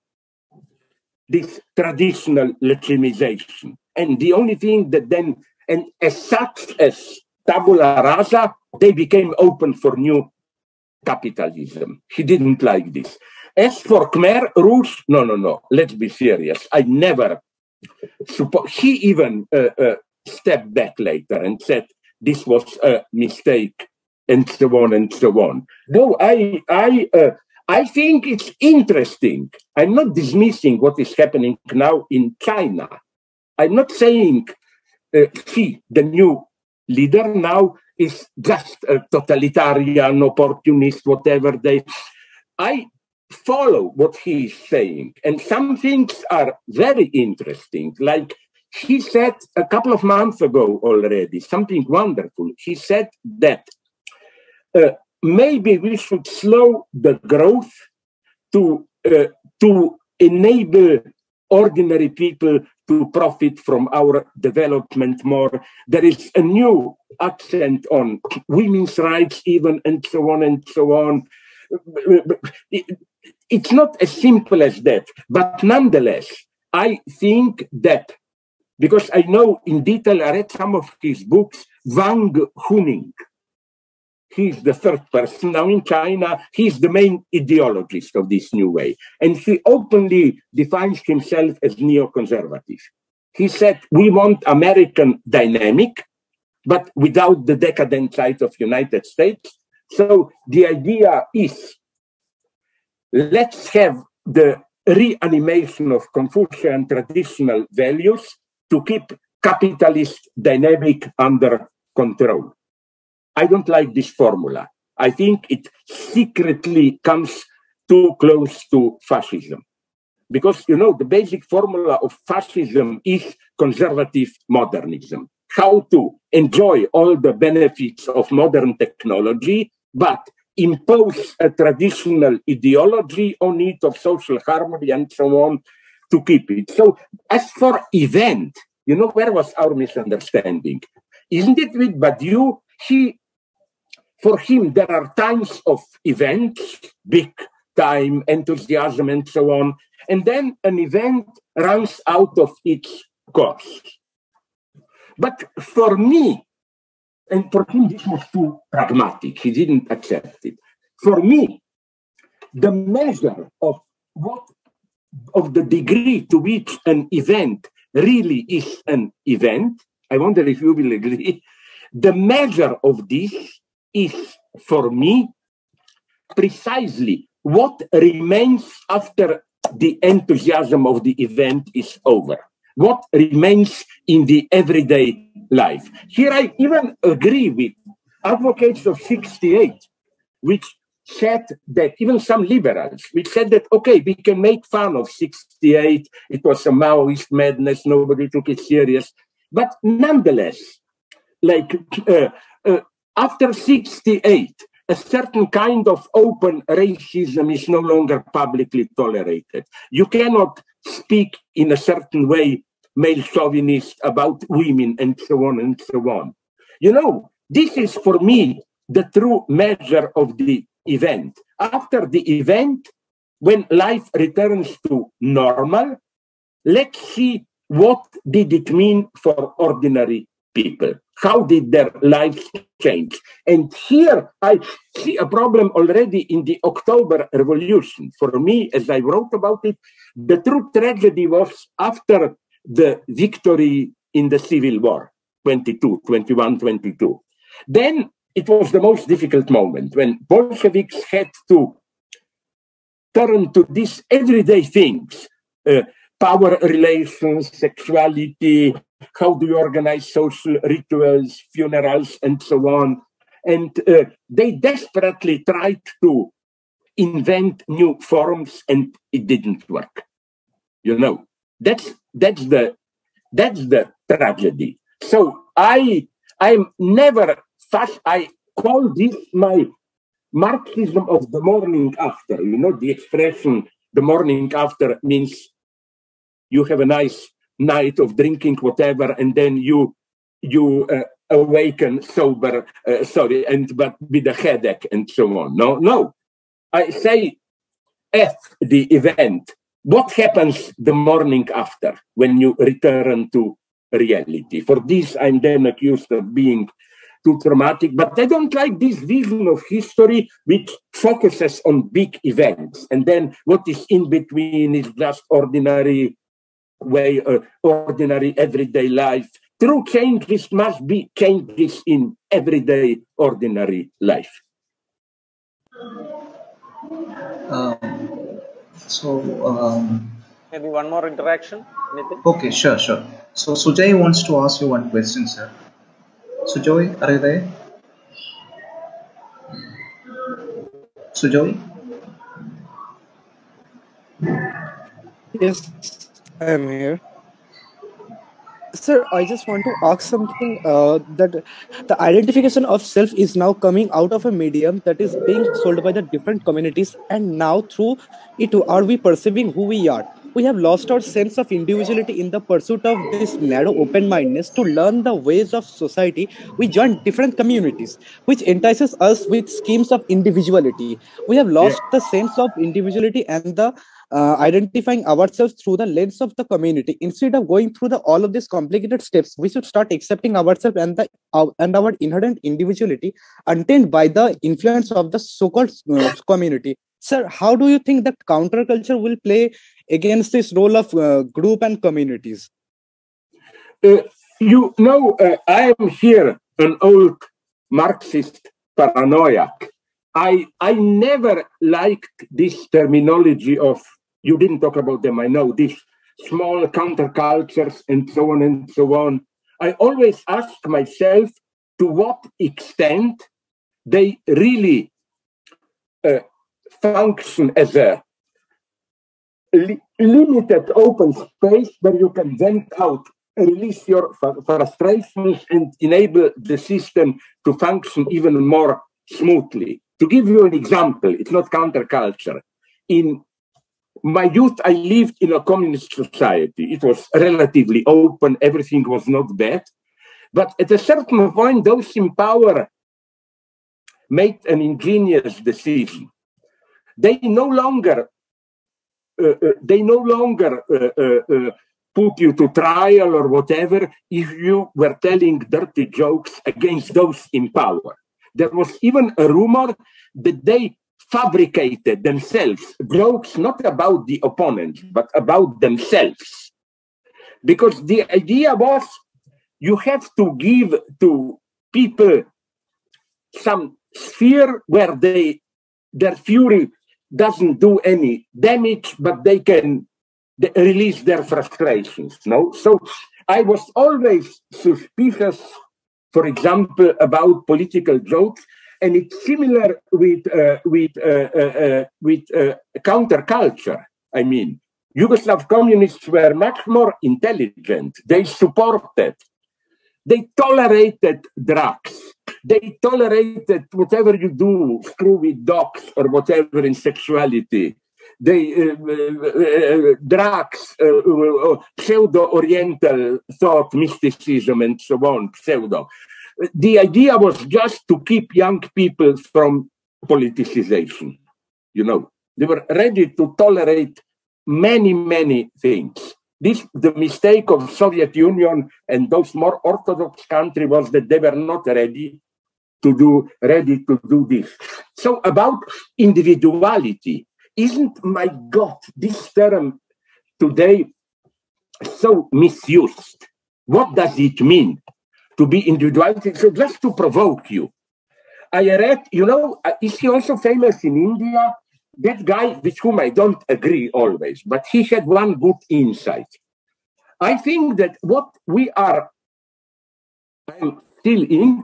[1.27, 3.75] this traditional legitimization.
[3.95, 6.95] And the only thing that then, and as such as
[7.47, 10.31] tabula rasa, they became open for new
[11.05, 12.01] capitalism.
[12.15, 13.17] He didn't like this.
[13.57, 15.61] As for Khmer Rouge, no, no, no.
[15.71, 16.67] Let's be serious.
[16.71, 17.41] I never.
[18.69, 19.95] He even uh, uh,
[20.27, 21.85] stepped back later and said
[22.21, 23.87] this was a mistake,
[24.27, 25.65] and so on and so on.
[25.87, 27.31] No, I, I, uh,
[27.67, 29.51] I think it's interesting.
[29.75, 32.87] I'm not dismissing what is happening now in China.
[33.57, 34.47] I'm not saying
[35.15, 36.43] uh, he, the new
[36.87, 41.83] leader now, is just a totalitarian, opportunist, whatever they.
[42.59, 42.87] I
[43.31, 47.95] follow what he is saying, and some things are very interesting.
[47.99, 48.35] Like
[48.81, 52.51] he said a couple of months ago already, something wonderful.
[52.57, 53.67] He said that
[54.75, 54.91] uh,
[55.23, 57.71] maybe we should slow the growth
[58.53, 59.27] to uh,
[59.61, 60.99] to enable
[61.49, 65.63] ordinary people to profit from our development more.
[65.87, 71.23] There is a new accent on women's rights, even, and so on and so on.
[73.49, 75.07] It's not as simple as that.
[75.29, 76.27] But nonetheless,
[76.73, 78.11] I think that
[78.79, 83.11] because I know in detail, I read some of his books, Wang Huning.
[84.33, 86.45] He's the third person now in China.
[86.53, 88.97] He's the main ideologist of this new way.
[89.21, 92.81] And he openly defines himself as neoconservative.
[93.33, 96.03] He said, we want American dynamic,
[96.65, 99.57] but without the decadent side of United States.
[99.91, 101.75] So the idea is
[103.13, 108.35] let's have the reanimation of Confucian traditional values
[108.69, 112.53] to keep capitalist dynamic under control.
[113.35, 114.67] I don't like this formula.
[114.97, 117.43] I think it secretly comes
[117.87, 119.63] too close to fascism.
[120.31, 125.29] Because, you know, the basic formula of fascism is conservative modernism.
[125.51, 130.27] How to enjoy all the benefits of modern technology, but
[130.57, 135.61] impose a traditional ideology on it of social harmony and so on
[136.11, 136.71] to keep it.
[136.71, 136.97] So,
[137.29, 140.81] as for event, you know, where was our misunderstanding?
[141.31, 142.59] Isn't it with Badiou?
[142.87, 143.19] He,
[144.21, 147.33] for him, there are times of events, big
[147.75, 149.75] time, enthusiasm, and so on.
[150.07, 151.25] And then an event
[151.55, 153.03] runs out of its
[153.33, 153.81] course.
[155.17, 156.45] But for me,
[157.29, 159.39] and for him, this was too pragmatic.
[159.39, 160.55] He didn't accept it.
[161.01, 161.61] For me,
[162.53, 163.79] the measure of
[164.13, 164.43] what
[165.33, 169.81] of the degree to which an event really is an event,
[170.11, 171.43] I wonder if you will agree,
[171.93, 173.33] the measure of this
[173.93, 174.35] is
[174.65, 175.29] for me
[176.35, 179.43] precisely what remains after
[179.73, 182.37] the enthusiasm of the event is over.
[182.75, 185.89] What remains in the everyday life.
[186.09, 187.71] Here I even agree with
[188.23, 189.73] advocates of 68,
[190.41, 190.65] which
[191.05, 196.07] said that even some liberals, which said that, okay, we can make fun of 68.
[196.29, 197.85] It was a Maoist madness.
[197.85, 199.13] Nobody took it serious.
[199.51, 200.59] But nonetheless,
[201.41, 201.77] like
[202.07, 202.29] uh,
[202.65, 202.81] uh,
[203.15, 204.53] after 68,
[204.87, 209.65] a certain kind of open racism is no longer publicly tolerated.
[209.91, 212.63] You cannot speak in a certain way,
[212.95, 216.35] male chauvinist, about women and so on and so on.
[216.79, 221.39] You know, this is for me the true measure of the event.
[221.59, 222.89] After the event,
[223.39, 225.97] when life returns to normal,
[226.63, 230.93] let's see what did it mean for ordinary people.
[231.17, 232.49] How did their lives
[232.81, 233.19] change?
[233.47, 234.59] And here I
[234.97, 238.11] see a problem already in the October Revolution.
[238.19, 239.77] For me, as I wrote about it,
[240.15, 242.35] the true tragedy was after
[242.65, 245.11] the victory in the Civil War,
[245.43, 247.21] 22, 21, 22.
[247.67, 251.77] Then it was the most difficult moment when Bolsheviks had to
[253.13, 255.27] turn to these everyday things
[255.65, 255.83] uh,
[256.19, 258.75] power relations, sexuality,
[259.19, 263.01] how do you organize social rituals, funerals, and so on.
[263.45, 266.31] And uh, they desperately tried to
[266.97, 270.03] invent new forms, and it didn't work.
[270.83, 271.25] You know,
[271.59, 272.75] that's that's the
[273.31, 274.79] that's the tragedy.
[275.03, 276.07] So I
[276.39, 277.37] I'm never
[277.71, 277.99] fast.
[278.05, 279.65] I call this my
[280.33, 282.35] Marxism of the morning after.
[282.35, 285.49] You know, the expression the morning after means
[286.49, 287.27] you have a nice
[287.57, 289.95] night of drinking whatever and then you
[290.41, 295.75] you uh, awaken sober uh, sorry and but with a headache and so on no
[295.77, 296.13] no
[296.73, 297.37] i say
[298.13, 303.57] f the event what happens the morning after when you return to
[303.91, 306.69] reality for this i'm then accused of being
[307.25, 312.87] too traumatic but i don't like this vision of history which focuses on big events
[312.91, 316.15] and then what is in between is just ordinary
[316.79, 319.29] way, uh, ordinary everyday life.
[319.59, 324.31] True changes must be changes in everyday ordinary life.
[327.49, 328.41] Um,
[328.87, 330.11] so, um,
[330.51, 331.65] maybe one more interaction.
[331.93, 332.21] Anything?
[332.25, 333.03] Okay, sure, sure.
[333.33, 335.49] So, Sujay wants to ask you one question, sir.
[336.47, 337.47] Sujay, are you there?
[341.13, 341.57] Sujoy?
[345.41, 346.09] Yes,
[346.39, 347.01] I am here.
[348.73, 351.43] Sir, I just want to ask something uh, that
[351.87, 355.83] the identification of self is now coming out of a medium that is being sold
[355.83, 357.97] by the different communities, and now through
[358.37, 360.05] it, are we perceiving who we are?
[360.35, 364.49] We have lost our sense of individuality in the pursuit of this narrow open mindedness
[364.49, 366.27] to learn the ways of society.
[366.57, 370.99] We join different communities, which entices us with schemes of individuality.
[371.29, 371.89] We have lost yeah.
[371.93, 373.73] the sense of individuality and the
[374.11, 378.23] uh, identifying ourselves through the lens of the community instead of going through the all
[378.23, 382.39] of these complicated steps we should start accepting ourselves and the uh, and our inherent
[382.43, 383.13] individuality
[383.47, 388.17] untainted by the influence of the so-called uh, community sir how do you think that
[388.27, 389.53] counterculture will play
[389.89, 392.49] against this role of uh, group and communities
[393.83, 394.01] uh,
[394.39, 397.17] you know uh, i am here an old
[397.69, 399.69] marxist paranoiac
[400.15, 403.81] I I never liked this terminology of
[404.23, 405.79] you didn't talk about them, I know, these
[406.27, 409.21] small countercultures and so on and so on.
[409.61, 411.29] I always ask myself
[411.79, 413.21] to what extent
[413.85, 414.91] they really
[416.03, 416.19] uh,
[416.81, 418.03] function as a
[419.53, 423.05] li- limited open space where you can vent out,
[423.37, 424.13] release your
[424.45, 429.81] frustrations, and enable the system to function even more smoothly.
[429.99, 432.41] To give you an example, it's not counterculture.
[432.89, 433.23] In
[434.03, 436.73] my youth, I lived in a communist society.
[436.73, 439.63] It was relatively open, everything was not bad.
[440.33, 442.69] But at a certain point, those in power
[444.09, 446.09] made an ingenious decision.
[446.97, 448.09] They no longer
[449.21, 451.51] uh, uh, they no longer uh,
[451.93, 457.49] put you to trial or whatever if you were telling dirty jokes against those in
[457.49, 457.95] power.
[458.33, 459.73] There was even a rumor
[460.15, 460.75] that they
[461.09, 466.51] fabricated themselves jokes not about the opponent, but about themselves.
[467.43, 468.83] Because the idea was
[469.59, 471.39] you have to give to
[471.71, 472.23] people
[473.37, 475.39] some sphere where they
[475.93, 476.69] their fury
[477.15, 479.87] doesn't do any damage, but they can
[480.55, 482.19] release their frustrations.
[482.25, 482.79] No, so
[483.27, 485.41] I was always suspicious,
[486.11, 488.45] for example, about political jokes
[488.81, 493.83] and it's similar with uh, with uh, uh, uh with uh, counterculture.
[494.13, 494.59] I mean,
[494.97, 497.97] Yugoslav communists were much more intelligent.
[498.05, 499.15] They supported,
[500.05, 502.04] they tolerated drugs,
[502.47, 507.75] They tolerated whatever you do, screw with dogs or whatever in sexuality.
[508.19, 515.31] They uh, uh, drugs, uh, uh, pseudo-oriental thought, mysticism, and so on.
[515.35, 515.87] Pseudo.
[516.53, 519.71] The idea was just to keep young people from
[520.05, 521.17] politicization.
[521.73, 523.99] You know, they were ready to tolerate
[524.45, 526.13] many, many things.
[526.39, 531.31] This, the mistake of Soviet Union and those more orthodox countries was that they were
[531.31, 532.19] not ready
[532.83, 534.51] to do, ready to do this.
[534.97, 535.59] So about
[535.97, 539.79] individuality, isn't my God this term
[540.39, 540.85] today
[541.99, 543.27] so misused?
[543.65, 544.81] What does it mean
[545.37, 546.33] to be individuality?
[546.35, 547.71] So just to provoke you,
[548.53, 551.55] I read, you know, uh, is he also famous in India?
[551.99, 556.27] that guy with whom I don't agree always, but he had one good insight.
[557.19, 559.09] I think that what we are
[560.47, 561.63] I'm still in,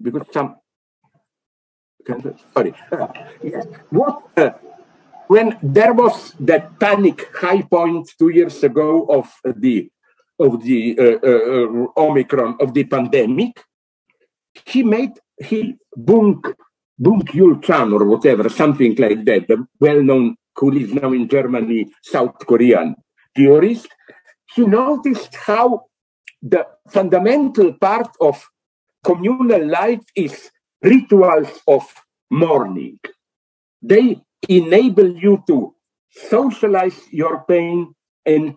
[0.00, 0.56] because some,
[2.54, 3.06] sorry, uh,
[3.90, 4.50] what, uh,
[5.28, 9.90] when there was that panic high point two years ago of the
[10.38, 13.64] of the uh, uh Omicron of the pandemic,
[14.66, 15.12] he made
[15.42, 16.46] he Bunk
[16.98, 21.86] Bung Yul Chan or whatever, something like that, the well-known who lives now in Germany,
[22.02, 22.94] South Korean
[23.34, 23.88] theorist,
[24.54, 25.84] he noticed how
[26.42, 28.46] the fundamental part of
[29.06, 30.50] communal life is
[30.82, 31.84] rituals of
[32.30, 32.98] mourning.
[33.80, 35.74] They enable you to
[36.10, 38.54] socialize your pain and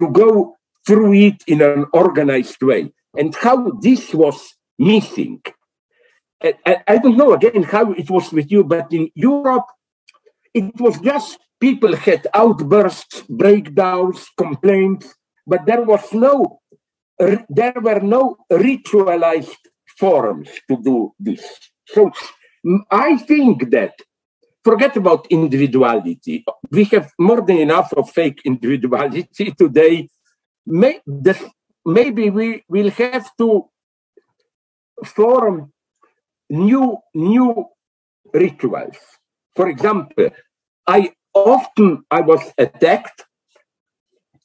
[0.00, 0.56] to go
[0.86, 2.92] through it in an organized way.
[3.16, 5.42] And how this was missing
[6.42, 9.66] I, I don't know again how it was with you, but in Europe,
[10.54, 15.14] it was just people had outbursts, breakdowns, complaints,
[15.46, 16.60] but there was no,
[17.18, 19.62] there were no ritualized
[20.02, 20.96] forms to do
[21.26, 21.44] this.
[21.94, 22.10] So
[22.90, 23.94] I think that
[24.64, 26.44] forget about individuality.
[26.70, 30.08] We have more than enough of fake individuality today.
[30.66, 31.34] May, the,
[31.84, 33.48] maybe we will have to
[35.04, 35.72] form
[36.50, 37.48] new new
[38.32, 38.98] rituals.
[39.56, 40.30] For example,
[40.86, 43.24] I often I was attacked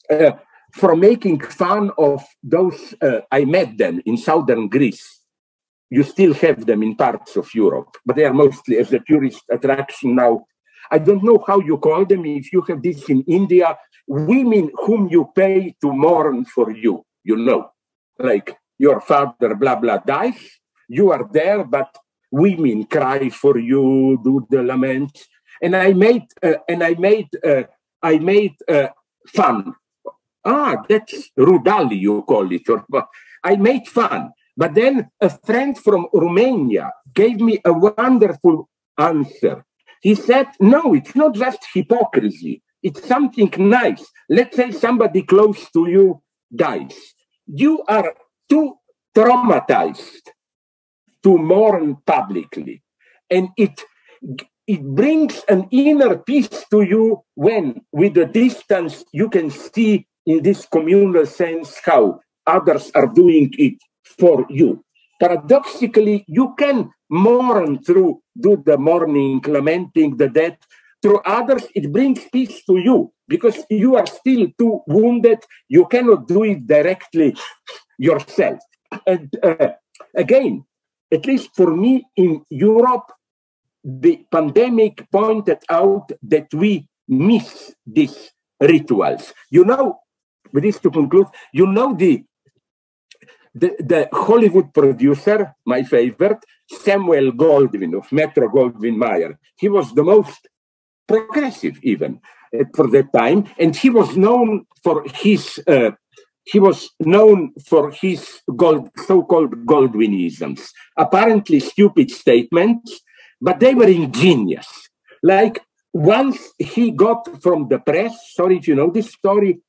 [0.10, 0.32] uh,
[0.74, 2.96] for making fun of those.
[3.02, 5.17] Uh, I met them in southern Greece.
[5.90, 9.44] You still have them in parts of Europe, but they are mostly as a tourist
[9.50, 10.46] attraction now.
[10.92, 12.26] I don't know how you call them.
[12.26, 13.78] If you have this in India,
[14.08, 17.72] women whom you pay to mourn for you, you know,
[18.20, 20.40] like your father, blah blah dies,
[20.88, 21.96] you are there, but
[22.32, 25.18] women cry for you, do the lament.
[25.62, 27.64] And I made, uh, and I made, uh,
[28.02, 28.90] I made uh,
[29.28, 29.74] fun.
[30.46, 32.64] Ah, that's rudali, you call it.
[33.44, 34.32] I made fun.
[34.58, 38.68] But then a friend from Romania gave me a wonderful
[38.98, 39.64] answer.
[40.02, 42.64] He said, no, it's not just hypocrisy.
[42.82, 44.04] It's something nice.
[44.30, 46.24] Let's say somebody close to you
[46.54, 46.98] dies.
[47.46, 48.16] You are
[48.50, 48.76] too
[49.16, 50.26] traumatized
[51.24, 52.82] to mourn publicly.
[53.30, 53.84] And it,
[54.66, 60.42] it brings an inner peace to you when, with the distance, you can see in
[60.44, 63.76] this communal sense how others are doing it
[64.20, 64.84] for you.
[65.20, 70.58] Paradoxically, you can mourn through, do the mourning, lamenting the death.
[71.02, 75.40] Through others, it brings peace to you because you are still too wounded.
[75.70, 77.36] You cannot do it directly
[77.98, 78.60] yourself.
[79.06, 79.70] And uh,
[80.16, 80.66] again,
[81.12, 83.12] at least for me in Europe,
[83.84, 89.34] the pandemic pointed out that we miss these rituals.
[89.50, 90.00] You know,
[90.52, 92.24] with this to conclude, you know the
[93.60, 96.40] the, the Hollywood producer, my favorite,
[96.70, 99.40] Samuel Goldwyn of Metro Goldwyn Mayer.
[99.58, 100.48] He was the most
[101.08, 102.20] progressive even
[102.54, 105.92] uh, for that time, and he was known for his uh,
[106.44, 113.02] he was known for his gold, so-called Goldwynisms, apparently stupid statements,
[113.42, 114.70] but they were ingenious.
[115.22, 115.62] Like
[115.94, 119.60] once he got from the press, sorry if you know this story,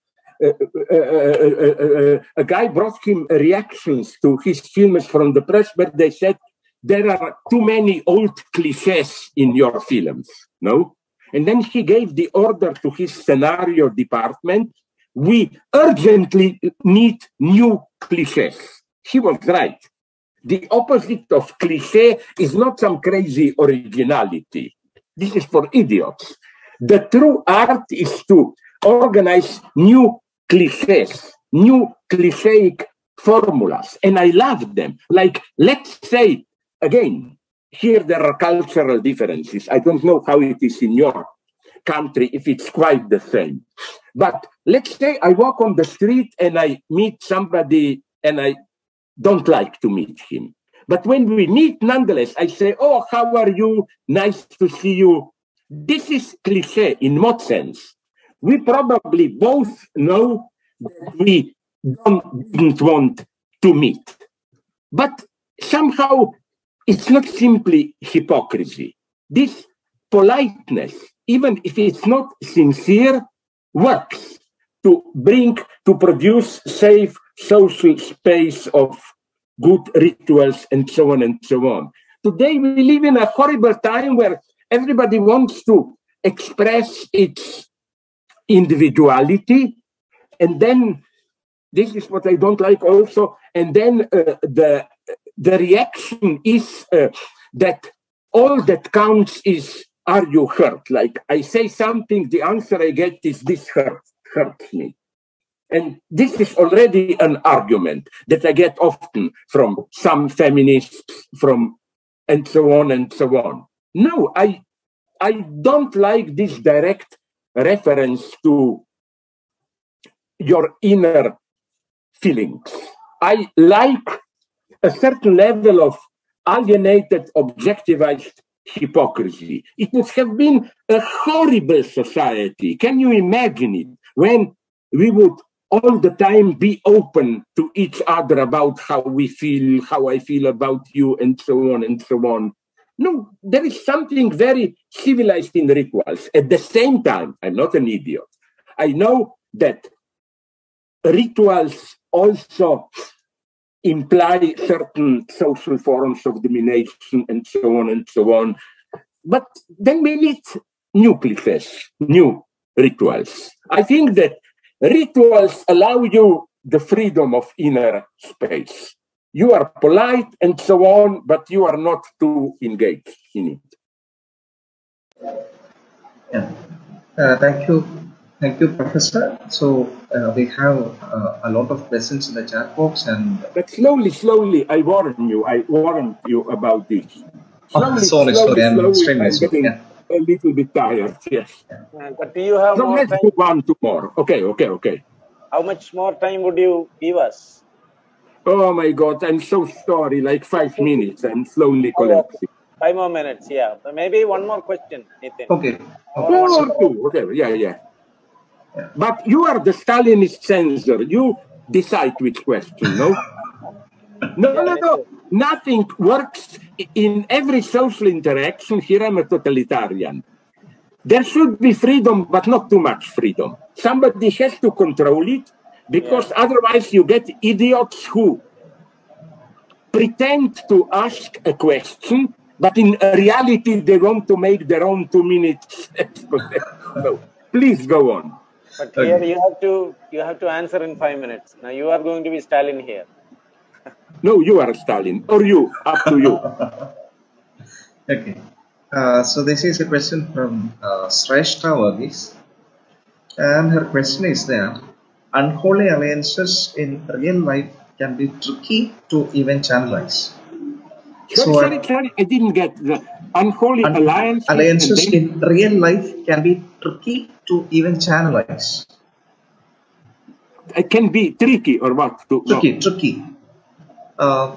[0.40, 6.38] a guy brought him reactions to his films from the press, but they said
[6.82, 10.28] there are too many old cliches in your films,
[10.60, 10.94] no?
[11.34, 14.72] And then he gave the order to his scenario department
[15.18, 18.56] we urgently need new cliches.
[19.02, 19.78] He was right.
[20.44, 24.76] The opposite of cliche is not some crazy originality.
[25.16, 26.36] This is for idiots.
[26.78, 28.54] The true art is to
[28.84, 32.84] organize new cliches, new clichéic
[33.18, 34.98] formulas and I love them.
[35.10, 36.44] Like, let's say,
[36.80, 37.36] again,
[37.70, 39.68] here there are cultural differences.
[39.68, 41.26] I don't know how it is in your
[41.84, 43.62] country, if it's quite the same.
[44.14, 48.56] But let's say I walk on the street and I meet somebody and I
[49.20, 50.54] don't like to meet him.
[50.86, 53.86] But when we meet, nonetheless, I say, Oh, how are you?
[54.08, 55.30] Nice to see you.
[55.68, 57.94] This is cliche in what sense?
[58.40, 60.48] We probably both know
[60.80, 61.54] that we
[62.04, 63.24] don't, didn't want
[63.62, 64.16] to meet.
[64.92, 65.24] But
[65.60, 66.30] somehow
[66.86, 68.96] it's not simply hypocrisy.
[69.28, 69.66] This
[70.10, 70.94] politeness,
[71.26, 73.22] even if it's not sincere,
[73.74, 74.38] works
[74.84, 78.98] to bring, to produce safe social space of
[79.60, 81.90] good rituals and so on and so on.
[82.24, 84.40] Today we live in a horrible time where
[84.70, 87.68] everybody wants to express its
[88.48, 89.76] individuality
[90.40, 91.02] and then
[91.72, 93.36] this is what I don't like also.
[93.54, 94.86] And then uh, the
[95.36, 97.08] the reaction is uh,
[97.54, 97.90] that
[98.32, 100.90] all that counts is are you hurt?
[100.90, 104.00] Like I say something, the answer I get is this hurt
[104.32, 104.96] hurts me.
[105.70, 111.76] And this is already an argument that I get often from some feminists, from
[112.26, 113.66] and so on and so on.
[113.94, 114.62] No, I
[115.20, 117.18] I don't like this direct
[117.64, 118.84] reference to
[120.38, 121.36] your inner
[122.14, 122.70] feelings.
[123.20, 124.08] I like
[124.82, 125.98] a certain level of
[126.48, 128.32] alienated, objectivized
[128.64, 129.64] hypocrisy.
[129.76, 132.76] It must have been a horrible society.
[132.76, 133.88] Can you imagine it?
[134.14, 134.54] When
[134.92, 135.32] we would
[135.70, 140.46] all the time be open to each other about how we feel, how I feel
[140.46, 142.52] about you, and so on and so on.
[142.98, 146.28] No, there is something very civilized in rituals.
[146.34, 148.26] At the same time, I'm not an idiot.
[148.78, 149.86] I know that
[151.04, 152.90] rituals also
[153.84, 158.56] imply certain social forms of domination and so on and so on.
[159.24, 159.46] But
[159.78, 160.42] then we need
[160.94, 162.44] new cliches, new
[162.76, 163.50] rituals.
[163.70, 164.38] I think that
[164.80, 168.94] rituals allow you the freedom of inner space.
[169.32, 173.60] You are polite and so on, but you are not too engaged in it.
[176.32, 176.50] Yeah.
[177.16, 177.84] Uh, thank you
[178.40, 179.36] Thank you, Professor.
[179.48, 183.68] So uh, we have uh, a lot of questions in the chat box, and but
[183.68, 185.44] slowly, slowly, I warn you.
[185.44, 187.10] I warn you about this.
[187.66, 189.80] Slowly, oh, sorry, slowly, I'm slowly, I'm getting yeah.
[190.08, 191.18] a little bit tired.
[191.28, 191.64] Yes.
[191.68, 193.20] Uh, but do you have so more let's time?
[193.24, 194.12] move on to more.
[194.16, 195.04] Okay, okay, okay.
[195.50, 197.64] How much more time would you give us?
[198.50, 200.22] Oh my God, I'm so sorry.
[200.22, 201.22] Like five minutes.
[201.22, 202.48] I'm slowly oh, collapsing.
[202.80, 203.74] Five more minutes, yeah.
[203.92, 205.50] Maybe one more question, Nitin.
[205.50, 205.74] Okay.
[205.74, 205.84] okay.
[206.14, 207.06] One or two.
[207.08, 207.76] Okay, yeah, yeah.
[208.96, 211.02] But you are the Stalinist censor.
[211.02, 211.36] You
[211.70, 213.14] decide which question, no?
[214.38, 215.06] No, no, no.
[215.30, 216.58] Nothing works
[216.94, 218.80] in every social interaction.
[218.80, 220.24] Here I'm a totalitarian.
[221.04, 223.56] There should be freedom, but not too much freedom.
[223.74, 225.52] Somebody has to control it
[225.90, 226.42] because yeah.
[226.44, 228.40] otherwise you get idiots who
[229.92, 235.22] pretend to ask a question, but in reality they want to make their own two
[235.22, 235.90] minutes
[236.96, 237.20] no,
[237.52, 238.36] please go on.
[238.78, 239.06] But okay.
[239.06, 241.56] here you have to you have to answer in five minutes.
[241.62, 243.06] Now you are going to be Stalin here.
[244.22, 245.72] no, you are Stalin, or you.
[245.84, 246.34] Up to you.
[248.14, 248.40] okay.
[248.90, 252.34] Uh, so this is a question from uh, Sreshta Varghese.
[253.36, 254.82] And her question is that
[255.34, 260.32] unholy alliances in real life can be tricky to even channelize.
[261.34, 264.46] Sorry, so, sorry, sorry, I didn't get the unholy un- alliance.
[264.48, 268.86] Alliances in real life can be tricky to even channelize.
[270.76, 272.28] It can be tricky or what?
[272.28, 272.80] To, tricky, no.
[272.80, 273.24] tricky.
[274.18, 274.56] Uh,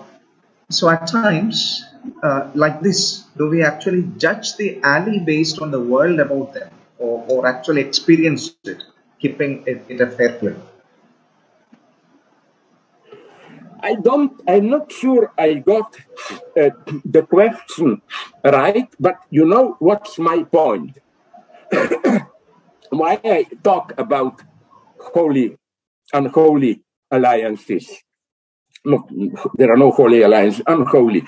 [0.69, 1.83] so at times,
[2.23, 6.69] uh, like this, do we actually judge the ally based on the world about them
[6.97, 8.83] or, or actually experience it,
[9.21, 10.55] keeping it in a play?
[13.83, 15.95] I don't, I'm not sure I got
[16.59, 16.69] uh,
[17.03, 18.01] the question
[18.43, 20.97] right, but you know what's my point?
[22.89, 24.41] Why I talk about
[24.99, 25.57] holy,
[26.13, 27.89] unholy alliances.
[28.85, 29.07] No,
[29.55, 31.23] there are no holy alliances, unholy.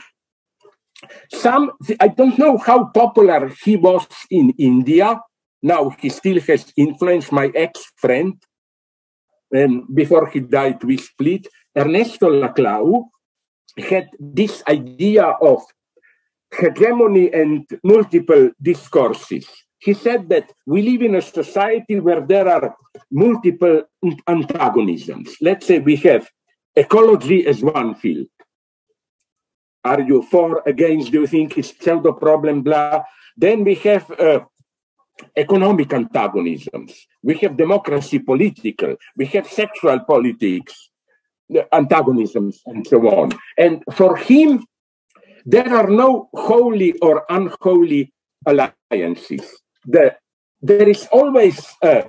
[1.32, 5.20] Some, I don't know how popular he was in India.
[5.64, 7.32] Now he still has influence.
[7.32, 8.34] My ex-friend,
[9.52, 13.06] and before he died, we split Ernesto Laclau
[13.90, 15.64] had this idea of
[16.54, 19.48] hegemony and multiple discourses.
[19.80, 22.76] He said that we live in a society where there are
[23.12, 23.84] multiple
[24.28, 25.36] antagonisms.
[25.42, 26.30] Let's say we have
[26.76, 28.28] ecology as one field.
[29.84, 33.04] Are you for, against, do you think it's pseudo problem, blah?
[33.36, 34.42] Then we have uh,
[35.36, 37.08] economic antagonisms.
[37.22, 38.96] We have democracy political.
[39.16, 40.90] We have sexual politics
[41.72, 43.32] antagonisms and so on.
[43.58, 44.66] And for him,
[45.46, 48.14] there are no holy or unholy
[48.46, 49.62] alliances.
[49.86, 50.16] The,
[50.62, 52.06] there is always a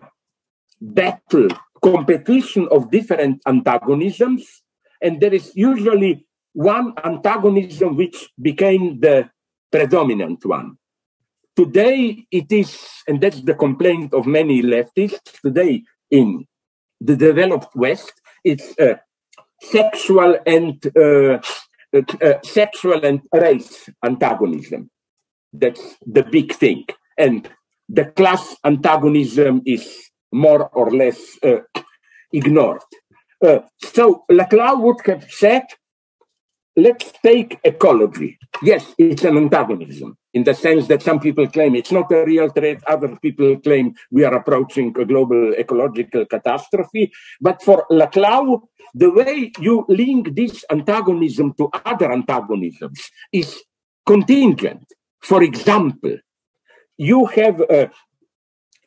[0.80, 1.48] battle,
[1.82, 4.62] competition of different antagonisms,
[5.02, 9.28] and there is usually one antagonism which became the
[9.70, 10.78] predominant one.
[11.56, 12.76] Today it is,
[13.06, 16.46] and that's the complaint of many leftists, today in
[17.00, 18.12] the developed West,
[18.42, 18.94] it's uh,
[19.60, 21.38] sexual and uh,
[21.94, 24.90] uh, sexual and race antagonism.
[25.52, 26.86] That's the big thing.
[27.16, 27.48] And
[27.88, 31.58] the class antagonism is more or less uh,
[32.32, 32.82] ignored.
[33.44, 35.66] Uh, so Laclau would have said,
[36.76, 38.38] let's take ecology.
[38.60, 42.50] Yes, it's an antagonism in the sense that some people claim it's not a real
[42.50, 47.12] threat, other people claim we are approaching a global ecological catastrophe.
[47.40, 48.62] But for Laclau,
[48.94, 53.00] the way you link this antagonism to other antagonisms
[53.32, 53.62] is
[54.04, 54.84] contingent.
[55.22, 56.18] For example,
[56.98, 57.90] you have a,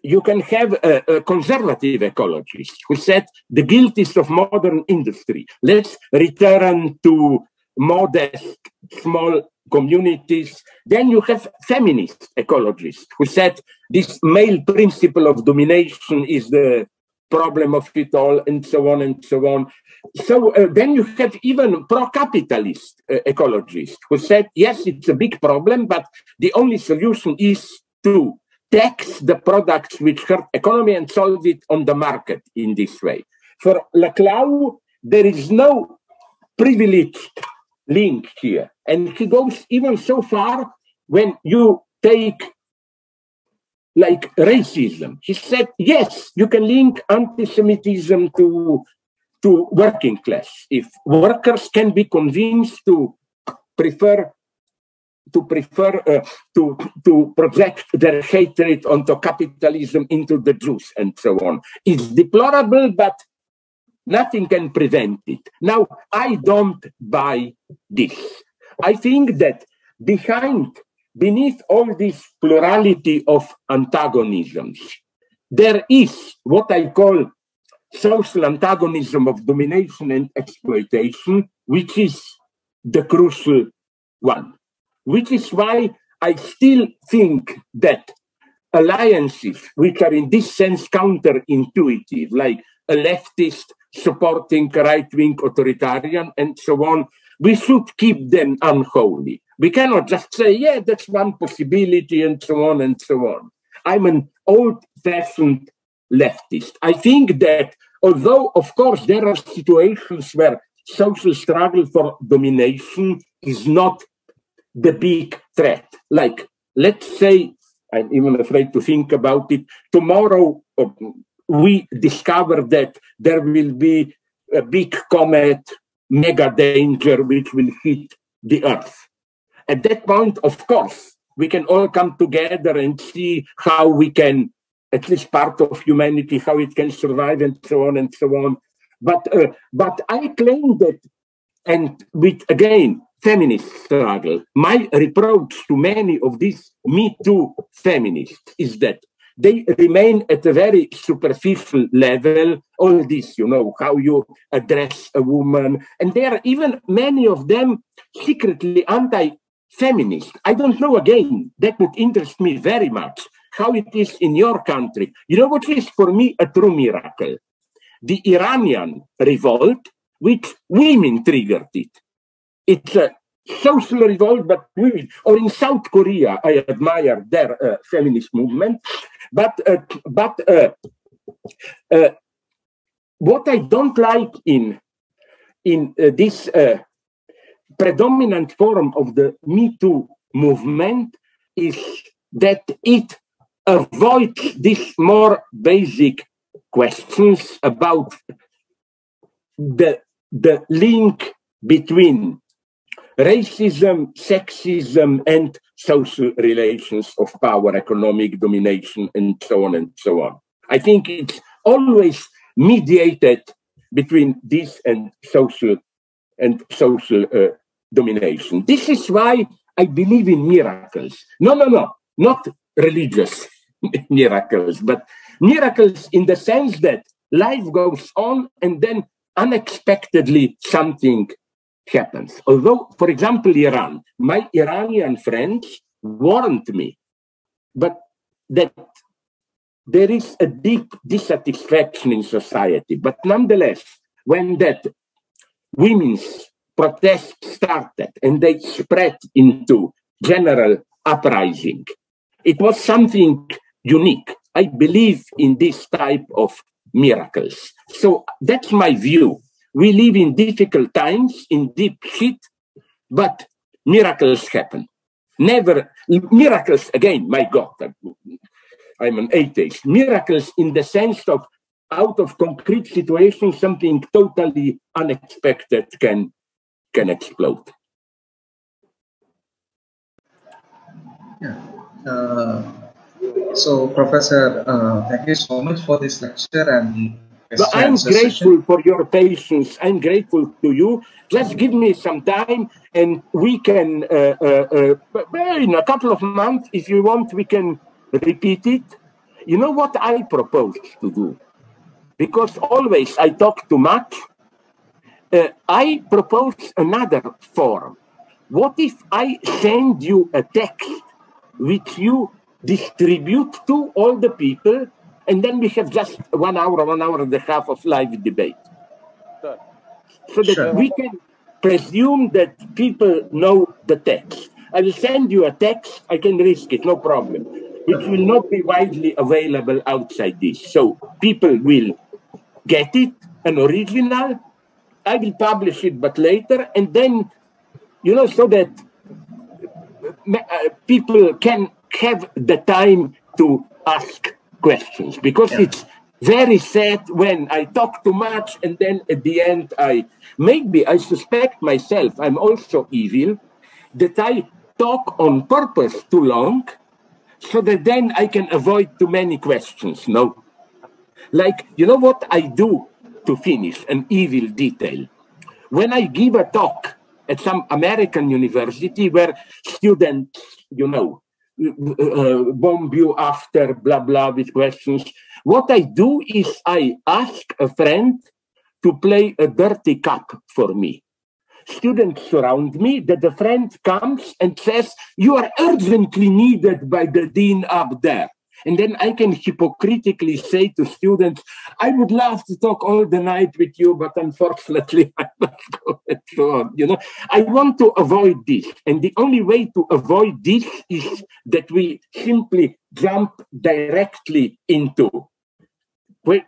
[0.04, 5.46] you can have a, a, conservative ecologist who said the guilt is of modern industry.
[5.64, 7.40] Let's return to
[7.78, 8.58] modest,
[9.02, 10.64] small communities.
[10.86, 16.88] Then you have feminist ecologists who said this male principle of domination is the
[17.30, 19.68] problem of it all, and so on and so on.
[20.16, 25.42] So uh, then you have even pro-capitalist uh, ecologists who said, yes, it's a big
[25.42, 26.06] problem, but
[26.40, 27.70] the only solution is
[28.04, 28.34] to
[28.72, 33.26] tax the products which hurt economy and solve it on the market in this way.
[33.60, 35.98] For Laclau, there is no
[36.58, 37.30] privileged
[37.88, 38.72] link here.
[38.88, 40.74] And he goes even so far
[41.08, 42.42] when you take
[43.96, 45.18] like racism.
[45.22, 48.84] He said, yes, you can link anti-Semitism to,
[49.42, 50.68] to working class.
[50.70, 53.16] If workers can be convinced to
[53.76, 54.32] prefer
[55.34, 61.36] to prefer uh, to to project their hatred onto capitalism into the Jews and so
[61.40, 61.62] on.
[61.86, 63.16] It's deplorable, but
[64.08, 65.42] nothing can prevent it.
[65.62, 67.54] Now, I don't buy
[67.90, 68.18] this.
[68.82, 69.66] I think that
[70.04, 70.78] behind
[71.18, 74.80] beneath all this plurality of antagonisms,
[75.52, 77.32] there is what I call
[77.94, 82.22] social antagonism of domination and exploitation, which is
[82.84, 83.68] the crucial
[84.20, 84.54] one.
[85.04, 88.12] Which is why I still think that
[88.74, 92.60] alliances, which are in this sense counterintuitive, like
[92.90, 97.08] a leftist supporting right wing authoritarian and so on,
[97.40, 99.42] we should keep them unholy.
[99.60, 103.50] We cannot just say, yeah, that's one possibility, and so on and so on.
[103.86, 105.70] I'm an old fashioned
[106.14, 106.74] leftist.
[106.82, 113.68] I think that although, of course, there are situations where social struggle for domination is
[113.68, 114.04] not
[114.76, 115.92] the big threat.
[116.10, 117.54] Like, let's say,
[117.94, 120.86] I'm even afraid to think about it, tomorrow uh,
[121.48, 124.16] we discover that there will be
[124.54, 125.70] a big comet,
[126.10, 128.14] mega danger, which will hit
[128.44, 129.08] the Earth.
[129.68, 134.52] At that point, of course, we can all come together and see how we can,
[134.92, 138.58] at least part of humanity, how it can survive and so on and so on.
[139.02, 141.00] But, uh, but I claim that,
[141.66, 148.80] and with again, feminist struggle, my reproach to many of these Me Too feminists is
[148.80, 149.00] that
[149.38, 152.64] they remain at a very superficial level.
[152.80, 155.86] All this, you know, how you address a woman.
[156.00, 157.84] And there are even many of them
[158.16, 159.32] secretly anti
[159.70, 160.32] feminist.
[160.44, 163.28] I don't know again, that would interest me very much
[163.58, 165.14] how it is in your country.
[165.28, 167.38] You know what is for me a true miracle?
[168.02, 169.90] The Iranian revolt,
[170.20, 171.90] which women triggered it.
[172.66, 173.12] It's a
[173.62, 175.10] social revolt, but women.
[175.26, 178.82] Or in South Korea, I admire their uh, feminist movement.
[179.32, 180.72] But uh, but uh,
[181.92, 182.10] uh,
[183.20, 184.80] what I don't like in
[185.66, 186.80] in uh, this uh,
[187.78, 191.16] predominant form of the Me Too movement
[191.56, 191.78] is
[192.34, 193.18] that it
[193.66, 196.26] avoids these more basic
[196.72, 198.14] questions about
[199.58, 200.00] the
[200.32, 201.34] the link
[201.66, 202.40] between
[203.18, 210.40] racism, sexism, and social relations of power, economic domination, and so on and so on.
[210.70, 213.42] I think it's always mediated
[213.94, 215.78] between this and social
[216.38, 217.50] and social uh,
[217.94, 218.66] domination.
[218.66, 221.18] This is why I believe in miracles.
[221.40, 223.48] No, no, no, not religious
[224.10, 225.08] miracles, but
[225.40, 231.30] miracles in the sense that life goes on and then unexpectedly something
[231.90, 232.42] happens.
[232.48, 236.98] Although, for example, Iran, my Iranian friends warned me,
[237.76, 237.98] but
[238.50, 238.74] that
[239.86, 242.96] there is a deep dissatisfaction in society.
[242.96, 243.84] But nonetheless,
[244.26, 244.86] when that
[245.76, 246.46] women's
[246.76, 249.94] protest started and they spread into
[250.24, 251.86] general uprising,
[252.44, 253.50] it was something
[253.84, 254.36] unique.
[254.54, 256.62] I believe in this type of
[256.94, 257.74] miracles.
[257.90, 259.42] So that's my view.
[259.78, 262.40] We live in difficult times, in deep shit,
[263.12, 263.46] but
[263.86, 264.88] miracles happen.
[265.38, 267.76] Never, miracles again, my God,
[269.00, 269.86] I'm an atheist.
[269.86, 271.46] Miracles in the sense of
[271.92, 276.34] out of concrete situations, something totally unexpected can,
[276.92, 277.70] can explode.
[281.40, 281.62] Yeah.
[282.04, 282.64] Uh,
[283.54, 287.20] so, Professor, uh, thank you so much for this lecture and
[287.56, 289.78] but I'm grateful for your patience.
[289.82, 291.04] I'm grateful to you.
[291.30, 296.22] Just give me some time, and we can, uh, uh, uh, in a couple of
[296.22, 297.80] months, if you want, we can
[298.12, 298.84] repeat it.
[299.46, 301.40] You know what I propose to do?
[302.18, 304.16] Because always I talk too much.
[305.32, 307.98] Uh, I propose another form.
[308.50, 310.90] What if I send you a text
[311.60, 312.32] which you
[312.64, 314.88] distribute to all the people
[315.28, 318.56] and then we have just one hour, one hour and a half of live debate.
[319.42, 319.60] Sure.
[320.34, 320.74] So that sure.
[320.74, 321.20] we can
[321.62, 324.50] presume that people know the text.
[324.74, 327.44] I will send you a text, I can risk it, no problem,
[327.86, 330.72] which will not be widely available outside this.
[330.72, 331.98] So people will
[332.66, 333.14] get it,
[333.44, 334.40] an original.
[335.06, 337.32] I will publish it, but later, and then,
[338.04, 338.70] you know, so that
[340.34, 345.62] uh, people can have the time to ask questions because yeah.
[345.62, 345.86] it's
[346.22, 350.06] very sad when I talk too much and then at the end I
[350.38, 353.38] maybe I suspect myself I'm also evil
[353.96, 354.48] that I
[354.78, 356.68] talk on purpose too long
[357.40, 360.08] so that then I can avoid too many questions.
[360.08, 360.44] No.
[361.32, 362.88] Like, you know what I do
[363.26, 365.08] to finish an evil detail?
[365.70, 366.96] When I give a talk
[367.28, 369.36] at some American university where
[369.68, 370.40] students,
[370.70, 371.22] you know,
[371.60, 375.04] uh, bomb you after blah blah with questions.
[375.44, 378.22] What I do is I ask a friend
[378.84, 381.04] to play a dirty cup for me.
[381.68, 387.28] Students surround me, that the friend comes and says, You are urgently needed by the
[387.28, 388.30] dean up there.
[388.68, 391.42] And then I can hypocritically say to students,
[391.80, 395.56] I would love to talk all the night with you, but unfortunately I must
[396.36, 396.72] go on.
[396.76, 396.98] You know,
[397.30, 398.66] I want to avoid this.
[398.86, 405.10] And the only way to avoid this is that we simply jump directly into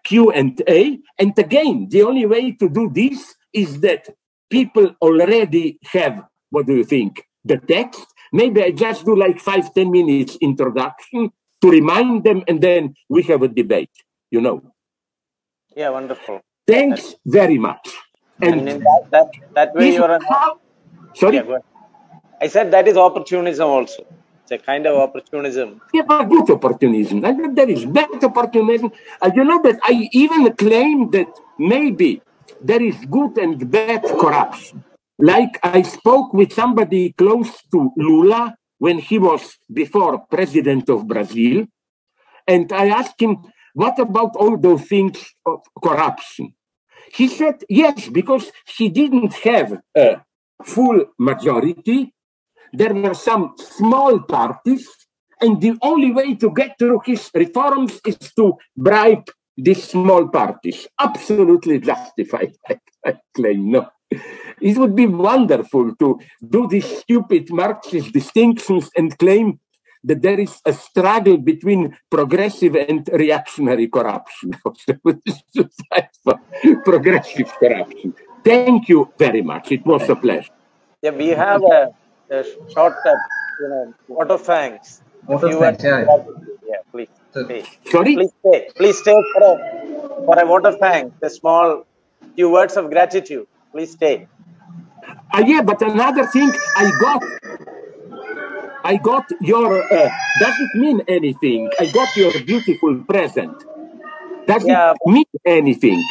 [0.04, 1.00] Q and A.
[1.18, 4.10] And again, the only way to do this is that
[4.50, 8.06] people already have, what do you think, the text.
[8.34, 11.32] Maybe I just do like five, ten minutes introduction
[11.62, 13.92] to remind them, and then we have a debate,
[14.32, 14.62] you know.
[15.76, 16.42] Yeah, wonderful.
[16.68, 17.90] Thanks very much.
[18.42, 20.22] And, and that, that, that way you're an...
[21.16, 21.36] Sorry?
[21.36, 21.58] Yeah,
[22.42, 24.06] I said that is opportunism also.
[24.44, 25.82] It's a kind of opportunism.
[25.94, 27.22] Yeah, but good opportunism.
[27.22, 28.92] There is bad opportunism.
[29.22, 31.28] Uh, you know that I even claim that
[31.58, 32.22] maybe
[32.62, 34.84] there is good and bad corruption.
[35.20, 41.66] Like I spoke with somebody close to Lula when he was before president of Brazil.
[42.48, 43.38] And I asked him,
[43.74, 46.56] what about all those things of corruption?
[47.14, 50.22] He said, yes, because he didn't have a
[50.64, 52.14] full majority.
[52.74, 54.88] There were some small parties,
[55.42, 59.28] and the only way to get through his reforms is to bribe
[59.58, 60.88] these small parties.
[61.00, 62.54] Absolutely justified,
[63.06, 63.72] I claim.
[63.72, 63.90] No.
[64.12, 69.60] It would be wonderful to do these stupid Marxist distinctions and claim
[70.04, 74.52] that there is a struggle between progressive and reactionary corruption.
[76.86, 78.14] progressive corruption.
[78.44, 79.72] Thank you very much.
[79.72, 80.52] It was a pleasure.
[81.02, 81.94] Yeah, we have a,
[82.30, 83.16] a short, uh,
[83.60, 85.02] you know, vote of thanks.
[85.24, 86.06] Vote of thanks, yeah.
[86.68, 87.10] yeah, please.
[87.32, 87.64] Stay.
[87.86, 88.16] Sorry?
[88.16, 88.70] Please stay.
[88.76, 91.86] Please stay for a, for a vote of thanks, a small
[92.36, 93.48] few words of gratitude.
[93.72, 94.28] Please stay.
[95.34, 97.24] Uh, yeah, but another thing I got,
[98.84, 99.82] I got your.
[99.94, 100.10] Uh,
[100.40, 101.70] does it mean anything?
[101.80, 103.56] I got your beautiful present.
[104.48, 104.92] Does yeah.
[104.92, 106.04] it mean anything?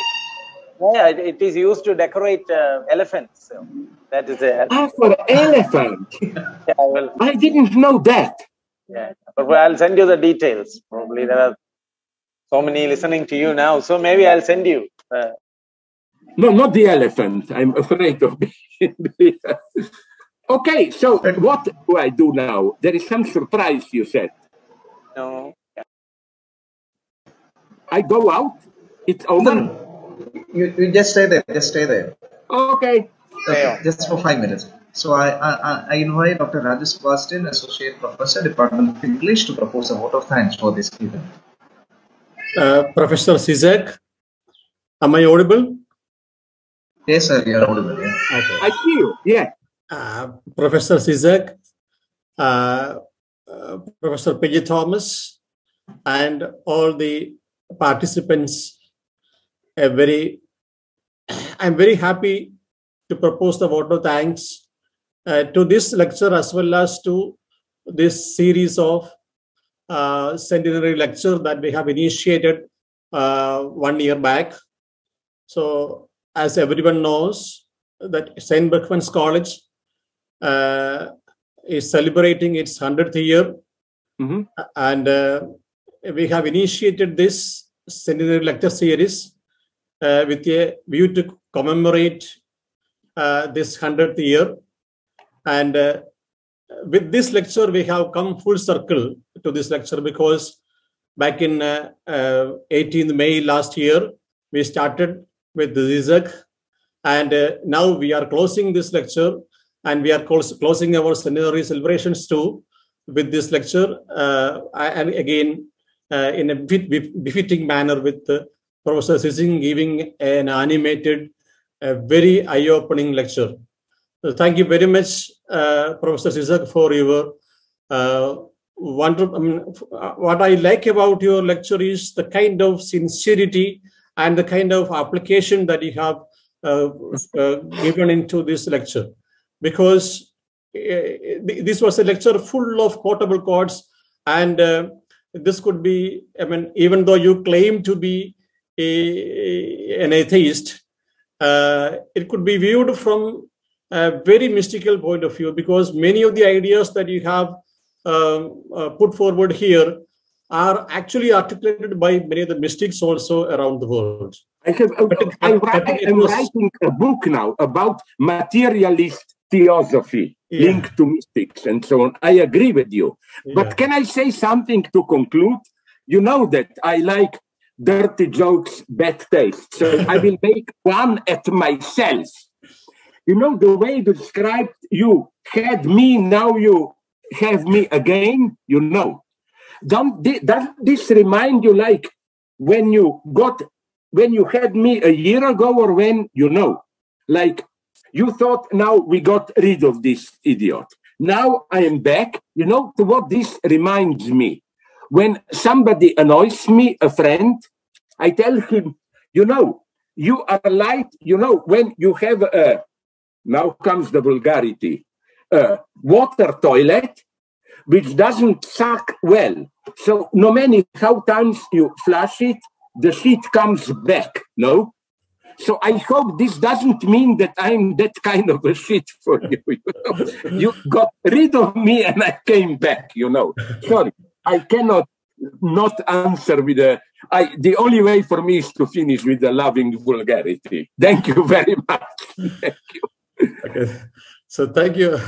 [0.81, 3.49] Yeah, it, it is used to decorate uh, elephants.
[3.49, 3.67] So
[4.11, 4.69] that is a.
[4.71, 6.15] Ah, for elephant.
[6.69, 7.11] Yeah, I will.
[7.19, 8.35] I didn't know that.
[8.89, 10.81] Yeah, but I'll send you the details.
[10.91, 11.57] Probably there are
[12.51, 14.89] so many listening to you now, so maybe I'll send you.
[15.11, 15.31] Uh,
[16.39, 17.51] No, not the elephant.
[17.51, 18.39] I'm afraid of
[19.19, 19.39] being.
[20.49, 22.79] okay, so what do I do now?
[22.81, 24.31] There is some surprise, you said.
[25.17, 25.55] no.
[27.91, 28.53] I go out?
[29.07, 29.55] It's No, over?
[29.55, 29.67] no.
[30.53, 31.43] You, you just stay there.
[31.53, 32.15] Just stay there.
[32.51, 33.09] Okay.
[33.49, 34.67] Okay, just for five minutes.
[34.93, 36.61] So I, I, I- I invite Dr.
[36.61, 40.91] Rajesh Sebastian, Associate Professor, Department of English, to propose a vote of thanks for this
[41.01, 41.25] event.
[42.59, 43.97] Uh, Professor Zizek,
[45.01, 45.77] am I audible?
[47.09, 47.99] Yes, sir, you are audible.
[47.99, 48.13] Yeah.
[48.39, 48.59] Okay.
[48.61, 49.15] I see you.
[49.25, 49.51] Yeah.
[49.91, 51.57] Uh, Professor Zizek,
[52.37, 52.97] uh,
[53.51, 54.65] uh, Professor P.J.
[54.65, 55.41] Thomas,
[56.05, 57.33] and all the
[57.81, 58.79] participants.
[59.79, 60.41] A very,
[61.59, 62.53] I'm very happy
[63.09, 64.69] to propose the vote of thanks
[65.25, 67.39] uh, to this lecture as well as to
[67.87, 69.11] this series of
[69.89, 72.65] uh, centenary lecture that we have initiated
[73.15, 74.53] uh, one year back.
[75.47, 77.67] So, as everyone knows,
[78.01, 78.71] that St.
[78.71, 79.61] Berchmans College
[80.41, 81.09] uh,
[81.67, 83.55] is celebrating its 100th year.
[84.21, 84.49] Mhm.
[84.77, 85.47] And uh,
[86.15, 89.35] we have initiated this centenary lecture series
[90.01, 92.25] uh, with a view to commemorate
[93.17, 94.57] uh, this 100th year.
[95.47, 96.03] And uh,
[96.85, 100.61] with this lecture, we have come full circle to this lecture because
[101.17, 104.11] back in uh, uh, 18th May last year,
[104.53, 105.25] we started
[105.59, 106.27] with Zizek,
[107.17, 109.33] and uh, now we are closing this lecture,
[109.89, 112.45] and we are close, closing our centenary celebrations too
[113.17, 113.89] with this lecture,
[114.25, 115.49] uh, and again
[116.17, 116.85] uh, in a bit
[117.27, 118.45] befitting manner with uh,
[118.85, 121.31] Professor Sising giving an animated,
[121.83, 123.51] uh, very eye-opening lecture.
[124.23, 127.35] So thank you very much, uh, Professor Zizek, for your
[127.91, 128.37] uh,
[128.77, 129.27] wonder.
[129.37, 129.59] I mean,
[130.27, 133.69] what I like about your lecture is the kind of sincerity
[134.19, 136.17] and the kind of application that you have
[136.65, 136.91] uh,
[137.39, 139.07] uh, given into this lecture,
[139.63, 140.35] because
[140.77, 141.15] uh,
[141.47, 143.89] this was a lecture full of quotable quotes,
[144.27, 144.89] and uh,
[145.33, 146.25] this could be.
[146.41, 148.35] I mean, even though you claim to be
[148.77, 150.83] a, an atheist,
[151.41, 153.49] uh, it could be viewed from
[153.91, 157.55] a very mystical point of view because many of the ideas that you have
[158.05, 159.99] um, uh, put forward here
[160.51, 164.35] are actually articulated by many of the mystics also around the world.
[164.67, 169.35] I have, oh, it- I but write, it I'm writing a book now about materialist
[169.51, 170.61] theosophy Yeah.
[170.67, 172.13] linked to mystics and so on.
[172.23, 173.17] I agree with you.
[173.45, 173.55] Yeah.
[173.55, 175.61] But can I say something to conclude?
[176.07, 177.39] You know that I like
[177.83, 179.75] dirty jokes, bad taste.
[179.75, 182.29] So I will make one at myself.
[183.27, 186.93] You know, the way you described you had me, now you
[187.35, 189.23] have me again, you know.
[189.87, 190.41] Don't, thi-
[190.81, 192.09] this remind you like
[192.59, 193.63] when you got,
[194.11, 196.83] when you had me a year ago or when, you know,
[197.29, 197.65] like
[198.13, 200.87] you thought now we got rid of this idiot.
[201.21, 202.41] Now I am back.
[202.55, 204.63] You know to what this reminds me?
[205.11, 207.63] When somebody annoys me, a friend,
[208.19, 208.97] I tell him,
[209.33, 209.83] you know,
[210.17, 212.83] you are like, you know, when you have a,
[213.45, 215.07] now comes the vulgarity,
[215.51, 217.23] a water toilet,
[217.89, 219.57] which doesn't suck well.
[219.97, 222.59] So no matter how times you flush it,
[223.01, 224.93] the shit comes back, no?
[225.59, 229.59] So I hope this doesn't mean that I'm that kind of a shit for you.
[229.67, 230.51] You, know?
[230.63, 233.55] you got rid of me and I came back, you know.
[233.89, 234.13] Sorry,
[234.45, 235.09] I cannot
[235.63, 237.01] not answer with a.
[237.33, 240.91] I, the only way for me is to finish with a loving vulgarity.
[241.01, 242.03] Thank you very much.
[242.61, 243.03] Thank you.
[243.65, 244.01] Okay.
[244.47, 245.19] So thank you.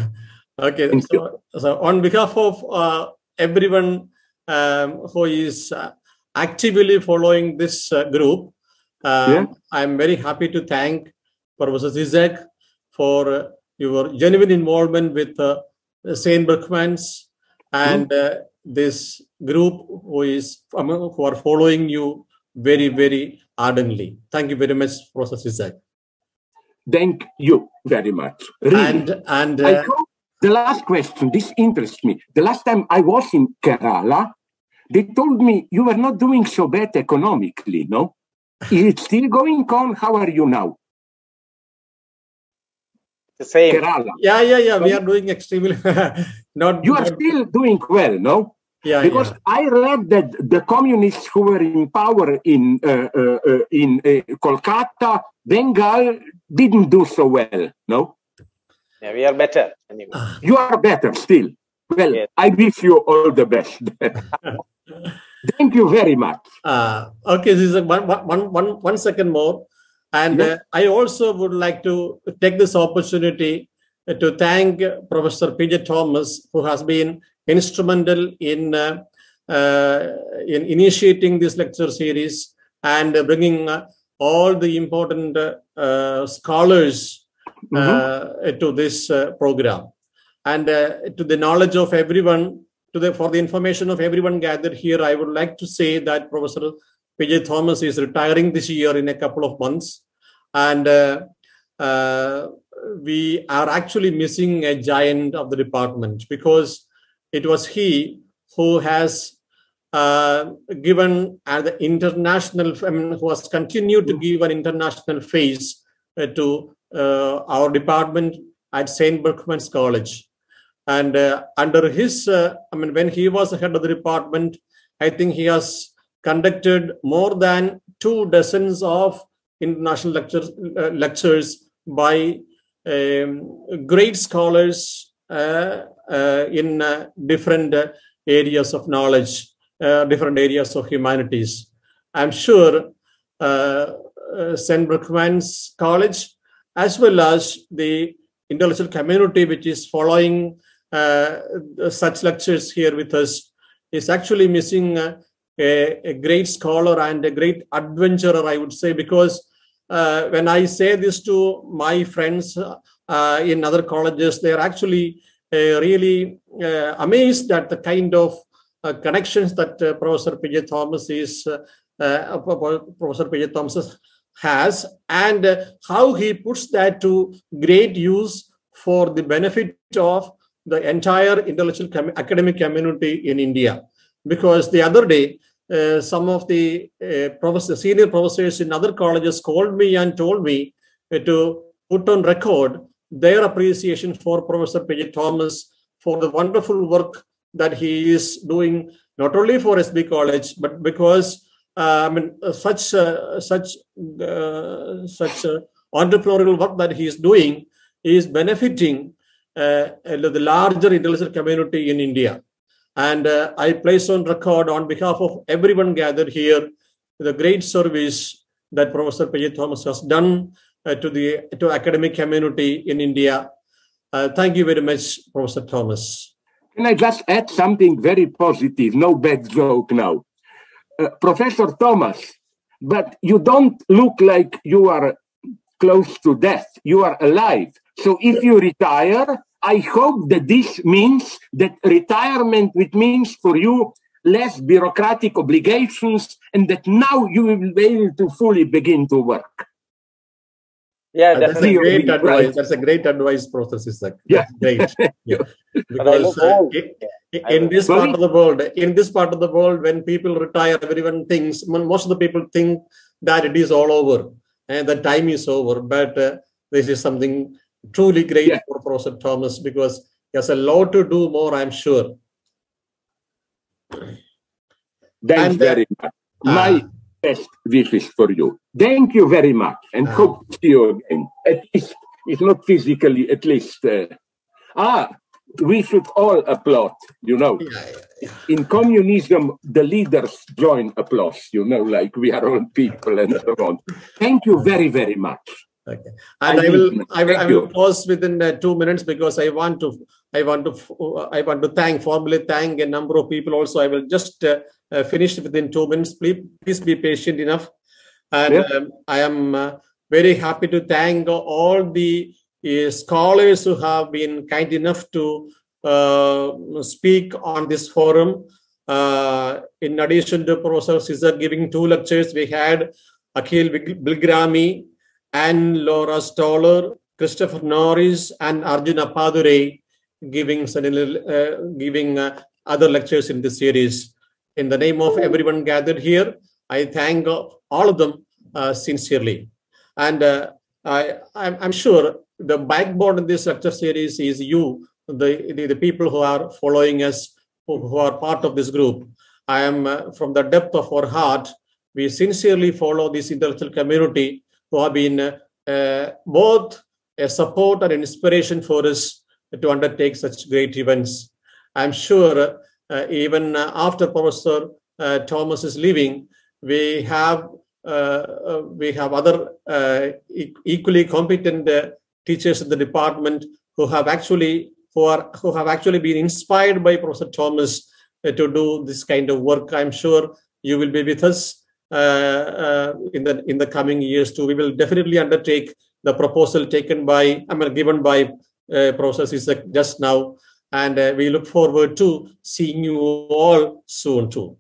[0.59, 0.89] Okay.
[0.89, 4.09] Thank so, so on behalf of uh, everyone
[4.49, 5.93] um, who is uh,
[6.35, 8.53] actively following this uh, group,
[9.05, 9.47] um, Yeah.
[9.73, 11.13] I'm very happy to thank
[11.59, 12.45] Professor Zizek
[12.91, 13.49] for uh,
[13.79, 15.61] your genuine involvement with uh,
[16.15, 17.03] Saint Berchmans
[17.73, 24.17] and uh, this group who is um, who are following you very very ardently.
[24.33, 25.75] Thank you very much, Professor Zizek.
[26.91, 28.43] Thank you very much.
[28.61, 28.85] Really.
[28.85, 30.09] And and I uh, hope
[30.41, 32.21] the last question, this interests me.
[32.35, 34.33] The last time I was in Kerala,
[34.93, 38.15] they told me you were not doing so bad economically, no?
[38.71, 39.95] Is it still going on?
[39.95, 40.77] How are you now?
[43.39, 43.75] The same.
[43.75, 44.11] Kerala.
[44.19, 44.79] Yeah, yeah, yeah.
[44.79, 45.77] We are doing extremely
[46.55, 46.85] not.
[46.85, 48.57] You are not- still doing well, no?
[48.83, 49.37] Yeah, because yeah.
[49.47, 54.25] I read that the communists who were in power in uh, uh, uh, in uh,
[54.41, 56.19] Kolkata, Bengal,
[56.53, 57.73] didn't do so well.
[57.89, 58.17] No,
[59.03, 60.11] Yeah, we are better anyway.
[60.43, 61.49] you are better still.
[61.89, 62.29] Well, Yes.
[62.37, 63.81] I wish you all the best.
[65.57, 66.41] Thank you very much.
[66.65, 69.67] Uh, okay, this is a one, one, one, one second more.
[70.13, 70.59] And Yes.
[70.59, 73.69] uh, I also would like to take this opportunity
[74.09, 75.85] uh, to thank Professor P.J.
[75.85, 79.03] Thomas, who has been instrumental in, uh,
[79.49, 80.09] uh,
[80.47, 83.87] in initiating this lecture series and uh, bringing uh,
[84.19, 87.27] all the important uh, uh, scholars
[87.75, 89.89] uh, to this uh, program.
[90.45, 94.75] And uh, to the knowledge of everyone, to the for the information of everyone gathered
[94.75, 96.73] here, I would like to say that Professor
[97.21, 100.03] PJ Thomas is retiring this year in a couple of months,
[100.55, 101.27] and uh,
[101.79, 102.49] uh,
[103.03, 106.87] we are actually missing a giant of the department because
[107.33, 108.21] it was he
[108.57, 109.37] who has
[109.93, 115.83] uh, given at the international, I mean, who has continued to give an international face
[116.17, 118.37] uh, to our department
[118.73, 119.23] at St.
[119.23, 120.29] Berchmans College.
[120.87, 124.57] And uh, under his, uh, I mean, when he was the head of the department,
[125.01, 125.93] I think he has
[126.23, 129.23] conducted more than two dozens of
[129.61, 132.41] international lectures, uh, lectures by
[132.87, 137.89] um, great scholars uh, uh, in uh, different uh,
[138.27, 139.49] areas of knowledge,
[139.81, 141.71] uh, different areas of humanities.
[142.15, 142.91] I'm sure
[143.39, 143.93] uh,
[144.37, 144.89] uh, St.
[144.89, 146.29] Berchmans College,
[146.85, 147.93] as well as the
[148.53, 150.35] intellectual community which is following
[150.93, 151.41] uh,
[152.03, 153.53] such lectures here with us,
[153.93, 155.19] is actually missing a,
[156.13, 159.35] a great scholar and a great adventurer, I would say, because
[159.91, 161.37] uh, when I say this to
[161.85, 167.77] my friends uh, in other colleges, they are actually uh, really uh, amazed at the
[167.77, 168.39] kind of
[168.85, 170.63] uh, connections that Professor P.J.
[170.63, 171.47] Thomas is,
[171.99, 173.49] Professor P.J.
[173.49, 173.99] Thomas
[174.41, 175.47] has, and
[175.87, 180.31] how he puts that to great use for the benefit of
[180.67, 183.83] the entire intellectual com- academic community in India.
[184.27, 185.39] Because the other day,
[185.73, 190.43] uh, some of the uh, professor, senior professors in other colleges called me and told
[190.43, 190.75] me
[191.15, 192.81] uh, to put on record
[193.11, 195.11] their appreciation for Professor P.J.
[195.11, 197.25] Thomas for the wonderful work
[197.55, 201.47] that he is doing, not only for SB College, but because
[201.77, 203.77] I mean, uh, such uh, such
[204.21, 205.61] uh, such uh,
[205.95, 207.67] entrepreneurial work that he is doing
[208.03, 209.15] is benefiting
[209.57, 212.43] uh, the larger intellectual community in India.
[212.97, 216.71] And uh, I place on record on behalf of everyone gathered here
[217.19, 219.51] the great service that Professor P.J.
[219.51, 220.53] Thomas has done
[220.85, 223.51] uh, to the to academic community in India.
[224.13, 226.35] Uh, thank you very much, Professor Thomas.
[226.77, 228.95] Can I just add something very positive?
[228.95, 230.25] No bad joke now.
[231.01, 232.35] Uh, Professor Thomas,
[232.83, 235.17] but you don't look like you are
[235.79, 236.67] close to death.
[236.85, 237.73] You are alive.
[238.01, 243.95] So if you retire, I hope that this means that retirement, which means for you
[244.25, 249.70] less bureaucratic obligations, and that now you will be able to fully begin to work.
[251.13, 251.73] Yeah, Uh, that's a definitely.
[251.73, 252.55] You'll great advice.
[252.57, 254.17] That's a great advice, Professor Zizek.
[254.27, 254.45] Yeah.
[254.61, 255.11] That's great.
[255.25, 255.39] Yeah.
[255.89, 256.63] Because uh,
[257.57, 260.79] in this part of the world, in this part of the world, when people retire,
[260.83, 262.83] everyone thinks, most of the people think
[263.23, 264.31] that it is all over
[264.69, 265.81] and the time is over.
[265.81, 266.37] But uh,
[266.71, 267.57] this is something
[267.93, 268.61] truly great Yeah.
[268.69, 269.95] for Professor Thomas because
[270.33, 272.15] he has a lot to do more, I'm sure.
[275.27, 276.13] Thanks And, uh, very much.
[276.47, 276.53] ah.
[276.59, 276.85] My
[277.23, 278.59] best wishes for you.
[278.77, 280.13] Thank you very much, and Ah.
[280.13, 281.29] hope to see you again.
[281.47, 281.95] At least,
[282.27, 283.85] if not physically, at least.
[283.85, 284.07] Uh,
[284.77, 285.09] ah,
[285.63, 286.93] we should all applaud.
[287.23, 287.59] You know,
[288.49, 291.49] in communism, the leaders join applause.
[291.53, 293.79] You know, like we are all people and so on.
[294.19, 295.47] Thank you very, very much.
[295.89, 296.13] Okay.
[296.41, 299.39] And I I, will, will- I will, I will pause within uh, two minutes because
[299.41, 299.91] I want to,
[300.33, 300.73] I want to,
[301.33, 303.55] I want to thank, formally thank a number of people.
[303.55, 304.61] Also, I will just uh,
[304.93, 306.15] uh, finish within two minutes.
[306.15, 307.69] Please, please be patient enough.
[308.33, 308.77] And Yeah.
[308.77, 309.73] um, I am uh,
[310.11, 312.35] very happy to thank all the
[312.67, 315.51] uh, scholars who have been kind enough to
[315.85, 316.53] uh,
[316.83, 318.45] speak on this forum.
[318.87, 322.93] Uh, in addition to Professor Zizek giving two lectures, we had
[323.37, 324.85] Akeel Bil- Bilgrami,
[325.33, 329.81] and Laura Stoler, Christopher Norris, and Arjun Appadurai
[330.31, 334.13] giving uh, giving uh, other lectures in this series.
[334.57, 336.35] In the name of everyone gathered here,
[336.69, 339.49] I thank all of them uh, sincerely.
[339.97, 340.51] And uh,
[340.85, 345.77] I, I'm, I'm sure the backbone in this lecture series is you, the, the, the
[345.77, 347.35] people who are following us,
[347.67, 349.09] who, are part of this group.
[349.47, 351.49] I am uh, from the depth of our heart.
[351.95, 355.21] We sincerely follow this intellectual community who have been
[355.67, 356.81] uh, both
[357.19, 359.23] a support and inspiration for us
[359.61, 361.31] to undertake such great events.
[361.75, 362.61] I'm sure
[363.09, 364.69] even after Professor
[364.99, 366.29] uh, Thomas is leaving,
[366.63, 367.49] we have
[367.85, 369.53] uh, we have other
[370.29, 371.69] e- equally competent
[372.27, 373.45] teachers in the department
[373.77, 377.91] who have actually who are who have actually been inspired by Professor Thomas
[378.27, 379.73] uh, to do this kind of work.
[379.73, 384.33] I'm sure you will be with us uh, uh, in the in the coming years
[384.33, 384.47] too.
[384.47, 388.31] We will definitely undertake the proposal taken by I mean given by
[388.69, 390.37] Professor Zizek just now,
[390.73, 394.57] and we look forward to seeing you all soon too.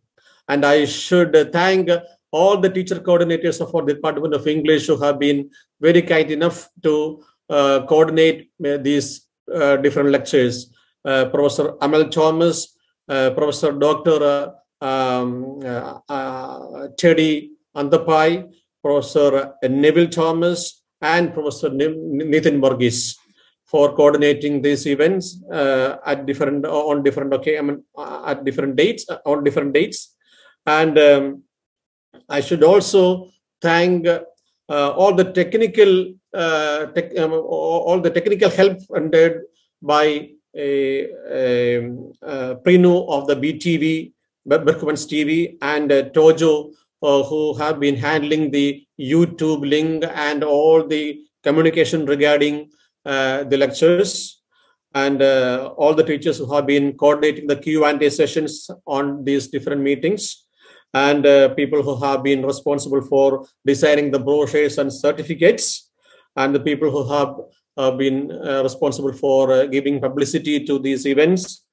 [0.48, 1.88] And I should thank
[2.32, 5.50] all the teacher coordinators of our Department of English who have been
[5.80, 10.72] very kind enough to uh, coordinate uh, these uh, different lectures.
[11.02, 12.76] Professor Amal Thomas,
[13.08, 14.52] Professor Dr.
[14.80, 15.60] Um,
[16.98, 23.16] Teddy Andapai, Professor Neville Thomas, and Professor Nathan Burgess
[23.70, 27.84] for coordinating these events uh, at different on different okay I mean
[28.30, 30.16] at different dates on different dates.
[30.66, 31.42] And um,
[32.28, 33.28] I should also
[33.62, 39.42] thank uh, all the technical uh, tech, um, all the technical help funded
[39.82, 41.76] by a, a,
[42.22, 44.12] a Prinu of the BTV,
[44.48, 46.72] Berchmans TV, and uh, Tojo,
[47.02, 53.56] uh, who have been handling the YouTube link and all the communication regarding uh, the
[53.58, 54.42] lectures,
[54.94, 59.80] and uh, all the teachers who have been coordinating the Q&A sessions on these different
[59.82, 60.46] meetings
[60.94, 65.90] and uh, people who have been responsible for designing the brochures and certificates,
[66.36, 67.36] and the people who have
[67.76, 71.64] uh, been uh, responsible for uh, giving publicity to these events.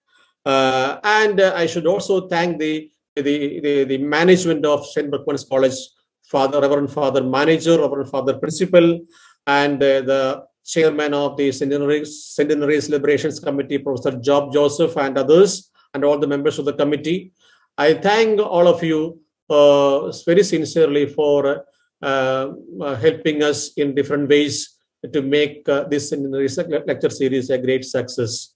[0.45, 5.11] Uh, and uh, I should also thank the, the, the, the management of St.
[5.11, 5.77] Berchmans College,
[6.23, 9.01] Father, Reverend Father Manager, Reverend Father Principal,
[9.47, 16.03] and the chairman of the Centenary, Centenary Celebrations Committee, Professor Job Joseph, and others, and
[16.03, 17.31] all the members of the committee.
[17.77, 21.65] I thank all of you uh, very sincerely for
[22.01, 22.47] uh,
[22.81, 24.77] uh, helping us in different ways
[25.13, 28.53] to make uh, this lecture series a great success.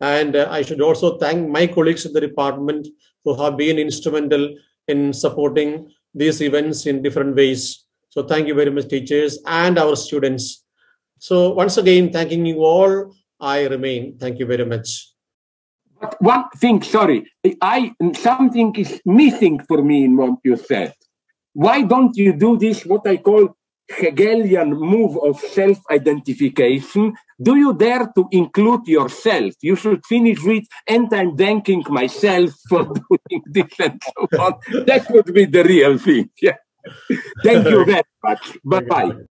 [0.00, 2.86] And uh, I should also thank my colleagues in the department
[3.24, 4.54] who have been instrumental
[4.86, 7.84] in supporting these events in different ways.
[8.10, 10.64] So thank you very much, teachers and our students.
[11.18, 14.18] So once again, thanking you all, I remain.
[14.18, 15.12] Thank you very much.
[16.00, 17.30] But one thing, sorry,
[17.60, 20.94] I something is missing for me in what you said.
[21.54, 23.56] Why don't you do this, what I call
[23.88, 27.14] Hegelian move of self-identification?
[27.40, 29.54] Do you dare to include yourself?
[29.60, 34.54] You should finish with, and I'm thanking myself for doing this and so on.
[34.86, 36.30] That would be the real thing.
[36.40, 36.56] Yeah.
[37.42, 38.56] Thank you very much.
[38.64, 39.28] Bye-bye.